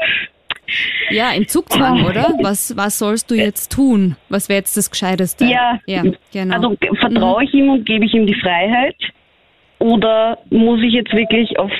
ja, 1.09 1.31
im 1.31 1.47
Zugzwang, 1.47 2.05
oder? 2.05 2.33
Was, 2.41 2.75
was 2.75 2.97
sollst 2.97 3.29
du 3.29 3.35
jetzt 3.35 3.71
tun? 3.71 4.15
Was 4.29 4.49
wäre 4.49 4.59
jetzt 4.59 4.75
das 4.75 4.89
Gescheiteste? 4.89 5.45
Ja, 5.45 5.79
ja 5.85 6.03
genau. 6.33 6.55
Also 6.55 6.75
vertraue 6.99 7.43
ich 7.43 7.53
ihm 7.53 7.69
und 7.69 7.85
gebe 7.85 8.05
ich 8.05 8.13
ihm 8.13 8.25
die 8.25 8.33
Freiheit? 8.33 8.95
Oder 9.79 10.39
muss 10.49 10.81
ich 10.81 10.93
jetzt 10.93 11.13
wirklich 11.13 11.59
auf 11.59 11.71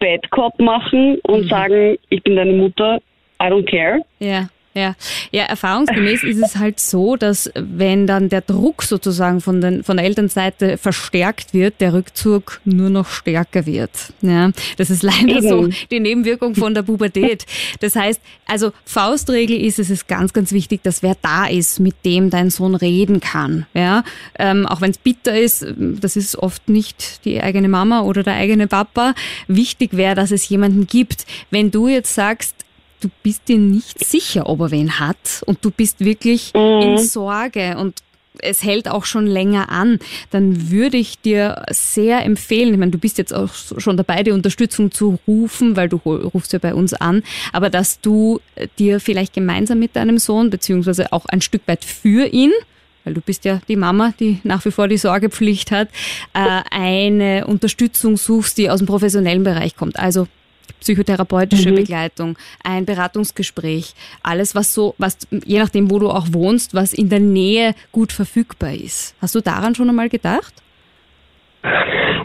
Bad 0.00 0.28
Cop 0.30 0.58
machen 0.58 1.18
und 1.22 1.44
mhm. 1.44 1.48
sagen, 1.48 1.98
ich 2.08 2.22
bin 2.22 2.36
deine 2.36 2.52
Mutter, 2.52 3.00
I 3.40 3.46
don't 3.46 3.70
care? 3.70 4.00
Ja. 4.18 4.48
Ja, 4.74 4.94
ja, 5.30 5.42
erfahrungsgemäß 5.44 6.22
ist 6.22 6.42
es 6.42 6.56
halt 6.56 6.80
so, 6.80 7.16
dass 7.16 7.50
wenn 7.54 8.06
dann 8.06 8.30
der 8.30 8.40
Druck 8.40 8.82
sozusagen 8.82 9.42
von, 9.42 9.60
den, 9.60 9.84
von 9.84 9.98
der 9.98 10.06
Elternseite 10.06 10.78
verstärkt 10.78 11.52
wird, 11.52 11.80
der 11.80 11.92
Rückzug 11.92 12.60
nur 12.64 12.88
noch 12.88 13.08
stärker 13.08 13.66
wird. 13.66 13.90
Ja, 14.22 14.50
das 14.78 14.88
ist 14.88 15.02
leider 15.02 15.42
Eben. 15.42 15.48
so 15.48 15.68
die 15.90 16.00
Nebenwirkung 16.00 16.54
von 16.54 16.72
der 16.74 16.82
Pubertät. 16.82 17.44
Das 17.80 17.96
heißt, 17.96 18.20
also 18.46 18.72
Faustregel 18.86 19.60
ist, 19.60 19.78
es 19.78 19.90
ist 19.90 20.08
ganz, 20.08 20.32
ganz 20.32 20.52
wichtig, 20.52 20.82
dass 20.82 21.02
wer 21.02 21.16
da 21.20 21.46
ist, 21.46 21.78
mit 21.78 21.96
dem 22.06 22.30
dein 22.30 22.48
Sohn 22.48 22.74
reden 22.74 23.20
kann. 23.20 23.66
Ja, 23.74 24.04
ähm, 24.38 24.64
auch 24.66 24.80
wenn 24.80 24.92
es 24.92 24.98
bitter 24.98 25.38
ist, 25.38 25.66
das 25.76 26.16
ist 26.16 26.36
oft 26.36 26.68
nicht 26.70 27.26
die 27.26 27.42
eigene 27.42 27.68
Mama 27.68 28.02
oder 28.02 28.22
der 28.22 28.34
eigene 28.34 28.68
Papa. 28.68 29.14
Wichtig 29.48 29.96
wäre, 29.98 30.14
dass 30.14 30.30
es 30.30 30.48
jemanden 30.48 30.86
gibt. 30.86 31.26
Wenn 31.50 31.70
du 31.70 31.88
jetzt 31.88 32.14
sagst, 32.14 32.54
du 33.02 33.10
bist 33.22 33.48
dir 33.48 33.58
nicht 33.58 34.04
sicher, 34.04 34.48
ob 34.48 34.60
er 34.60 34.70
wen 34.70 34.98
hat 34.98 35.42
und 35.46 35.64
du 35.64 35.70
bist 35.70 36.00
wirklich 36.00 36.52
mhm. 36.54 36.82
in 36.82 36.98
Sorge 36.98 37.76
und 37.78 38.02
es 38.38 38.62
hält 38.62 38.88
auch 38.88 39.04
schon 39.04 39.26
länger 39.26 39.68
an, 39.68 39.98
dann 40.30 40.70
würde 40.70 40.96
ich 40.96 41.20
dir 41.20 41.64
sehr 41.70 42.24
empfehlen, 42.24 42.72
ich 42.72 42.78
meine, 42.78 42.90
du 42.90 42.98
bist 42.98 43.18
jetzt 43.18 43.32
auch 43.32 43.50
schon 43.52 43.96
dabei, 43.96 44.22
die 44.22 44.30
Unterstützung 44.30 44.90
zu 44.90 45.18
rufen, 45.26 45.76
weil 45.76 45.88
du 45.88 45.96
rufst 45.96 46.52
ja 46.52 46.58
bei 46.58 46.74
uns 46.74 46.94
an, 46.94 47.22
aber 47.52 47.70
dass 47.70 48.00
du 48.00 48.40
dir 48.78 49.00
vielleicht 49.00 49.34
gemeinsam 49.34 49.78
mit 49.78 49.96
deinem 49.96 50.18
Sohn, 50.18 50.50
beziehungsweise 50.50 51.12
auch 51.12 51.26
ein 51.26 51.42
Stück 51.42 51.62
weit 51.66 51.84
für 51.84 52.26
ihn, 52.26 52.52
weil 53.04 53.14
du 53.14 53.20
bist 53.20 53.44
ja 53.44 53.60
die 53.68 53.76
Mama, 53.76 54.14
die 54.18 54.40
nach 54.44 54.64
wie 54.64 54.70
vor 54.70 54.88
die 54.88 54.96
Sorgepflicht 54.96 55.70
hat, 55.70 55.88
äh, 56.34 56.62
eine 56.70 57.46
Unterstützung 57.46 58.16
suchst, 58.16 58.58
die 58.58 58.70
aus 58.70 58.78
dem 58.78 58.86
professionellen 58.86 59.44
Bereich 59.44 59.76
kommt. 59.76 59.98
Also 59.98 60.28
psychotherapeutische 60.80 61.70
mhm. 61.70 61.76
Begleitung, 61.76 62.38
ein 62.64 62.84
Beratungsgespräch, 62.84 63.94
alles, 64.22 64.54
was 64.54 64.74
so, 64.74 64.94
was 64.98 65.18
je 65.44 65.58
nachdem, 65.58 65.90
wo 65.90 65.98
du 65.98 66.08
auch 66.10 66.26
wohnst, 66.32 66.74
was 66.74 66.92
in 66.92 67.08
der 67.08 67.20
Nähe 67.20 67.74
gut 67.92 68.12
verfügbar 68.12 68.72
ist. 68.72 69.16
Hast 69.20 69.34
du 69.34 69.40
daran 69.40 69.74
schon 69.74 69.88
einmal 69.88 70.08
gedacht? 70.08 70.54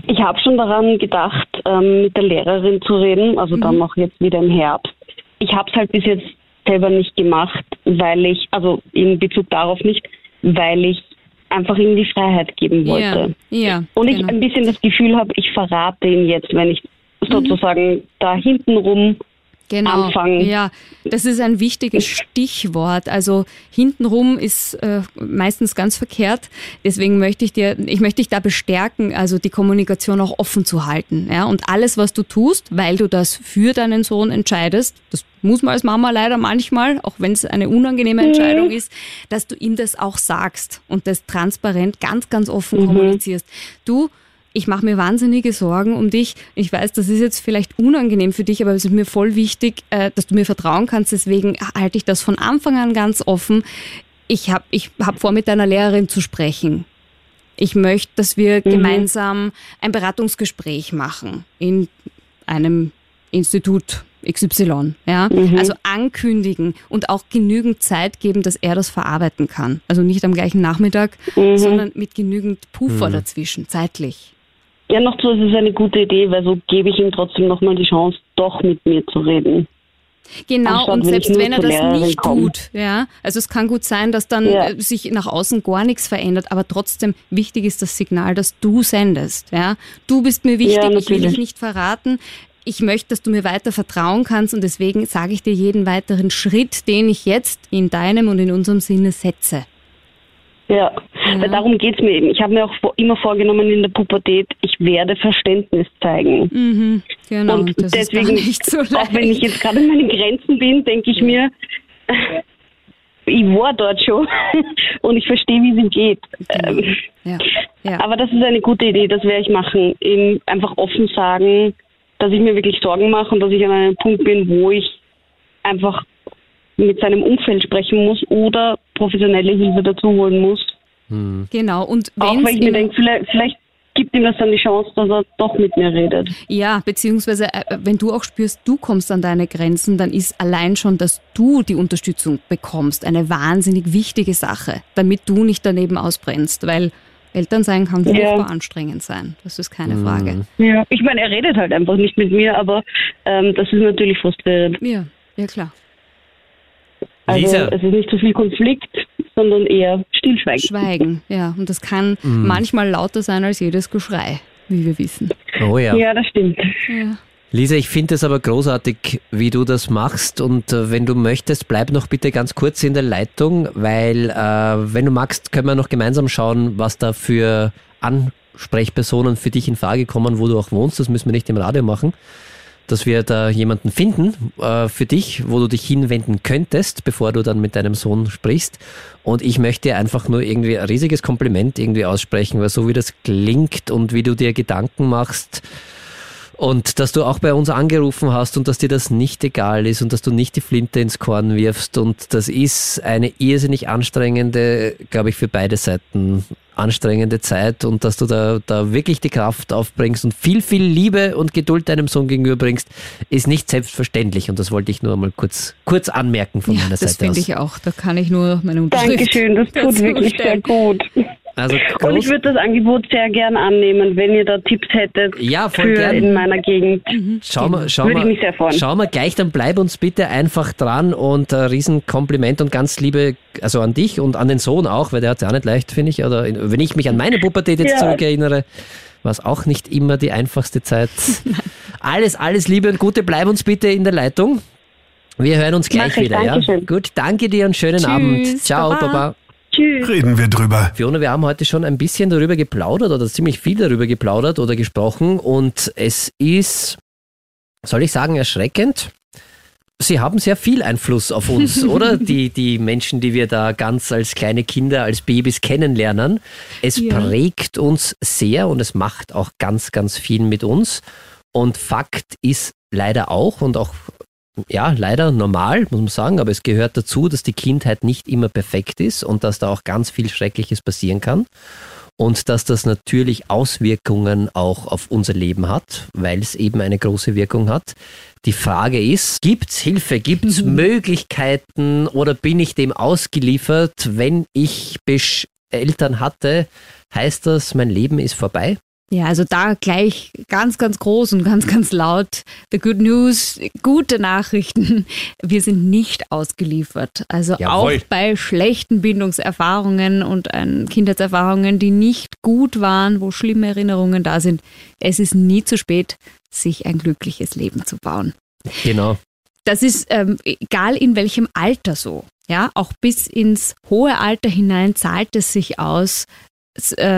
Ich 0.08 0.20
habe 0.20 0.40
schon 0.40 0.58
daran 0.58 0.98
gedacht, 0.98 1.48
ähm, 1.66 2.04
mit 2.04 2.18
der 2.18 2.24
Lehrerin 2.24 2.82
zu 2.82 2.96
reden, 2.96 3.38
also 3.38 3.56
mhm. 3.56 3.62
dann 3.62 3.78
noch 3.78 3.96
jetzt 3.98 4.20
wieder 4.20 4.40
im 4.40 4.50
Herbst. 4.50 4.94
Ich 5.40 5.52
habe 5.54 5.70
es 5.70 5.78
halt 5.78 5.92
bis 5.92 6.06
jetzt 6.06 6.26
selber 6.66 6.90
nicht 6.90 7.16
gemacht, 7.16 7.66
weil 7.86 8.26
ich, 8.26 8.48
also 8.52 8.82
in 8.94 9.20
Bezug 9.20 9.50
darauf 9.50 9.80
nicht, 9.82 10.08
weil 10.42 10.86
ich 10.86 11.04
einfach 11.50 11.78
ihm 11.78 11.96
die 11.96 12.06
Freiheit 12.06 12.56
geben 12.58 12.86
wollte. 12.88 13.36
Ja, 13.50 13.60
ja, 13.60 13.84
Und 13.94 14.10
ich 14.10 14.18
genau. 14.18 14.30
ein 14.30 14.40
bisschen 14.40 14.66
das 14.66 14.80
Gefühl 14.82 15.16
habe, 15.16 15.32
ich 15.36 15.52
verrate 15.54 16.08
ihn 16.08 16.28
jetzt, 16.28 16.54
wenn 16.54 16.72
ich 16.72 16.84
sozusagen 17.22 18.04
da 18.20 18.36
hintenrum 18.36 19.18
Genau, 19.70 20.04
anfangen. 20.04 20.42
ja, 20.42 20.72
das 21.04 21.26
ist 21.26 21.42
ein 21.42 21.60
wichtiges 21.60 22.06
Stichwort. 22.06 23.10
Also 23.10 23.46
hintenrum 23.70 24.40
ist 24.40 24.76
äh, 24.76 25.02
meistens 25.16 25.76
ganz 25.76 25.98
verkehrt. 25.98 26.50
Deswegen 26.86 27.18
möchte 27.18 27.44
ich 27.44 27.52
dir, 27.52 27.78
ich 27.78 28.00
möchte 28.00 28.18
dich 28.22 28.30
da 28.30 28.40
bestärken, 28.40 29.14
also 29.14 29.40
die 29.40 29.50
Kommunikation 29.50 30.22
auch 30.22 30.40
offen 30.40 30.64
zu 30.64 30.86
halten. 30.86 31.28
Ja, 31.30 31.44
und 31.46 31.68
alles, 31.68 31.98
was 31.98 32.14
du 32.14 32.24
tust, 32.24 32.68
weil 32.76 32.96
du 32.96 33.10
das 33.10 33.36
für 33.36 33.74
deinen 33.74 34.04
Sohn 34.04 34.32
entscheidest, 34.32 34.96
das 35.12 35.26
muss 35.42 35.64
man 35.64 35.74
als 35.74 35.84
Mama 35.84 36.12
leider 36.12 36.38
manchmal, 36.38 37.00
auch 37.04 37.16
wenn 37.18 37.34
es 37.34 37.46
eine 37.46 37.68
unangenehme 37.68 38.22
mhm. 38.22 38.28
Entscheidung 38.30 38.68
mhm. 38.68 38.74
ist, 38.74 38.92
dass 39.28 39.48
du 39.48 39.56
ihm 39.56 39.76
das 39.76 40.00
auch 40.00 40.18
sagst 40.18 40.82
und 40.88 41.08
das 41.08 41.26
transparent, 41.26 42.00
ganz, 42.00 42.30
ganz 42.30 42.50
offen 42.50 42.82
mhm. 42.82 42.88
kommunizierst. 42.88 43.46
Du 43.84 44.10
ich 44.58 44.66
mache 44.66 44.84
mir 44.84 44.98
wahnsinnige 44.98 45.54
Sorgen 45.54 45.96
um 45.96 46.10
dich. 46.10 46.34
Ich 46.56 46.74
weiß, 46.74 46.92
das 46.94 47.10
ist 47.10 47.20
jetzt 47.20 47.42
vielleicht 47.42 47.78
unangenehm 47.78 48.34
für 48.34 48.44
dich, 48.44 48.60
aber 48.64 48.72
es 48.74 48.86
ist 48.86 48.92
mir 48.92 49.06
voll 49.06 49.36
wichtig, 49.36 49.84
äh, 49.92 50.10
dass 50.16 50.26
du 50.26 50.34
mir 50.34 50.48
vertrauen 50.48 50.88
kannst. 50.88 51.12
Deswegen 51.12 51.58
halte 51.78 51.96
ich 51.96 52.06
das 52.06 52.24
von 52.24 52.40
Anfang 52.40 52.76
an 52.76 52.94
ganz 52.96 53.22
offen. 53.24 53.64
Ich 54.28 54.50
habe 54.50 54.64
ich 54.72 54.90
hab 55.00 55.20
vor, 55.20 55.32
mit 55.32 55.48
deiner 55.48 55.68
Lehrerin 55.68 56.08
zu 56.08 56.22
sprechen. 56.22 56.86
Ich 57.56 57.76
möchte, 57.76 58.12
dass 58.16 58.36
wir 58.36 58.64
mhm. 58.66 58.70
gemeinsam 58.72 59.52
ein 59.80 59.92
Beratungsgespräch 59.92 60.92
machen. 60.92 61.46
In 61.60 61.88
einem 62.48 62.92
Institut 63.30 64.06
XY, 64.28 64.96
ja. 65.06 65.30
Mhm. 65.30 65.56
Also 65.56 65.74
ankündigen 65.84 66.74
und 66.90 67.10
auch 67.10 67.26
genügend 67.30 67.84
Zeit 67.84 68.20
geben, 68.20 68.42
dass 68.42 68.56
er 68.56 68.74
das 68.74 68.90
verarbeiten 68.90 69.48
kann. 69.48 69.82
Also 69.88 70.02
nicht 70.02 70.26
am 70.26 70.34
gleichen 70.34 70.62
Nachmittag, 70.62 71.16
Mhm. 71.36 71.60
sondern 71.60 71.92
mit 71.94 72.16
genügend 72.16 72.72
Puffer 72.72 73.12
dazwischen, 73.12 73.70
zeitlich. 73.70 74.34
Ja, 74.90 75.00
noch 75.02 75.18
so, 75.22 75.32
es 75.32 75.50
ist 75.50 75.56
eine 75.56 75.74
gute 75.74 76.00
Idee, 76.00 76.30
weil 76.32 76.44
so 76.44 76.58
gebe 76.68 76.90
ich 76.90 76.98
ihm 77.00 77.12
trotzdem 77.12 77.48
nochmal 77.48 77.76
die 77.76 77.84
Chance, 77.84 78.18
doch 78.36 78.62
mit 78.64 78.86
mir 78.86 79.06
zu 79.08 79.20
reden. 79.20 79.68
Genau, 80.48 80.80
Anstatt, 80.80 80.94
und 80.94 81.04
selbst 81.06 81.38
wenn 81.38 81.54
er 81.54 81.60
das 81.60 81.70
Lehrerin 81.72 82.02
nicht 82.02 82.18
komme. 82.18 82.42
tut, 82.44 82.70
ja, 82.74 83.08
also 83.24 83.40
es 83.40 83.48
kann 83.48 83.68
gut 83.68 83.86
sein, 83.86 84.12
dass 84.12 84.28
dann 84.28 84.46
Ja. 84.46 84.70
sich 84.78 85.10
nach 85.12 85.26
außen 85.26 85.64
gar 85.64 85.86
nichts 85.86 86.08
verändert, 86.08 86.52
aber 86.52 86.68
trotzdem 86.68 87.16
wichtig 87.30 87.64
ist 87.64 87.82
das 87.82 87.96
Signal, 87.98 88.36
das 88.36 88.54
du 88.60 88.84
sendest, 88.84 89.52
ja. 89.54 89.76
Du 90.06 90.22
bist 90.24 90.44
mir 90.44 90.60
wichtig, 90.60 90.76
Ja, 90.84 90.92
ich 90.92 91.10
will 91.10 91.22
dich 91.22 91.38
nicht 91.38 91.58
verraten. 91.58 92.20
Ich 92.66 92.82
möchte, 92.82 93.08
dass 93.10 93.22
du 93.22 93.30
mir 93.32 93.46
weiter 93.46 93.72
vertrauen 93.72 94.26
kannst 94.26 94.54
und 94.54 94.62
deswegen 94.62 95.06
sage 95.06 95.32
ich 95.32 95.44
dir 95.44 95.54
jeden 95.54 95.86
weiteren 95.86 96.30
Schritt, 96.30 96.86
den 96.90 97.08
ich 97.08 97.26
jetzt 97.26 97.62
in 97.72 97.90
deinem 97.90 98.28
und 98.28 98.40
in 98.40 98.52
unserem 98.52 98.82
Sinne 98.82 99.14
setze. 99.14 99.66
Ja, 100.70 100.92
weil 101.38 101.50
darum 101.50 101.78
geht's 101.78 102.00
mir 102.02 102.12
eben. 102.12 102.30
Ich 102.30 102.42
habe 102.42 102.54
mir 102.54 102.66
auch 102.66 102.94
immer 102.98 103.16
vorgenommen 103.18 103.72
in 103.72 103.84
der 103.84 103.90
Pubertät, 103.90 104.48
ich 104.62 104.76
werde 104.80 105.16
Verständnis 105.16 105.88
zeigen. 106.02 106.50
Mhm, 106.52 107.04
genau, 107.30 107.60
Und 107.60 107.76
deswegen, 107.78 108.38
so 108.38 108.80
auch 108.98 109.14
wenn 109.14 109.32
ich 109.32 109.40
jetzt 109.40 109.62
gerade 109.62 109.80
in 109.80 109.88
meinen 109.88 110.10
Grenzen 110.10 110.60
bin, 110.60 110.84
denke 110.84 111.12
ich 111.12 111.22
mir, 111.22 111.50
ich 113.26 113.44
war 113.46 113.74
dort 113.74 114.02
schon 114.04 114.28
und 115.02 115.16
ich 115.16 115.26
verstehe, 115.26 115.62
wie 115.62 115.72
es 115.72 115.78
ihm 115.78 115.90
geht. 115.90 116.20
Ähm, 116.50 116.96
ja, 117.24 117.38
ja. 117.84 118.00
Aber 118.02 118.18
das 118.18 118.30
ist 118.32 118.44
eine 118.44 118.62
gute 118.62 118.86
Idee, 118.86 119.08
das 119.08 119.24
werde 119.24 119.42
ich 119.42 119.50
machen. 119.50 119.96
Ihm 120.02 120.42
einfach 120.48 120.78
offen 120.78 121.08
sagen, 121.16 121.74
dass 122.20 122.32
ich 122.32 122.40
mir 122.40 122.56
wirklich 122.56 122.80
Sorgen 122.82 123.10
mache 123.10 123.34
und 123.34 123.40
dass 123.40 123.52
ich 123.52 123.64
an 123.64 123.72
einem 123.72 123.96
Punkt 123.96 124.24
bin, 124.26 124.50
wo 124.50 124.72
ich 124.72 125.00
einfach 125.64 126.04
mit 126.78 127.00
seinem 127.00 127.24
Umfeld 127.24 127.64
sprechen 127.64 128.06
muss 128.06 128.24
oder 128.30 128.78
professionelle 128.96 129.52
Hilfe 129.54 129.84
dazu 129.84 130.08
holen 130.10 130.40
muss. 130.40 130.66
genau. 131.52 131.84
Und 131.86 132.12
Auch 132.20 132.36
weil 132.44 132.56
ich 132.56 132.60
mir 132.62 132.72
denke, 132.72 132.94
vielleicht, 132.96 133.30
vielleicht 133.32 133.58
gibt 133.96 134.16
ihm 134.16 134.24
das 134.24 134.36
dann 134.38 134.52
die 134.52 134.58
Chance, 134.58 134.92
dass 134.96 135.10
er 135.10 135.24
doch 135.40 135.58
mit 135.58 135.76
mir 135.76 135.92
redet. 135.92 136.30
Ja, 136.48 136.82
beziehungsweise 136.86 137.46
äh, 137.46 137.78
wenn 137.84 137.98
du 137.98 138.14
auch 138.14 138.24
spürst, 138.24 138.60
du 138.66 138.78
kommst 138.78 139.12
an 139.12 139.22
deine 139.24 139.48
Grenzen, 139.48 139.98
dann 139.98 140.12
ist 140.12 140.40
allein 140.40 140.76
schon, 140.76 140.98
dass 141.00 141.20
du 141.34 141.64
die 141.64 141.74
Unterstützung 141.76 142.38
bekommst, 142.48 143.06
eine 143.06 143.30
wahnsinnig 143.30 143.92
wichtige 143.94 144.36
Sache, 144.36 144.84
damit 144.94 145.22
du 145.26 145.44
nicht 145.44 145.66
daneben 145.66 145.98
ausbrennst, 145.98 146.68
weil 146.68 146.92
Eltern 147.34 147.64
sein 147.64 147.86
kann 147.86 148.04
Ja. 148.04 148.14
furchtbar 148.14 148.50
anstrengend 148.52 149.02
sein. 149.02 149.36
Das 149.44 149.58
ist 149.60 149.72
keine 149.72 149.98
Frage. 149.98 150.46
Ja. 150.58 150.84
Ich 150.90 151.02
meine, 151.02 151.22
er 151.22 151.30
redet 151.32 151.58
halt 151.58 151.74
einfach 151.74 151.96
nicht 151.96 152.18
mit 152.18 152.32
mir, 152.32 152.58
aber 152.58 152.84
ähm, 153.26 153.54
das 153.56 153.68
ist 153.72 153.80
natürlich 153.82 154.18
frustrierend. 154.20 154.78
Ja, 154.82 155.06
ja 155.38 155.48
klar. 155.48 155.72
Also 157.28 157.40
Lisa. 157.42 157.68
es 157.68 157.84
ist 157.84 157.92
nicht 157.94 158.10
so 158.10 158.18
viel 158.18 158.34
Konflikt, 158.34 158.90
sondern 159.36 159.66
eher 159.68 160.04
Stillschweigen. 160.12 160.60
Schweigen, 160.68 161.22
ja. 161.30 161.54
Und 161.58 161.70
das 161.70 161.80
kann 161.82 162.18
Mhm. 162.24 162.48
manchmal 162.48 162.90
lauter 162.90 163.22
sein 163.22 163.44
als 163.44 163.60
jedes 163.60 163.90
Geschrei, 163.90 164.40
wie 164.70 164.86
wir 164.86 164.98
wissen. 164.98 165.30
Oh 165.70 165.78
ja. 165.78 165.96
Ja, 165.96 166.14
das 166.14 166.26
stimmt. 166.28 166.58
Ja. 166.88 167.18
Lisa, 167.52 167.76
ich 167.76 167.88
finde 167.88 168.16
es 168.16 168.24
aber 168.26 168.40
großartig, 168.40 169.22
wie 169.32 169.50
du 169.50 169.64
das 169.64 169.90
machst. 169.90 170.42
Und 170.42 170.74
äh, 170.74 170.92
wenn 170.92 171.06
du 171.06 171.16
möchtest, 171.16 171.68
bleib 171.70 171.92
noch 171.92 172.08
bitte 172.08 172.32
ganz 172.32 172.56
kurz 172.56 172.84
in 172.84 172.94
der 172.94 173.04
Leitung, 173.04 173.70
weil 173.74 174.30
äh, 174.30 174.34
wenn 174.94 175.06
du 175.06 175.12
magst, 175.12 175.52
können 175.54 175.68
wir 175.68 175.76
noch 175.76 175.88
gemeinsam 175.90 176.28
schauen, 176.28 176.78
was 176.78 176.98
da 176.98 177.14
für 177.14 177.72
Ansprechpersonen 178.02 179.36
für 179.36 179.50
dich 179.50 179.68
in 179.68 179.76
Frage 179.76 180.06
kommen, 180.06 180.40
wo 180.40 180.48
du 180.48 180.58
auch 180.58 180.72
wohnst. 180.72 181.00
Das 181.00 181.10
müssen 181.10 181.28
wir 181.28 181.32
nicht 181.34 181.50
im 181.50 181.58
Radio 181.58 181.84
machen. 181.84 182.14
Dass 182.88 183.06
wir 183.06 183.24
da 183.24 183.50
jemanden 183.50 183.92
finden 183.92 184.34
äh, 184.60 184.88
für 184.88 185.06
dich, 185.06 185.44
wo 185.48 185.60
du 185.60 185.68
dich 185.68 185.86
hinwenden 185.86 186.42
könntest, 186.42 187.04
bevor 187.04 187.34
du 187.34 187.44
dann 187.44 187.60
mit 187.60 187.76
deinem 187.76 187.96
Sohn 187.96 188.30
sprichst. 188.30 188.80
Und 189.24 189.42
ich 189.42 189.60
möchte 189.60 189.96
einfach 189.96 190.30
nur 190.30 190.42
irgendwie 190.42 190.78
ein 190.80 190.86
riesiges 190.86 191.22
Kompliment 191.22 191.80
irgendwie 191.80 192.06
aussprechen, 192.06 192.62
weil 192.62 192.70
so 192.70 192.88
wie 192.88 192.94
das 192.94 193.14
klingt 193.24 193.92
und 193.92 194.14
wie 194.14 194.24
du 194.24 194.36
dir 194.36 194.54
Gedanken 194.54 195.08
machst, 195.08 195.62
und 196.58 197.00
dass 197.00 197.12
du 197.12 197.24
auch 197.24 197.38
bei 197.40 197.54
uns 197.54 197.70
angerufen 197.70 198.34
hast 198.34 198.58
und 198.58 198.68
dass 198.68 198.80
dir 198.80 198.90
das 198.90 199.12
nicht 199.12 199.44
egal 199.44 199.86
ist 199.86 200.02
und 200.02 200.12
dass 200.12 200.24
du 200.24 200.32
nicht 200.32 200.56
die 200.56 200.62
Flinte 200.62 201.00
ins 201.00 201.20
Korn 201.20 201.56
wirfst. 201.56 202.00
Und 202.00 202.34
das 202.34 202.50
ist 202.50 203.04
eine 203.04 203.32
irrsinnig 203.38 203.88
anstrengende, 203.88 204.96
glaube 205.12 205.30
ich, 205.30 205.36
für 205.36 205.48
beide 205.48 205.78
Seiten 205.78 206.44
anstrengende 206.78 207.40
Zeit 207.42 207.84
und 207.86 208.04
dass 208.04 208.18
du 208.18 208.26
da, 208.26 208.60
da 208.66 208.92
wirklich 208.94 209.20
die 209.20 209.30
Kraft 209.30 209.74
aufbringst 209.74 210.26
und 210.26 210.34
viel, 210.34 210.62
viel 210.62 210.84
Liebe 210.84 211.36
und 211.38 211.54
Geduld 211.54 211.90
deinem 211.90 212.08
Sohn 212.08 212.28
gegenüberbringst, 212.28 212.88
ist 213.30 213.48
nicht 213.48 213.70
selbstverständlich. 213.70 214.50
Und 214.50 214.60
das 214.60 214.72
wollte 214.72 214.92
ich 214.92 215.02
nur 215.04 215.16
mal 215.18 215.32
kurz, 215.36 215.74
kurz 215.86 216.10
anmerken 216.10 216.62
von 216.62 216.76
Ja, 216.76 216.82
meiner 216.82 216.92
das 216.92 217.02
Seite 217.02 217.16
finde 217.18 217.32
aus. 217.32 217.38
ich 217.38 217.56
auch. 217.56 217.80
Da 217.80 217.92
kann 217.92 218.18
ich 218.18 218.30
nur 218.30 218.62
meine 218.64 218.82
Unterschrift 218.84 219.20
Dankeschön, 219.20 219.56
das 219.56 219.68
tut 219.72 220.00
wirklich 220.02 220.30
sehr 220.32 220.40
stellen. 220.40 220.62
gut. 220.64 221.04
Also 221.58 221.76
Und 222.04 222.16
ich 222.18 222.28
würde 222.28 222.54
das 222.54 222.56
Angebot 222.58 223.08
sehr 223.12 223.30
gern 223.32 223.58
annehmen, 223.58 224.16
wenn 224.16 224.32
ihr 224.34 224.46
da 224.46 224.60
Tipps 224.60 224.88
hättet 224.92 225.34
Ja, 225.40 225.70
voll 225.70 225.88
für 225.88 225.94
gern. 225.96 226.16
in 226.16 226.34
meiner 226.34 226.60
Gegend. 226.60 227.02
Schau 227.42 227.68
mal, 227.68 227.90
schau 227.90 228.04
Würde 228.04 228.12
ich 228.12 228.18
mal, 228.20 228.26
mich 228.28 228.40
sehr 228.40 228.54
freuen. 228.54 228.74
schau 228.78 228.96
mal 228.96 229.08
gleich, 229.08 229.34
dann 229.34 229.50
bleib 229.50 229.80
uns 229.80 229.98
bitte 229.98 230.28
einfach 230.28 230.72
dran 230.74 231.16
und 231.16 231.52
ein 231.54 231.66
Riesenkompliment 231.70 232.62
und 232.62 232.72
ganz 232.72 233.00
liebe, 233.00 233.36
also 233.62 233.82
an 233.82 233.96
dich 233.96 234.20
und 234.20 234.36
an 234.36 234.48
den 234.48 234.60
Sohn 234.60 234.86
auch, 234.86 235.14
weil 235.14 235.22
der 235.22 235.32
hat 235.32 235.42
ja 235.42 235.48
auch 235.48 235.52
nicht 235.52 235.66
leicht, 235.66 235.92
finde 235.92 236.12
ich. 236.12 236.24
Oder 236.24 236.46
in, 236.46 236.72
wenn 236.72 236.80
ich 236.80 236.96
mich 236.96 237.10
an 237.10 237.18
meine 237.18 237.40
Pubertät 237.40 237.80
jetzt 237.80 237.94
Ja. 237.94 237.98
zurückerinnere, 237.98 238.64
war 239.24 239.32
es 239.32 239.44
auch 239.44 239.66
nicht 239.66 239.88
immer 239.92 240.18
die 240.18 240.32
einfachste 240.32 240.84
Zeit. 240.84 241.10
alles, 242.00 242.36
alles 242.36 242.68
Liebe 242.68 242.88
und 242.90 243.00
Gute, 243.00 243.24
bleib 243.24 243.48
uns 243.48 243.64
bitte 243.64 243.88
in 243.88 244.04
der 244.04 244.14
Leitung. 244.14 244.62
Wir 245.40 245.58
hören 245.58 245.74
uns 245.74 245.90
gleich 245.90 246.10
Mach 246.16 246.18
ich, 246.18 246.24
wieder, 246.26 246.42
ja? 246.44 246.52
Dankeschön. 246.54 246.86
Gut, 246.86 247.10
danke 247.16 247.50
dir 247.50 247.66
und 247.66 247.76
schönen 247.76 247.98
Tschüss, 247.98 248.06
Abend. 248.06 248.60
Ciao, 248.64 248.90
Baba. 248.90 249.08
Baba. 249.08 249.36
Tschüss. 249.78 250.10
Reden 250.10 250.38
wir 250.40 250.48
drüber. 250.48 250.92
Fiona, 250.96 251.22
wir 251.22 251.30
haben 251.30 251.46
heute 251.46 251.64
schon 251.64 251.84
ein 251.86 252.00
bisschen 252.00 252.32
darüber 252.32 252.56
geplaudert 252.56 253.12
oder 253.12 253.28
ziemlich 253.28 253.60
viel 253.60 253.78
darüber 253.78 254.08
geplaudert 254.08 254.58
oder 254.58 254.76
gesprochen 254.76 255.40
und 255.40 255.92
es 255.96 256.32
ist, 256.40 256.98
soll 257.86 258.02
ich 258.02 258.12
sagen, 258.12 258.36
erschreckend. 258.38 259.12
Sie 260.02 260.20
haben 260.20 260.40
sehr 260.40 260.56
viel 260.56 260.82
Einfluss 260.82 261.32
auf 261.32 261.50
uns, 261.50 261.84
oder? 261.86 262.18
Die, 262.18 262.50
die 262.50 262.80
Menschen, 262.80 263.20
die 263.22 263.34
wir 263.34 263.46
da 263.48 263.72
ganz 263.72 264.12
als 264.12 264.34
kleine 264.34 264.64
Kinder, 264.64 265.04
als 265.04 265.22
Babys 265.22 265.62
kennenlernen. 265.62 266.40
Es 266.82 266.98
Ja. 266.98 267.20
prägt 267.20 267.78
uns 267.78 268.16
sehr 268.24 268.68
und 268.70 268.80
es 268.80 268.96
macht 268.96 269.34
auch 269.36 269.52
ganz, 269.60 269.92
ganz 269.92 270.18
viel 270.18 270.42
mit 270.42 270.64
uns. 270.64 271.02
Und 271.52 271.78
Fakt 271.78 272.34
ist 272.42 272.72
leider 272.92 273.30
auch 273.30 273.62
und 273.62 273.78
auch 273.78 273.94
ja, 274.70 274.94
leider 274.98 275.32
normal, 275.32 275.82
muss 275.90 276.00
man 276.00 276.08
sagen, 276.08 276.40
aber 276.40 276.52
es 276.52 276.64
gehört 276.64 276.98
dazu, 276.98 277.30
dass 277.30 277.44
die 277.44 277.54
Kindheit 277.54 278.04
nicht 278.04 278.28
immer 278.28 278.50
perfekt 278.50 279.00
ist 279.00 279.24
und 279.24 279.44
dass 279.44 279.60
da 279.60 279.70
auch 279.70 279.84
ganz 279.84 280.10
viel 280.10 280.30
Schreckliches 280.30 280.82
passieren 280.82 281.22
kann. 281.22 281.46
Und 282.20 282.50
dass 282.50 282.66
das 282.66 282.88
natürlich 282.88 283.52
Auswirkungen 283.52 284.50
auch 284.56 284.88
auf 284.88 285.06
unser 285.10 285.34
Leben 285.34 285.70
hat, 285.70 286.08
weil 286.14 286.40
es 286.40 286.56
eben 286.56 286.82
eine 286.82 286.98
große 286.98 287.36
Wirkung 287.36 287.70
hat. 287.70 287.94
Die 288.46 288.54
Frage 288.54 289.00
ist, 289.00 289.42
gibt's 289.44 289.78
Hilfe, 289.78 290.20
gibt's 290.20 290.64
Möglichkeiten 290.64 292.08
oder 292.08 292.34
bin 292.34 292.60
ich 292.60 292.74
dem 292.74 292.92
ausgeliefert? 292.92 294.18
Wenn 294.18 294.46
ich 294.54 294.98
Eltern 295.70 296.20
hatte, 296.20 296.68
heißt 297.14 297.46
das, 297.46 297.76
mein 297.76 297.90
Leben 297.90 298.18
ist 298.18 298.34
vorbei? 298.34 298.78
Ja, 299.10 299.26
also 299.26 299.46
da 299.48 299.74
gleich 299.76 300.32
ganz, 300.50 300.78
ganz 300.78 301.00
groß 301.00 301.34
und 301.34 301.44
ganz, 301.46 301.66
ganz 301.66 301.94
laut. 301.94 302.44
The 302.72 302.80
Good 302.80 302.98
News, 302.98 303.58
gute 303.82 304.20
Nachrichten. 304.20 305.06
Wir 305.42 305.62
sind 305.62 305.90
nicht 305.90 306.30
ausgeliefert. 306.30 307.24
Also 307.30 307.56
Jawohl. 307.58 307.98
auch 307.98 308.04
bei 308.10 308.36
schlechten 308.36 309.02
Bindungserfahrungen 309.02 310.24
und 310.24 310.54
äh, 310.54 310.86
Kindheitserfahrungen, 310.90 311.80
die 311.80 311.92
nicht 311.92 312.42
gut 312.42 312.82
waren, 312.82 313.22
wo 313.22 313.32
schlimme 313.32 313.68
Erinnerungen 313.68 314.24
da 314.24 314.42
sind. 314.42 314.62
Es 315.00 315.20
ist 315.20 315.36
nie 315.36 315.64
zu 315.64 315.78
spät, 315.78 316.18
sich 316.52 316.86
ein 316.86 316.98
glückliches 316.98 317.56
Leben 317.56 317.86
zu 317.86 317.98
bauen. 317.98 318.34
Genau. 318.84 319.18
Das 319.64 319.84
ist 319.84 320.08
ähm, 320.10 320.38
egal 320.44 320.98
in 320.98 321.16
welchem 321.16 321.48
Alter 321.54 321.96
so. 321.96 322.26
Ja, 322.50 322.72
auch 322.76 322.94
bis 323.02 323.28
ins 323.28 323.76
hohe 323.90 324.18
Alter 324.18 324.50
hinein 324.50 324.96
zahlt 324.96 325.36
es 325.36 325.52
sich 325.52 325.80
aus, 325.80 326.24
ähm, 326.24 326.47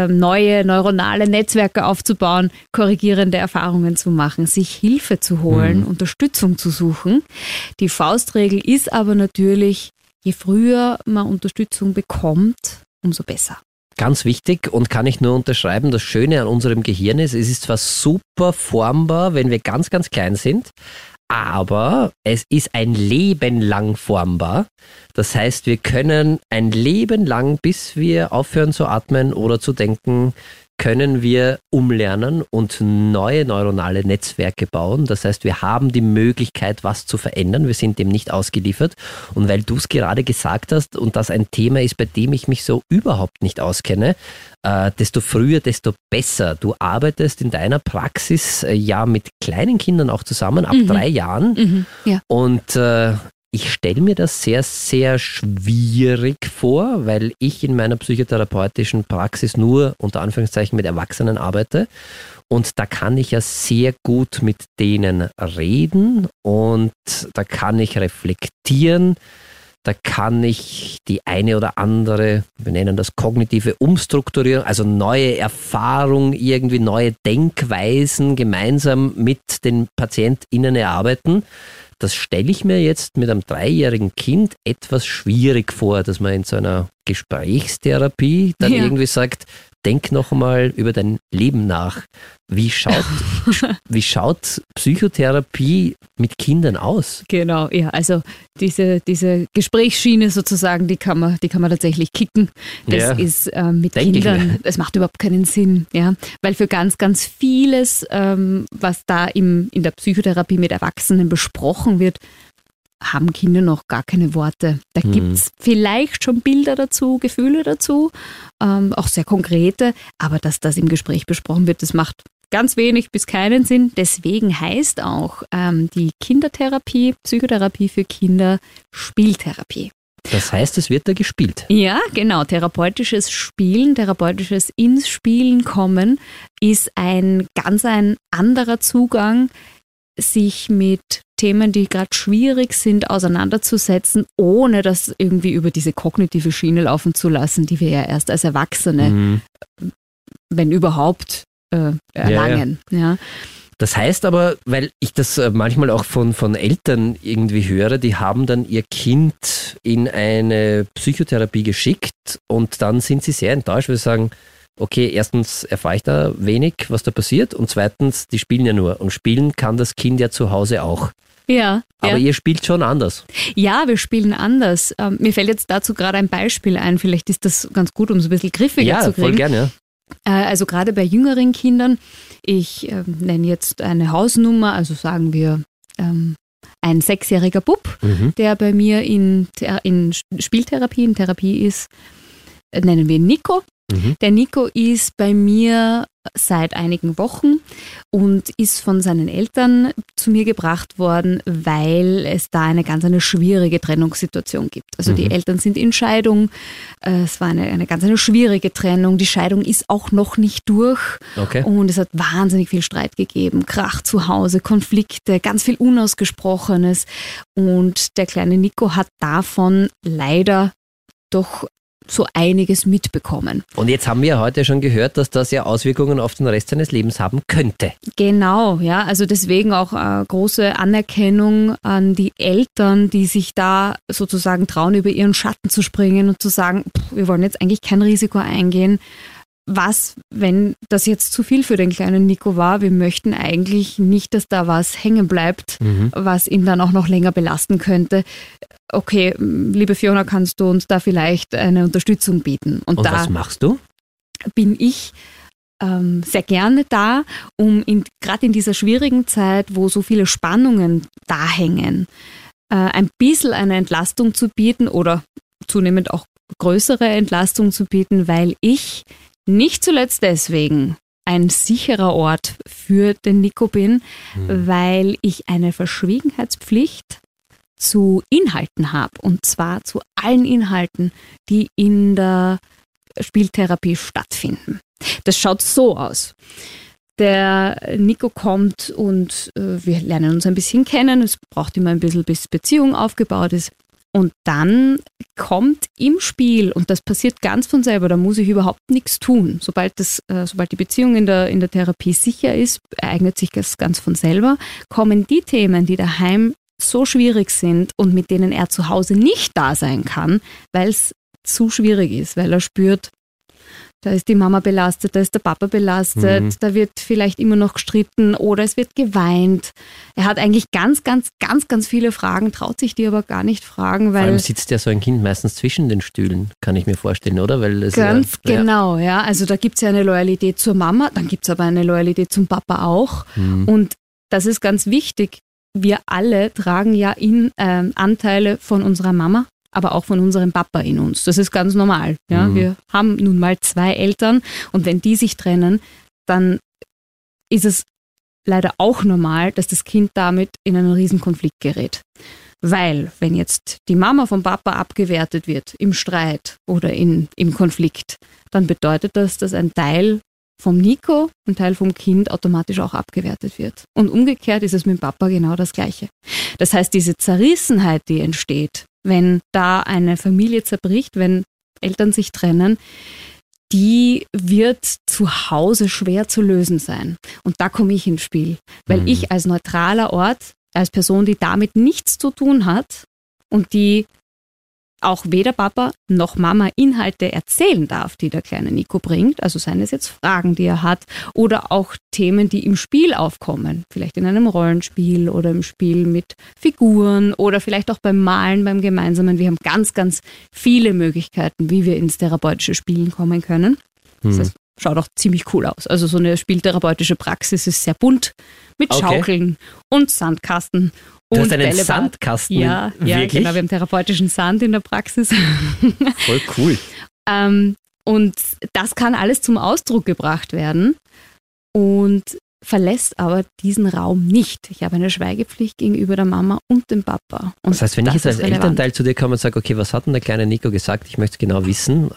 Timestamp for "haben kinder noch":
113.04-113.88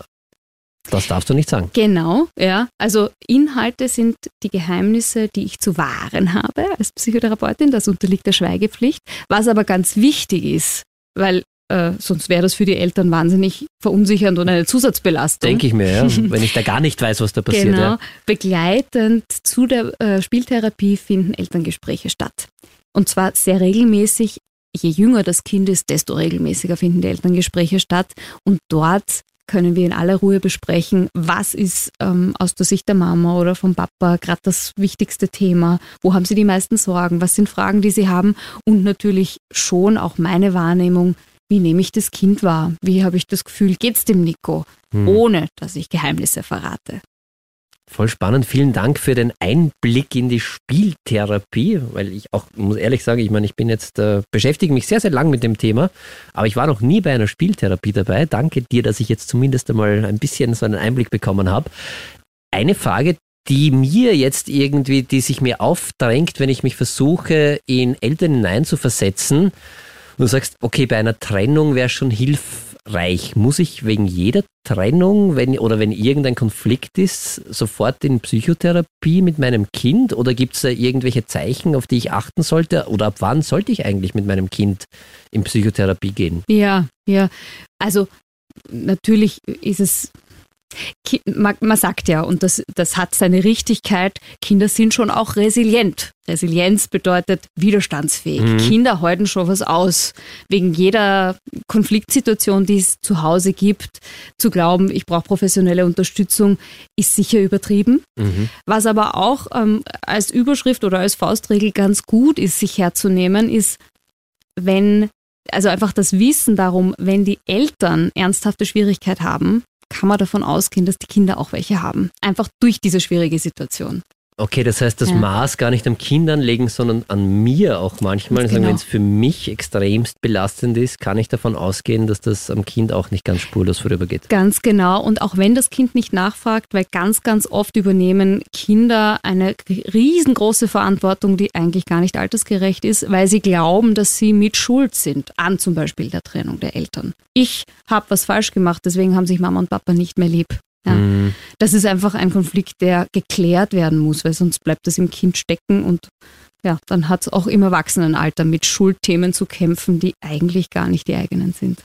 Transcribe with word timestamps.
Das 0.91 1.07
darfst 1.07 1.31
du 1.31 1.35
nicht 1.35 1.49
sagen. 1.49 1.71
Genau, 1.73 2.29
ja. 2.39 2.69
Also 2.79 3.11
Inhalte 3.27 3.89
sind 3.89 4.17
die 4.43 4.51
Geheimnisse, 4.51 5.29
die 5.29 5.45
ich 5.45 5.59
zu 5.59 5.77
wahren 5.77 6.35
habe 6.35 6.67
als 6.79 6.93
Psychotherapeutin. 6.93 7.71
Das 7.71 7.89
unterliegt 7.89 8.27
der 8.27 8.33
Schweigepflicht. 8.33 9.01
Was 9.29 9.49
aber 9.49 9.65
ganz 9.65 9.97
wichtig 9.97 10.45
ist, 10.45 10.83
weil 11.15 11.43
äh, 11.73 11.93
sonst 11.99 12.29
wäre 12.29 12.43
das 12.43 12.55
für 12.55 12.65
die 12.65 12.77
Eltern 12.77 13.11
wahnsinnig 13.11 13.67
verunsichernd 13.81 14.39
und 14.39 14.49
eine 14.49 14.67
Zusatzbelastung. 14.67 15.49
Denke 15.49 15.67
ich 15.67 15.73
mir, 15.73 15.91
ja. 15.91 16.07
wenn 16.31 16.43
ich 16.43 16.53
da 16.53 16.63
gar 16.63 16.81
nicht 16.81 17.01
weiß, 17.01 17.21
was 17.21 17.33
da 17.33 17.43
passiert. 17.43 17.67
Genau. 17.67 17.81
Ja. 17.81 17.99
Begleitend 18.27 19.25
zu 19.43 19.67
der 19.67 19.99
äh, 20.01 20.21
Spieltherapie 20.21 20.97
finden 20.97 21.33
Elterngespräche 21.33 22.11
statt. 22.11 22.49
Und 22.93 23.09
zwar 23.09 23.33
sehr 23.35 23.61
regelmäßig. 23.61 24.39
Je 24.75 24.91
jünger 24.91 25.23
das 25.23 25.45
Kind 25.45 25.69
ist, 25.69 25.91
desto 25.91 26.15
regelmäßiger 26.15 26.77
finden 26.77 27.03
die 27.03 27.09
Elterngespräche 27.09 27.79
statt. 27.79 28.13
Und 28.45 28.59
dort 28.71 29.23
können 29.47 29.77
wir 29.77 29.85
in 29.85 29.93
aller 29.93 30.17
Ruhe 30.17 30.41
besprechen, 30.41 31.09
was 31.15 31.55
ist 31.55 31.91
ähm, 32.01 32.35
aus 32.39 32.55
der 32.55 32.67
Sicht 32.67 32.89
der 32.89 32.95
Mama 32.95 33.39
oder 33.39 33.55
vom 33.55 33.75
Papa 33.75 34.17
gerade 34.17 34.41
das 34.43 34.73
wichtigste 34.77 35.29
Thema, 35.29 35.79
wo 36.03 36.15
haben 36.15 36.25
sie 36.25 36.35
die 36.35 36.45
meisten 36.45 36.77
Sorgen, 36.77 37.21
was 37.21 37.35
sind 37.35 37.49
Fragen, 37.49 37.83
die 37.83 37.91
sie 37.91 38.09
haben? 38.09 38.35
Und 38.67 38.85
natürlich 38.85 39.39
schon 39.53 39.99
auch 39.99 40.19
meine 40.19 40.55
Wahrnehmung, 40.55 41.17
wie 41.49 41.59
nehme 41.59 41.81
ich 41.81 41.93
das 41.93 42.11
Kind 42.11 42.43
wahr, 42.43 42.73
wie 42.83 43.05
habe 43.05 43.17
ich 43.17 43.27
das 43.27 43.45
Gefühl, 43.45 43.77
geht 43.77 43.97
es 43.97 44.05
dem 44.05 44.23
Nico, 44.23 44.65
hm. 44.93 45.09
ohne 45.09 45.49
dass 45.57 45.77
ich 45.77 45.89
Geheimnisse 45.89 46.43
verrate. 46.43 47.03
Voll 47.91 48.09
spannend. 48.09 48.47
Vielen 48.47 48.73
Dank 48.73 48.99
für 48.99 49.15
den 49.15 49.33
Einblick 49.41 50.15
in 50.15 50.29
die 50.29 50.41
Spieltherapie, 50.41 51.81
weil 51.93 52.13
ich 52.13 52.27
auch 52.33 52.47
muss 52.57 52.77
ehrlich 52.77 53.05
sagen, 53.05 53.21
ich 53.21 53.31
meine, 53.31 53.45
ich 53.45 53.57
bin 53.57 53.69
jetzt 53.69 53.99
äh, 53.99 54.23
beschäftige 54.31 54.73
mich 54.73 54.87
sehr 54.87 55.01
sehr 55.01 55.11
lang 55.11 55.31
mit 55.31 55.43
dem 55.43 55.59
Thema, 55.59 55.91
aber 56.33 56.47
ich 56.47 56.57
war 56.57 56.67
noch 56.67 56.81
nie 56.81 57.01
bei 57.01 57.13
einer 57.13 57.27
Spieltherapie 57.27 57.93
dabei. 57.93 58.25
Danke 58.25 58.63
dir, 58.63 58.83
dass 58.83 59.01
ich 59.01 59.09
jetzt 59.09 59.29
zumindest 59.29 59.69
einmal 59.69 60.05
ein 60.05 60.19
bisschen 60.19 60.55
so 60.55 60.65
einen 60.65 60.77
Einblick 60.77 61.11
bekommen 61.11 61.51
habe. 61.51 61.71
Eine 62.51 62.75
Frage, 62.75 63.17
die 63.49 63.71
mir 63.73 64.17
jetzt 64.17 64.49
irgendwie, 64.49 65.03
die 65.03 65.21
sich 65.21 65.41
mir 65.41 65.61
aufdrängt, 65.61 66.39
wenn 66.39 66.49
ich 66.49 66.63
mich 66.63 66.77
versuche, 66.77 67.61
in 67.67 67.97
Eltern 68.01 68.35
hineinzuversetzen. 68.37 69.53
Du 70.19 70.27
sagst, 70.27 70.55
okay, 70.61 70.87
bei 70.87 70.99
einer 70.99 71.19
Trennung 71.19 71.75
wäre 71.75 71.89
schon 71.89 72.11
hilfreich 72.11 72.72
reich? 72.89 73.37
Muss 73.37 73.59
ich 73.59 73.85
wegen 73.85 74.07
jeder 74.07 74.43
Trennung 74.65 75.37
wenn, 75.37 75.59
oder 75.59 75.79
wenn 75.79 75.93
irgendein 75.93 76.35
Konflikt 76.35 76.99
ist, 76.99 77.37
sofort 77.53 78.05
in 78.05 78.21
Psychotherapie 78.21 79.23
mit 79.23 79.39
meinem 79.39 79.67
Kind? 79.73 80.13
Oder 80.13 80.35
gibt 80.35 80.55
es 80.55 80.63
da 80.63 80.69
irgendwelche 80.69 81.27
Zeichen, 81.27 81.75
auf 81.75 81.87
die 81.87 81.99
ich 81.99 82.13
achten 82.13 82.43
sollte? 82.43 82.89
Oder 82.89 83.07
ab 83.07 83.17
wann 83.19 83.43
sollte 83.43 83.73
ich 83.73 83.85
eigentlich 83.85 84.15
mit 84.15 84.27
meinem 84.27 84.51
Kind 84.51 84.85
in 85.31 85.45
Psychotherapie 85.45 86.13
gehen? 86.13 86.45
Ja, 86.49 86.87
ja. 87.09 87.29
Also 87.79 88.09
natürlich 88.71 89.39
ist 89.47 89.81
es 89.81 90.11
man, 91.27 91.77
sagt 91.77 92.09
ja, 92.09 92.23
und 92.23 92.43
das, 92.43 92.63
das 92.75 92.97
hat 92.97 93.15
seine 93.15 93.45
Richtigkeit, 93.45 94.19
Kinder 94.41 94.69
sind 94.69 94.95
schon 94.95 95.11
auch 95.11 95.37
resilient. 95.37 96.13
Resilienz 96.29 96.87
bedeutet 96.87 97.47
widerstandsfähig. 97.57 98.43
Mhm. 98.43 98.57
Kinder 98.59 99.01
halten 99.01 99.27
schon 99.27 99.49
was 99.49 99.61
aus. 99.63 100.13
Wegen 100.49 100.73
jeder 100.73 101.37
Konfliktsituation, 101.67 102.65
die 102.65 102.79
es 102.79 102.97
zu 103.01 103.23
Hause 103.23 103.53
gibt, 103.53 103.99
zu 104.39 104.51
glauben, 104.51 104.91
ich 104.91 105.05
brauche 105.05 105.23
professionelle 105.23 105.85
Unterstützung, 105.85 106.59
ist 106.97 107.17
sicher 107.17 107.41
übertrieben. 107.41 108.05
Mhm. 108.17 108.49
Was 108.67 108.87
aber 108.87 109.17
auch 109.17 109.49
ähm, 109.53 109.83
als 110.03 110.31
Überschrift 110.31 110.85
oder 110.85 111.01
als 111.01 111.17
Faustregel 111.17 111.73
ganz 111.73 112.05
gut 112.05 112.39
ist, 112.39 112.61
sich 112.61 112.79
herzunehmen, 112.79 113.51
ist, 113.51 113.79
wenn 114.55 115.11
also 115.51 115.69
einfach 115.69 115.93
das 115.93 116.13
Wissen 116.19 116.55
darum, 116.55 116.95
wenn 116.99 117.25
die 117.25 117.39
Eltern 117.47 118.13
ernsthafte 118.15 118.65
Schwierigkeit 118.65 119.23
haben, 119.23 119.65
kann 119.93 120.09
man 120.09 120.19
davon 120.19 120.43
ausgehen, 120.43 120.87
dass 120.87 120.99
die 120.99 121.07
Kinder 121.07 121.39
auch 121.39 121.53
welche 121.53 121.83
haben. 121.83 122.11
Einfach 122.21 122.49
durch 122.61 122.81
diese 122.81 123.01
schwierige 123.01 123.39
Situation. 123.39 124.03
Okay, 124.39 124.65
das 124.65 124.81
heißt, 124.81 125.01
das 125.01 125.11
ja. 125.11 125.15
Maß 125.17 125.59
gar 125.59 125.71
nicht 125.71 125.87
am 125.87 125.99
Kind 125.99 126.31
anlegen, 126.31 126.69
sondern 126.69 127.05
an 127.09 127.43
mir 127.43 127.81
auch 127.81 128.01
manchmal. 128.01 128.49
Genau. 128.49 128.69
Wenn 128.69 128.75
es 128.75 128.83
für 128.83 128.99
mich 128.99 129.51
extremst 129.51 130.21
belastend 130.23 130.79
ist, 130.79 131.01
kann 131.01 131.19
ich 131.19 131.29
davon 131.29 131.55
ausgehen, 131.55 132.07
dass 132.07 132.21
das 132.21 132.51
am 132.51 132.65
Kind 132.65 132.93
auch 132.93 133.11
nicht 133.11 133.25
ganz 133.25 133.43
spurlos 133.43 133.81
vorübergeht. 133.81 134.31
Ganz 134.31 134.63
genau. 134.63 135.03
Und 135.03 135.21
auch 135.21 135.37
wenn 135.37 135.55
das 135.55 135.69
Kind 135.69 135.95
nicht 135.95 136.15
nachfragt, 136.15 136.73
weil 136.73 136.87
ganz, 136.91 137.23
ganz 137.23 137.47
oft 137.47 137.77
übernehmen 137.77 138.43
Kinder 138.55 139.21
eine 139.23 139.55
riesengroße 139.69 140.67
Verantwortung, 140.67 141.37
die 141.37 141.55
eigentlich 141.55 141.85
gar 141.85 142.01
nicht 142.01 142.17
altersgerecht 142.17 142.87
ist, 142.87 143.11
weil 143.11 143.29
sie 143.29 143.41
glauben, 143.41 143.95
dass 143.95 144.17
sie 144.17 144.33
mit 144.33 144.57
Schuld 144.57 144.95
sind 144.95 145.33
an 145.37 145.59
zum 145.59 145.75
Beispiel 145.75 146.09
der 146.09 146.23
Trennung 146.23 146.59
der 146.59 146.75
Eltern. 146.75 147.13
Ich 147.35 147.65
habe 147.87 148.07
was 148.09 148.25
falsch 148.25 148.53
gemacht, 148.53 148.83
deswegen 148.87 149.15
haben 149.15 149.27
sich 149.27 149.41
Mama 149.41 149.61
und 149.61 149.69
Papa 149.69 149.93
nicht 149.93 150.17
mehr 150.17 150.29
lieb. 150.29 150.49
Ja. 150.87 150.95
Mhm. 150.95 151.35
Das 151.59 151.75
ist 151.75 151.87
einfach 151.87 152.15
ein 152.15 152.31
Konflikt, 152.31 152.75
der 152.81 153.07
geklärt 153.13 153.73
werden 153.73 153.99
muss, 153.99 154.25
weil 154.25 154.33
sonst 154.33 154.65
bleibt 154.65 154.87
das 154.87 154.99
im 154.99 155.11
Kind 155.11 155.37
stecken 155.37 155.85
und 155.85 156.09
ja, 156.65 156.79
dann 156.87 157.09
hat 157.09 157.23
es 157.23 157.33
auch 157.33 157.47
im 157.47 157.63
Erwachsenenalter 157.63 158.45
mit 158.45 158.67
Schuldthemen 158.67 159.33
zu 159.33 159.47
kämpfen, 159.47 159.99
die 159.99 160.15
eigentlich 160.25 160.71
gar 160.71 160.89
nicht 160.89 161.09
die 161.09 161.17
eigenen 161.17 161.53
sind. 161.53 161.83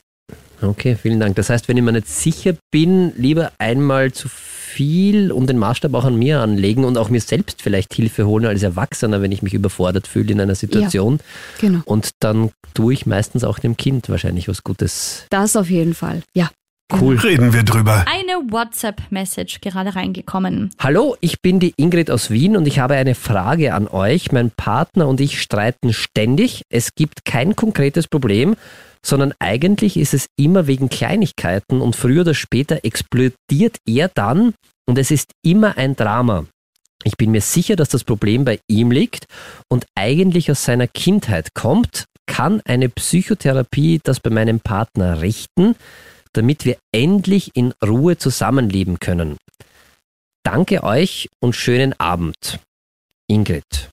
Okay, 0.60 0.96
vielen 1.00 1.20
Dank. 1.20 1.36
Das 1.36 1.50
heißt, 1.50 1.68
wenn 1.68 1.76
ich 1.76 1.82
mir 1.84 1.92
nicht 1.92 2.08
sicher 2.08 2.54
bin, 2.72 3.12
lieber 3.16 3.52
einmal 3.58 4.12
zu 4.12 4.28
viel 4.28 5.30
und 5.30 5.48
den 5.48 5.56
Maßstab 5.58 5.94
auch 5.94 6.04
an 6.04 6.16
mir 6.16 6.40
anlegen 6.40 6.84
und 6.84 6.98
auch 6.98 7.10
mir 7.10 7.20
selbst 7.20 7.62
vielleicht 7.62 7.94
Hilfe 7.94 8.26
holen 8.26 8.44
als 8.44 8.62
Erwachsener, 8.62 9.22
wenn 9.22 9.30
ich 9.30 9.42
mich 9.42 9.54
überfordert 9.54 10.08
fühle 10.08 10.32
in 10.32 10.40
einer 10.40 10.56
Situation. 10.56 11.18
Ja, 11.18 11.68
genau. 11.68 11.80
Und 11.84 12.10
dann 12.20 12.50
tue 12.74 12.92
ich 12.92 13.06
meistens 13.06 13.44
auch 13.44 13.60
dem 13.60 13.76
Kind 13.76 14.08
wahrscheinlich 14.08 14.48
was 14.48 14.64
Gutes. 14.64 15.26
Das 15.30 15.54
auf 15.54 15.70
jeden 15.70 15.94
Fall, 15.94 16.22
ja. 16.34 16.50
Cool. 16.90 17.18
Reden 17.18 17.52
wir 17.52 17.64
drüber. 17.64 18.06
Eine 18.06 18.50
WhatsApp-Message 18.50 19.60
gerade 19.60 19.94
reingekommen. 19.94 20.70
Hallo, 20.78 21.16
ich 21.20 21.42
bin 21.42 21.60
die 21.60 21.74
Ingrid 21.76 22.10
aus 22.10 22.30
Wien 22.30 22.56
und 22.56 22.66
ich 22.66 22.78
habe 22.78 22.94
eine 22.94 23.14
Frage 23.14 23.74
an 23.74 23.88
euch. 23.88 24.32
Mein 24.32 24.50
Partner 24.50 25.06
und 25.06 25.20
ich 25.20 25.42
streiten 25.42 25.92
ständig. 25.92 26.62
Es 26.70 26.94
gibt 26.94 27.26
kein 27.26 27.54
konkretes 27.56 28.08
Problem, 28.08 28.56
sondern 29.04 29.34
eigentlich 29.38 29.98
ist 29.98 30.14
es 30.14 30.28
immer 30.36 30.66
wegen 30.66 30.88
Kleinigkeiten 30.88 31.82
und 31.82 31.94
früher 31.94 32.22
oder 32.22 32.34
später 32.34 32.82
explodiert 32.84 33.76
er 33.86 34.08
dann 34.08 34.54
und 34.86 34.98
es 34.98 35.10
ist 35.10 35.32
immer 35.42 35.76
ein 35.76 35.94
Drama. 35.94 36.46
Ich 37.04 37.16
bin 37.18 37.30
mir 37.30 37.42
sicher, 37.42 37.76
dass 37.76 37.90
das 37.90 38.02
Problem 38.02 38.46
bei 38.46 38.60
ihm 38.66 38.90
liegt 38.90 39.26
und 39.68 39.84
eigentlich 39.94 40.50
aus 40.50 40.64
seiner 40.64 40.86
Kindheit 40.86 41.52
kommt. 41.54 42.06
Kann 42.26 42.60
eine 42.64 42.88
Psychotherapie 42.88 44.00
das 44.02 44.20
bei 44.20 44.30
meinem 44.30 44.60
Partner 44.60 45.20
richten? 45.20 45.76
Damit 46.32 46.64
wir 46.64 46.76
endlich 46.92 47.50
in 47.54 47.72
Ruhe 47.84 48.18
zusammenleben 48.18 49.00
können. 49.00 49.36
Danke 50.42 50.82
euch 50.82 51.28
und 51.40 51.54
schönen 51.54 51.92
Abend. 51.98 52.58
Ingrid. 53.26 53.90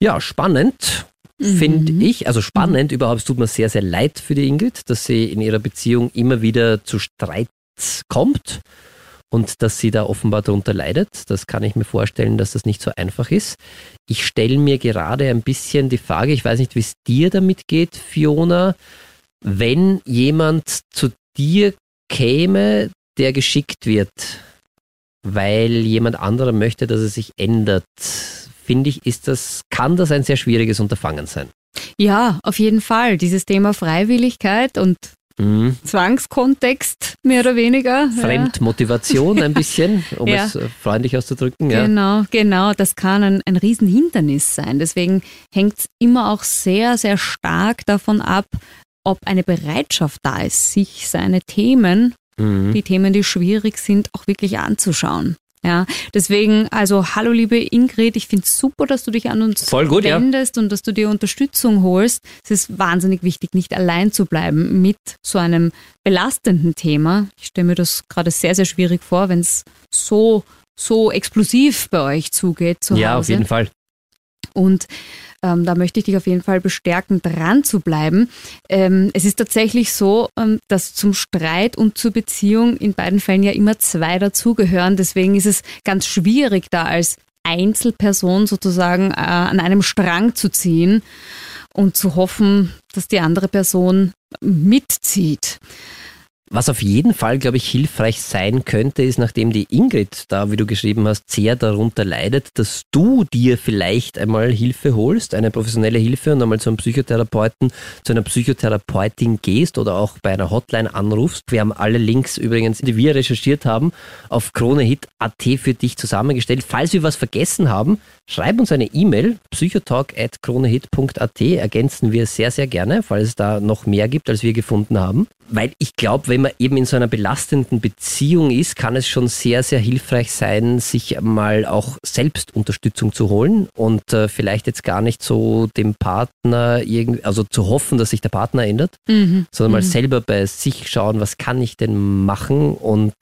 Ja, 0.00 0.20
spannend, 0.20 1.06
mhm. 1.38 1.56
finde 1.56 1.92
ich. 2.04 2.26
Also 2.26 2.42
spannend 2.42 2.90
mhm. 2.90 2.96
überhaupt. 2.96 3.20
Es 3.20 3.24
tut 3.24 3.38
mir 3.38 3.46
sehr, 3.46 3.68
sehr 3.68 3.82
leid 3.82 4.18
für 4.18 4.34
die 4.34 4.46
Ingrid, 4.46 4.90
dass 4.90 5.04
sie 5.04 5.26
in 5.26 5.40
ihrer 5.40 5.58
Beziehung 5.58 6.10
immer 6.12 6.42
wieder 6.42 6.84
zu 6.84 6.98
Streit 6.98 7.48
kommt 8.08 8.60
und 9.30 9.62
dass 9.62 9.78
sie 9.78 9.90
da 9.90 10.04
offenbar 10.04 10.42
darunter 10.42 10.74
leidet. 10.74 11.30
Das 11.30 11.46
kann 11.46 11.62
ich 11.62 11.74
mir 11.74 11.84
vorstellen, 11.84 12.36
dass 12.36 12.52
das 12.52 12.66
nicht 12.66 12.82
so 12.82 12.92
einfach 12.96 13.30
ist. 13.30 13.56
Ich 14.06 14.26
stelle 14.26 14.58
mir 14.58 14.76
gerade 14.76 15.30
ein 15.30 15.40
bisschen 15.40 15.88
die 15.88 15.98
Frage, 15.98 16.32
ich 16.32 16.44
weiß 16.44 16.58
nicht, 16.58 16.74
wie 16.74 16.80
es 16.80 16.92
dir 17.06 17.30
damit 17.30 17.66
geht, 17.66 17.96
Fiona 17.96 18.74
wenn 19.42 20.00
jemand 20.04 20.80
zu 20.90 21.10
dir 21.36 21.74
käme, 22.08 22.90
der 23.18 23.32
geschickt 23.32 23.86
wird, 23.86 24.10
weil 25.26 25.70
jemand 25.70 26.18
anderer 26.18 26.52
möchte, 26.52 26.86
dass 26.86 27.00
er 27.00 27.08
sich 27.08 27.32
ändert, 27.36 27.84
finde 28.64 28.90
ich, 28.90 29.04
ist 29.06 29.28
das, 29.28 29.62
kann 29.70 29.96
das 29.96 30.10
ein 30.12 30.22
sehr 30.22 30.36
schwieriges 30.36 30.80
Unterfangen 30.80 31.26
sein. 31.26 31.48
Ja, 31.98 32.38
auf 32.42 32.58
jeden 32.58 32.80
Fall. 32.80 33.16
Dieses 33.16 33.44
Thema 33.44 33.74
Freiwilligkeit 33.74 34.78
und 34.78 34.96
mhm. 35.38 35.76
Zwangskontext, 35.84 37.14
mehr 37.22 37.40
oder 37.40 37.56
weniger. 37.56 38.10
Fremdmotivation 38.20 39.42
ein 39.42 39.54
bisschen, 39.54 40.04
um 40.18 40.28
ja. 40.28 40.44
es 40.44 40.54
äh, 40.54 40.68
freundlich 40.82 41.16
auszudrücken. 41.16 41.70
Ja. 41.70 41.86
Genau, 41.86 42.24
genau. 42.30 42.72
Das 42.72 42.94
kann 42.94 43.22
ein, 43.22 43.42
ein 43.46 43.56
Riesenhindernis 43.56 44.54
sein. 44.54 44.78
Deswegen 44.78 45.22
hängt 45.52 45.78
es 45.78 45.86
immer 45.98 46.30
auch 46.30 46.42
sehr, 46.42 46.98
sehr 46.98 47.16
stark 47.16 47.84
davon 47.86 48.20
ab, 48.20 48.46
ob 49.04 49.18
eine 49.24 49.42
Bereitschaft 49.42 50.20
da 50.22 50.42
ist, 50.42 50.72
sich 50.72 51.08
seine 51.08 51.40
Themen, 51.40 52.14
mhm. 52.38 52.72
die 52.72 52.82
Themen, 52.82 53.12
die 53.12 53.24
schwierig 53.24 53.78
sind, 53.78 54.08
auch 54.12 54.26
wirklich 54.26 54.58
anzuschauen. 54.58 55.36
Ja, 55.64 55.86
deswegen, 56.12 56.66
also 56.72 57.14
hallo 57.14 57.30
liebe 57.30 57.56
Ingrid, 57.56 58.16
ich 58.16 58.26
finde 58.26 58.44
es 58.46 58.58
super, 58.58 58.84
dass 58.84 59.04
du 59.04 59.12
dich 59.12 59.30
an 59.30 59.42
uns 59.42 59.68
Voll 59.68 59.86
gut, 59.86 60.02
wendest 60.02 60.56
ja. 60.56 60.62
und 60.62 60.72
dass 60.72 60.82
du 60.82 60.92
dir 60.92 61.08
Unterstützung 61.08 61.84
holst. 61.84 62.20
Es 62.44 62.50
ist 62.50 62.78
wahnsinnig 62.80 63.22
wichtig, 63.22 63.50
nicht 63.54 63.72
allein 63.72 64.10
zu 64.10 64.26
bleiben 64.26 64.82
mit 64.82 64.96
so 65.24 65.38
einem 65.38 65.70
belastenden 66.02 66.74
Thema. 66.74 67.28
Ich 67.38 67.46
stelle 67.46 67.68
mir 67.68 67.74
das 67.76 68.02
gerade 68.08 68.32
sehr, 68.32 68.56
sehr 68.56 68.64
schwierig 68.64 69.04
vor, 69.04 69.28
wenn 69.28 69.38
es 69.38 69.62
so, 69.94 70.42
so 70.76 71.12
explosiv 71.12 71.88
bei 71.90 72.16
euch 72.16 72.32
zugeht 72.32 72.82
zu 72.82 72.96
Ja, 72.96 73.16
auf 73.18 73.28
jeden 73.28 73.46
Fall. 73.46 73.68
Und 74.54 74.86
ähm, 75.42 75.64
da 75.64 75.74
möchte 75.74 75.98
ich 76.00 76.04
dich 76.04 76.16
auf 76.16 76.26
jeden 76.26 76.42
Fall 76.42 76.60
bestärken, 76.60 77.20
dran 77.20 77.64
zu 77.64 77.80
bleiben. 77.80 78.28
Ähm, 78.68 79.10
es 79.12 79.24
ist 79.24 79.38
tatsächlich 79.38 79.92
so, 79.92 80.28
ähm, 80.38 80.60
dass 80.68 80.94
zum 80.94 81.14
Streit 81.14 81.76
und 81.76 81.98
zur 81.98 82.12
Beziehung 82.12 82.76
in 82.76 82.94
beiden 82.94 83.20
Fällen 83.20 83.42
ja 83.42 83.52
immer 83.52 83.78
zwei 83.78 84.18
dazugehören. 84.18 84.96
Deswegen 84.96 85.34
ist 85.34 85.46
es 85.46 85.62
ganz 85.84 86.06
schwierig, 86.06 86.66
da 86.70 86.84
als 86.84 87.16
Einzelperson 87.42 88.46
sozusagen 88.46 89.10
äh, 89.10 89.14
an 89.14 89.58
einem 89.58 89.82
Strang 89.82 90.34
zu 90.34 90.48
ziehen 90.48 91.02
und 91.74 91.96
zu 91.96 92.14
hoffen, 92.14 92.72
dass 92.94 93.08
die 93.08 93.20
andere 93.20 93.48
Person 93.48 94.12
mitzieht. 94.40 95.58
Was 96.50 96.68
auf 96.68 96.82
jeden 96.82 97.14
Fall, 97.14 97.38
glaube 97.38 97.56
ich, 97.56 97.66
hilfreich 97.66 98.20
sein 98.20 98.66
könnte, 98.66 99.02
ist, 99.02 99.18
nachdem 99.18 99.52
die 99.52 99.66
Ingrid 99.70 100.24
da, 100.28 100.50
wie 100.50 100.56
du 100.56 100.66
geschrieben 100.66 101.08
hast, 101.08 101.30
sehr 101.30 101.56
darunter 101.56 102.04
leidet, 102.04 102.48
dass 102.58 102.82
du 102.90 103.24
dir 103.24 103.56
vielleicht 103.56 104.18
einmal 104.18 104.52
Hilfe 104.52 104.94
holst, 104.94 105.34
eine 105.34 105.50
professionelle 105.50 105.98
Hilfe 105.98 106.32
und 106.32 106.42
einmal 106.42 106.60
zu 106.60 106.68
einem 106.68 106.76
Psychotherapeuten, 106.76 107.72
zu 108.04 108.12
einer 108.12 108.20
Psychotherapeutin 108.20 109.38
gehst 109.40 109.78
oder 109.78 109.94
auch 109.94 110.18
bei 110.20 110.30
einer 110.32 110.50
Hotline 110.50 110.94
anrufst. 110.94 111.44
Wir 111.48 111.60
haben 111.60 111.72
alle 111.72 111.96
Links 111.96 112.36
übrigens, 112.36 112.78
die 112.78 112.98
wir 112.98 113.14
recherchiert 113.14 113.64
haben, 113.64 113.92
auf 114.28 114.52
KroneHit.at 114.52 115.42
für 115.58 115.72
dich 115.72 115.96
zusammengestellt. 115.96 116.64
Falls 116.68 116.92
wir 116.92 117.02
was 117.02 117.16
vergessen 117.16 117.70
haben, 117.70 117.98
schreib 118.28 118.60
uns 118.60 118.70
eine 118.72 118.92
E-Mail, 118.92 119.38
psychotalk.kronehit.at, 119.50 121.40
ergänzen 121.40 122.12
wir 122.12 122.26
sehr, 122.26 122.50
sehr 122.50 122.66
gerne, 122.66 123.02
falls 123.02 123.28
es 123.28 123.36
da 123.36 123.58
noch 123.60 123.86
mehr 123.86 124.08
gibt, 124.08 124.28
als 124.28 124.42
wir 124.42 124.52
gefunden 124.52 125.00
haben. 125.00 125.28
Weil 125.54 125.72
ich 125.78 125.96
glaube, 125.96 126.28
wenn 126.28 126.40
man 126.40 126.52
eben 126.58 126.78
in 126.78 126.86
so 126.86 126.96
einer 126.96 127.08
belastenden 127.08 127.80
Beziehung 127.80 128.50
ist, 128.50 128.74
kann 128.74 128.96
es 128.96 129.06
schon 129.06 129.28
sehr, 129.28 129.62
sehr 129.62 129.78
hilfreich 129.78 130.32
sein, 130.32 130.80
sich 130.80 131.20
mal 131.20 131.66
auch 131.66 131.98
selbst 132.02 132.56
Unterstützung 132.56 133.12
zu 133.12 133.28
holen 133.28 133.68
und 133.76 134.14
äh, 134.14 134.28
vielleicht 134.28 134.66
jetzt 134.66 134.82
gar 134.82 135.02
nicht 135.02 135.22
so 135.22 135.68
dem 135.76 135.94
Partner 135.94 136.82
irgendwie, 136.82 137.22
also 137.24 137.44
zu 137.44 137.68
hoffen, 137.68 137.98
dass 137.98 138.10
sich 138.10 138.22
der 138.22 138.30
Partner 138.30 138.66
ändert, 138.66 138.96
mhm. 139.06 139.46
sondern 139.52 139.72
mal 139.72 139.82
mhm. 139.82 139.90
selber 139.90 140.20
bei 140.22 140.46
sich 140.46 140.88
schauen, 140.88 141.20
was 141.20 141.36
kann 141.36 141.60
ich 141.60 141.76
denn 141.76 142.24
machen 142.24 142.72
und 142.72 143.14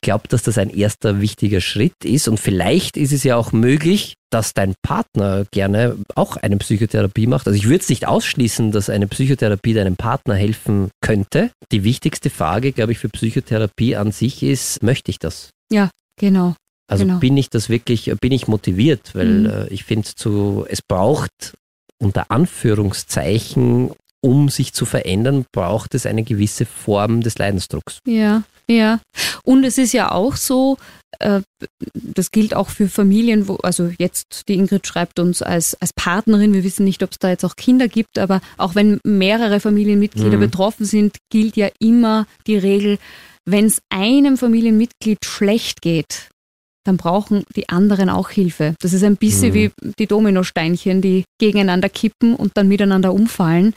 glaube, 0.00 0.28
dass 0.28 0.42
das 0.42 0.58
ein 0.58 0.70
erster 0.70 1.20
wichtiger 1.20 1.60
Schritt 1.60 2.04
ist 2.04 2.28
und 2.28 2.38
vielleicht 2.38 2.96
ist 2.96 3.12
es 3.12 3.24
ja 3.24 3.36
auch 3.36 3.52
möglich, 3.52 4.14
dass 4.30 4.54
dein 4.54 4.74
Partner 4.82 5.44
gerne 5.50 5.96
auch 6.14 6.36
eine 6.36 6.56
Psychotherapie 6.56 7.26
macht. 7.26 7.46
Also 7.46 7.56
ich 7.56 7.66
würde 7.66 7.80
es 7.80 7.88
nicht 7.88 8.06
ausschließen, 8.06 8.72
dass 8.72 8.88
eine 8.88 9.08
Psychotherapie 9.08 9.74
deinem 9.74 9.96
Partner 9.96 10.34
helfen 10.34 10.90
könnte. 11.00 11.50
Die 11.72 11.84
wichtigste 11.84 12.30
Frage, 12.30 12.72
glaube 12.72 12.92
ich, 12.92 12.98
für 12.98 13.08
Psychotherapie 13.08 13.96
an 13.96 14.12
sich 14.12 14.42
ist, 14.42 14.82
möchte 14.82 15.10
ich 15.10 15.18
das? 15.18 15.50
Ja, 15.70 15.90
genau. 16.18 16.54
Also 16.88 17.04
genau. 17.04 17.18
bin 17.18 17.36
ich 17.36 17.50
das 17.50 17.68
wirklich, 17.68 18.12
bin 18.20 18.32
ich 18.32 18.48
motiviert? 18.48 19.14
Weil 19.14 19.26
mhm. 19.26 19.46
äh, 19.46 19.66
ich 19.68 19.84
finde, 19.84 20.08
es 20.68 20.82
braucht 20.82 21.54
unter 21.98 22.30
Anführungszeichen, 22.30 23.92
um 24.22 24.48
sich 24.48 24.72
zu 24.72 24.84
verändern, 24.84 25.44
braucht 25.52 25.94
es 25.94 26.06
eine 26.06 26.22
gewisse 26.22 26.66
Form 26.66 27.22
des 27.22 27.38
Leidensdrucks. 27.38 27.98
Ja, 28.06 28.42
ja. 28.68 29.00
Und 29.44 29.64
es 29.64 29.78
ist 29.78 29.92
ja 29.92 30.12
auch 30.12 30.36
so, 30.36 30.76
äh, 31.18 31.40
das 31.94 32.30
gilt 32.30 32.54
auch 32.54 32.68
für 32.68 32.88
Familien, 32.88 33.48
wo, 33.48 33.56
also 33.56 33.90
jetzt 33.98 34.48
die 34.48 34.54
Ingrid 34.54 34.86
schreibt 34.86 35.18
uns 35.18 35.42
als, 35.42 35.74
als 35.80 35.92
Partnerin, 35.92 36.52
wir 36.52 36.64
wissen 36.64 36.84
nicht, 36.84 37.02
ob 37.02 37.10
es 37.12 37.18
da 37.18 37.30
jetzt 37.30 37.44
auch 37.44 37.56
Kinder 37.56 37.88
gibt, 37.88 38.18
aber 38.18 38.40
auch 38.58 38.74
wenn 38.74 39.00
mehrere 39.04 39.60
Familienmitglieder 39.60 40.36
mhm. 40.36 40.40
betroffen 40.40 40.84
sind, 40.84 41.16
gilt 41.30 41.56
ja 41.56 41.68
immer 41.78 42.26
die 42.46 42.58
Regel, 42.58 42.98
wenn 43.46 43.66
es 43.66 43.80
einem 43.88 44.36
Familienmitglied 44.36 45.24
schlecht 45.24 45.82
geht, 45.82 46.28
dann 46.90 46.96
brauchen 46.96 47.44
die 47.54 47.68
anderen 47.68 48.10
auch 48.10 48.30
Hilfe. 48.30 48.74
Das 48.80 48.92
ist 48.92 49.04
ein 49.04 49.16
bisschen 49.16 49.50
mhm. 49.50 49.54
wie 49.54 49.70
die 49.98 50.06
Dominosteinchen, 50.06 51.00
die 51.00 51.24
gegeneinander 51.38 51.88
kippen 51.88 52.34
und 52.34 52.56
dann 52.56 52.66
miteinander 52.66 53.14
umfallen. 53.14 53.74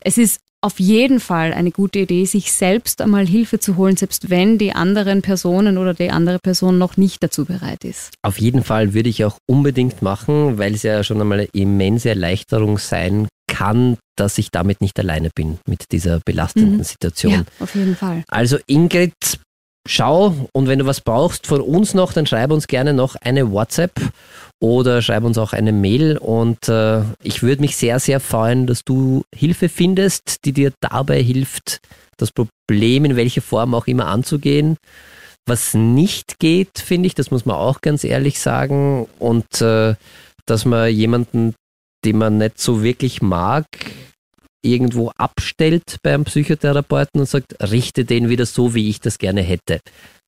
Es 0.00 0.16
ist 0.16 0.40
auf 0.62 0.80
jeden 0.80 1.20
Fall 1.20 1.52
eine 1.52 1.70
gute 1.70 1.98
Idee, 1.98 2.24
sich 2.24 2.50
selbst 2.50 3.02
einmal 3.02 3.26
Hilfe 3.26 3.58
zu 3.58 3.76
holen, 3.76 3.98
selbst 3.98 4.30
wenn 4.30 4.56
die 4.56 4.72
anderen 4.72 5.20
Personen 5.20 5.76
oder 5.76 5.92
die 5.92 6.08
andere 6.08 6.38
Person 6.38 6.78
noch 6.78 6.96
nicht 6.96 7.22
dazu 7.22 7.44
bereit 7.44 7.84
ist. 7.84 8.14
Auf 8.22 8.40
jeden 8.40 8.64
Fall 8.64 8.94
würde 8.94 9.10
ich 9.10 9.26
auch 9.26 9.36
unbedingt 9.46 10.00
machen, 10.00 10.56
weil 10.56 10.72
es 10.72 10.82
ja 10.82 11.04
schon 11.04 11.20
einmal 11.20 11.40
eine 11.40 11.48
immense 11.52 12.08
Erleichterung 12.08 12.78
sein 12.78 13.28
kann, 13.46 13.98
dass 14.16 14.38
ich 14.38 14.50
damit 14.50 14.80
nicht 14.80 14.98
alleine 14.98 15.28
bin 15.34 15.58
mit 15.68 15.92
dieser 15.92 16.20
belastenden 16.24 16.78
mhm. 16.78 16.84
Situation. 16.84 17.32
Ja, 17.32 17.44
auf 17.60 17.74
jeden 17.74 17.94
Fall. 17.94 18.24
Also 18.28 18.56
Ingrid, 18.66 19.12
schau 19.86 20.48
und 20.52 20.66
wenn 20.66 20.78
du 20.78 20.86
was 20.86 21.00
brauchst 21.00 21.46
von 21.46 21.60
uns 21.60 21.94
noch, 21.94 22.12
dann 22.12 22.26
schreib 22.26 22.50
uns 22.50 22.66
gerne 22.66 22.94
noch 22.94 23.16
eine 23.16 23.50
WhatsApp 23.50 23.92
oder 24.60 25.02
schreib 25.02 25.24
uns 25.24 25.38
auch 25.38 25.52
eine 25.52 25.72
Mail 25.72 26.16
und 26.16 26.68
äh, 26.68 27.02
ich 27.22 27.42
würde 27.42 27.60
mich 27.60 27.76
sehr, 27.76 28.00
sehr 28.00 28.20
freuen, 28.20 28.66
dass 28.66 28.84
du 28.84 29.22
Hilfe 29.34 29.68
findest, 29.68 30.44
die 30.44 30.52
dir 30.52 30.72
dabei 30.80 31.22
hilft, 31.22 31.78
das 32.16 32.30
Problem 32.32 33.04
in 33.04 33.16
welcher 33.16 33.42
Form 33.42 33.74
auch 33.74 33.86
immer 33.86 34.06
anzugehen. 34.06 34.76
Was 35.46 35.74
nicht 35.74 36.38
geht, 36.38 36.78
finde 36.78 37.06
ich, 37.06 37.14
das 37.14 37.30
muss 37.30 37.44
man 37.44 37.56
auch 37.56 37.82
ganz 37.82 38.04
ehrlich 38.04 38.40
sagen 38.40 39.06
und 39.18 39.60
äh, 39.60 39.94
dass 40.46 40.64
man 40.64 40.90
jemanden, 40.90 41.54
den 42.04 42.18
man 42.18 42.38
nicht 42.38 42.58
so 42.58 42.82
wirklich 42.82 43.20
mag, 43.20 43.66
irgendwo 44.64 45.10
abstellt 45.16 45.98
beim 46.02 46.24
Psychotherapeuten 46.24 47.20
und 47.20 47.28
sagt, 47.28 47.54
richte 47.60 48.04
den 48.04 48.28
wieder 48.28 48.46
so, 48.46 48.74
wie 48.74 48.88
ich 48.88 49.00
das 49.00 49.18
gerne 49.18 49.42
hätte. 49.42 49.80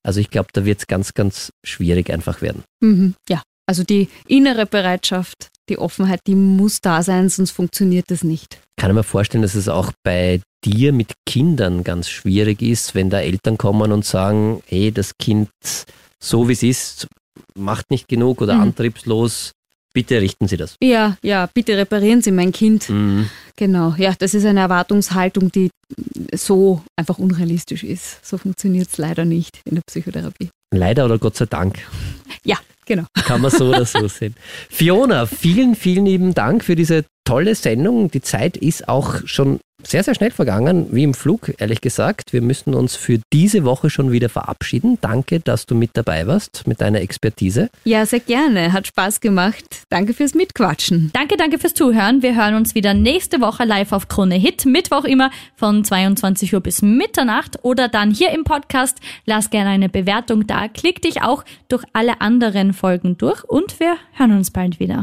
Also 0.03 0.19
ich 0.19 0.29
glaube, 0.29 0.49
da 0.53 0.63
wird 0.65 0.79
es 0.79 0.87
ganz, 0.87 1.13
ganz 1.13 1.51
schwierig 1.65 2.09
einfach 2.09 2.41
werden. 2.41 2.63
Mhm, 2.81 3.15
ja, 3.27 3.41
also 3.65 3.83
die 3.83 4.09
innere 4.27 4.65
Bereitschaft 4.65 5.49
Die 5.69 5.79
Offenheit, 5.79 6.21
die 6.27 6.35
muss 6.35 6.79
da 6.79 7.03
sein, 7.03 7.27
sonst 7.27 7.51
funktioniert 7.51 8.09
das 8.09 8.23
nicht. 8.23 8.59
Kann 8.77 8.91
ich 8.91 8.95
mir 8.95 9.03
vorstellen, 9.03 9.41
dass 9.41 9.55
es 9.55 9.67
auch 9.67 9.91
bei 10.03 10.39
dir 10.63 10.93
mit 10.93 11.13
Kindern 11.25 11.83
ganz 11.83 12.09
schwierig 12.09 12.61
ist, 12.61 12.95
wenn 12.95 13.09
da 13.09 13.19
Eltern 13.19 13.57
kommen 13.57 13.91
und 13.91 14.05
sagen, 14.05 14.61
hey, 14.67 14.91
das 14.93 15.17
Kind, 15.17 15.49
so 16.23 16.47
wie 16.47 16.53
es 16.53 16.63
ist, 16.63 17.07
macht 17.53 17.91
nicht 17.91 18.07
genug 18.07 18.41
oder 18.41 18.55
mhm. 18.55 18.61
antriebslos. 18.61 19.51
Bitte 19.97 20.21
richten 20.21 20.47
Sie 20.47 20.57
das. 20.57 20.75
Ja, 20.79 21.17
ja, 21.23 21.49
bitte 21.51 21.75
reparieren 21.75 22.21
Sie 22.21 22.29
mein 22.29 22.51
Kind. 22.51 22.87
Mhm. 22.87 23.31
Genau, 23.55 23.95
ja, 23.97 24.13
das 24.19 24.35
ist 24.35 24.45
eine 24.45 24.59
Erwartungshaltung, 24.59 25.51
die 25.51 25.71
so 26.35 26.83
einfach 26.95 27.17
unrealistisch 27.17 27.83
ist. 27.83 28.23
So 28.23 28.37
funktioniert 28.37 28.89
es 28.89 28.99
leider 28.99 29.25
nicht 29.25 29.59
in 29.65 29.73
der 29.73 29.81
Psychotherapie. 29.87 30.49
Leider 30.71 31.05
oder 31.05 31.17
Gott 31.17 31.35
sei 31.35 31.47
Dank. 31.47 31.79
Ja, 32.45 32.57
genau. 32.85 33.05
Kann 33.25 33.41
man 33.41 33.49
so 33.49 33.69
oder 33.69 33.85
so 33.85 34.07
sehen. 34.07 34.35
Fiona, 34.69 35.25
vielen, 35.25 35.73
vielen 35.73 36.05
lieben 36.05 36.35
Dank 36.35 36.63
für 36.63 36.75
diese 36.75 37.03
tolle 37.27 37.55
Sendung. 37.55 38.09
Die 38.09 38.21
Zeit 38.21 38.55
ist 38.55 38.87
auch 38.87 39.15
schon 39.25 39.59
sehr, 39.83 40.01
sehr 40.01 40.15
schnell 40.15 40.31
vergangen, 40.31 40.87
wie 40.91 41.03
im 41.03 41.13
Flug, 41.13 41.53
ehrlich 41.59 41.81
gesagt. 41.81 42.31
Wir 42.33 42.41
müssen 42.41 42.73
uns 42.73 42.95
für 42.95 43.19
diese 43.31 43.63
Woche 43.63 43.89
schon 43.89 44.11
wieder 44.11 44.29
verabschieden. 44.29 44.97
Danke, 45.01 45.39
dass 45.41 45.65
du 45.65 45.75
mit 45.75 45.91
dabei 45.93 46.25
warst, 46.25 46.65
mit 46.67 46.81
deiner 46.81 47.01
Expertise. 47.01 47.69
Ja, 47.83 48.05
sehr 48.05 48.21
gerne. 48.21 48.71
Hat 48.71 48.87
Spaß 48.87 49.19
gemacht. 49.19 49.83
Danke 49.89 50.13
fürs 50.13 50.33
Mitquatschen. 50.33 51.11
Danke, 51.13 51.35
danke 51.37 51.59
fürs 51.59 51.73
Zuhören. 51.73 52.21
Wir 52.21 52.35
hören 52.35 52.55
uns 52.55 52.75
wieder 52.75 52.93
nächste 52.93 53.39
Woche 53.41 53.65
live 53.65 53.91
auf 53.91 54.07
Krone 54.07 54.35
Hit. 54.35 54.65
Mittwoch 54.65 55.03
immer 55.03 55.29
von 55.55 55.83
22 55.83 56.53
Uhr 56.53 56.61
bis 56.61 56.81
Mitternacht 56.81 57.59
oder 57.61 57.89
dann 57.89 58.11
hier 58.11 58.31
im 58.31 58.45
Podcast. 58.45 58.97
Lass 59.25 59.49
gerne 59.49 59.69
eine 59.69 59.89
Bewertung 59.89 60.47
da. 60.47 60.69
Klick 60.69 61.01
dich 61.01 61.21
auch 61.21 61.43
durch 61.67 61.83
alle 61.91 62.21
anderen 62.21 62.73
Folgen 62.73 63.17
durch 63.17 63.43
und 63.43 63.79
wir 63.81 63.97
hören 64.13 64.31
uns 64.31 64.49
bald 64.49 64.79
wieder. 64.79 64.95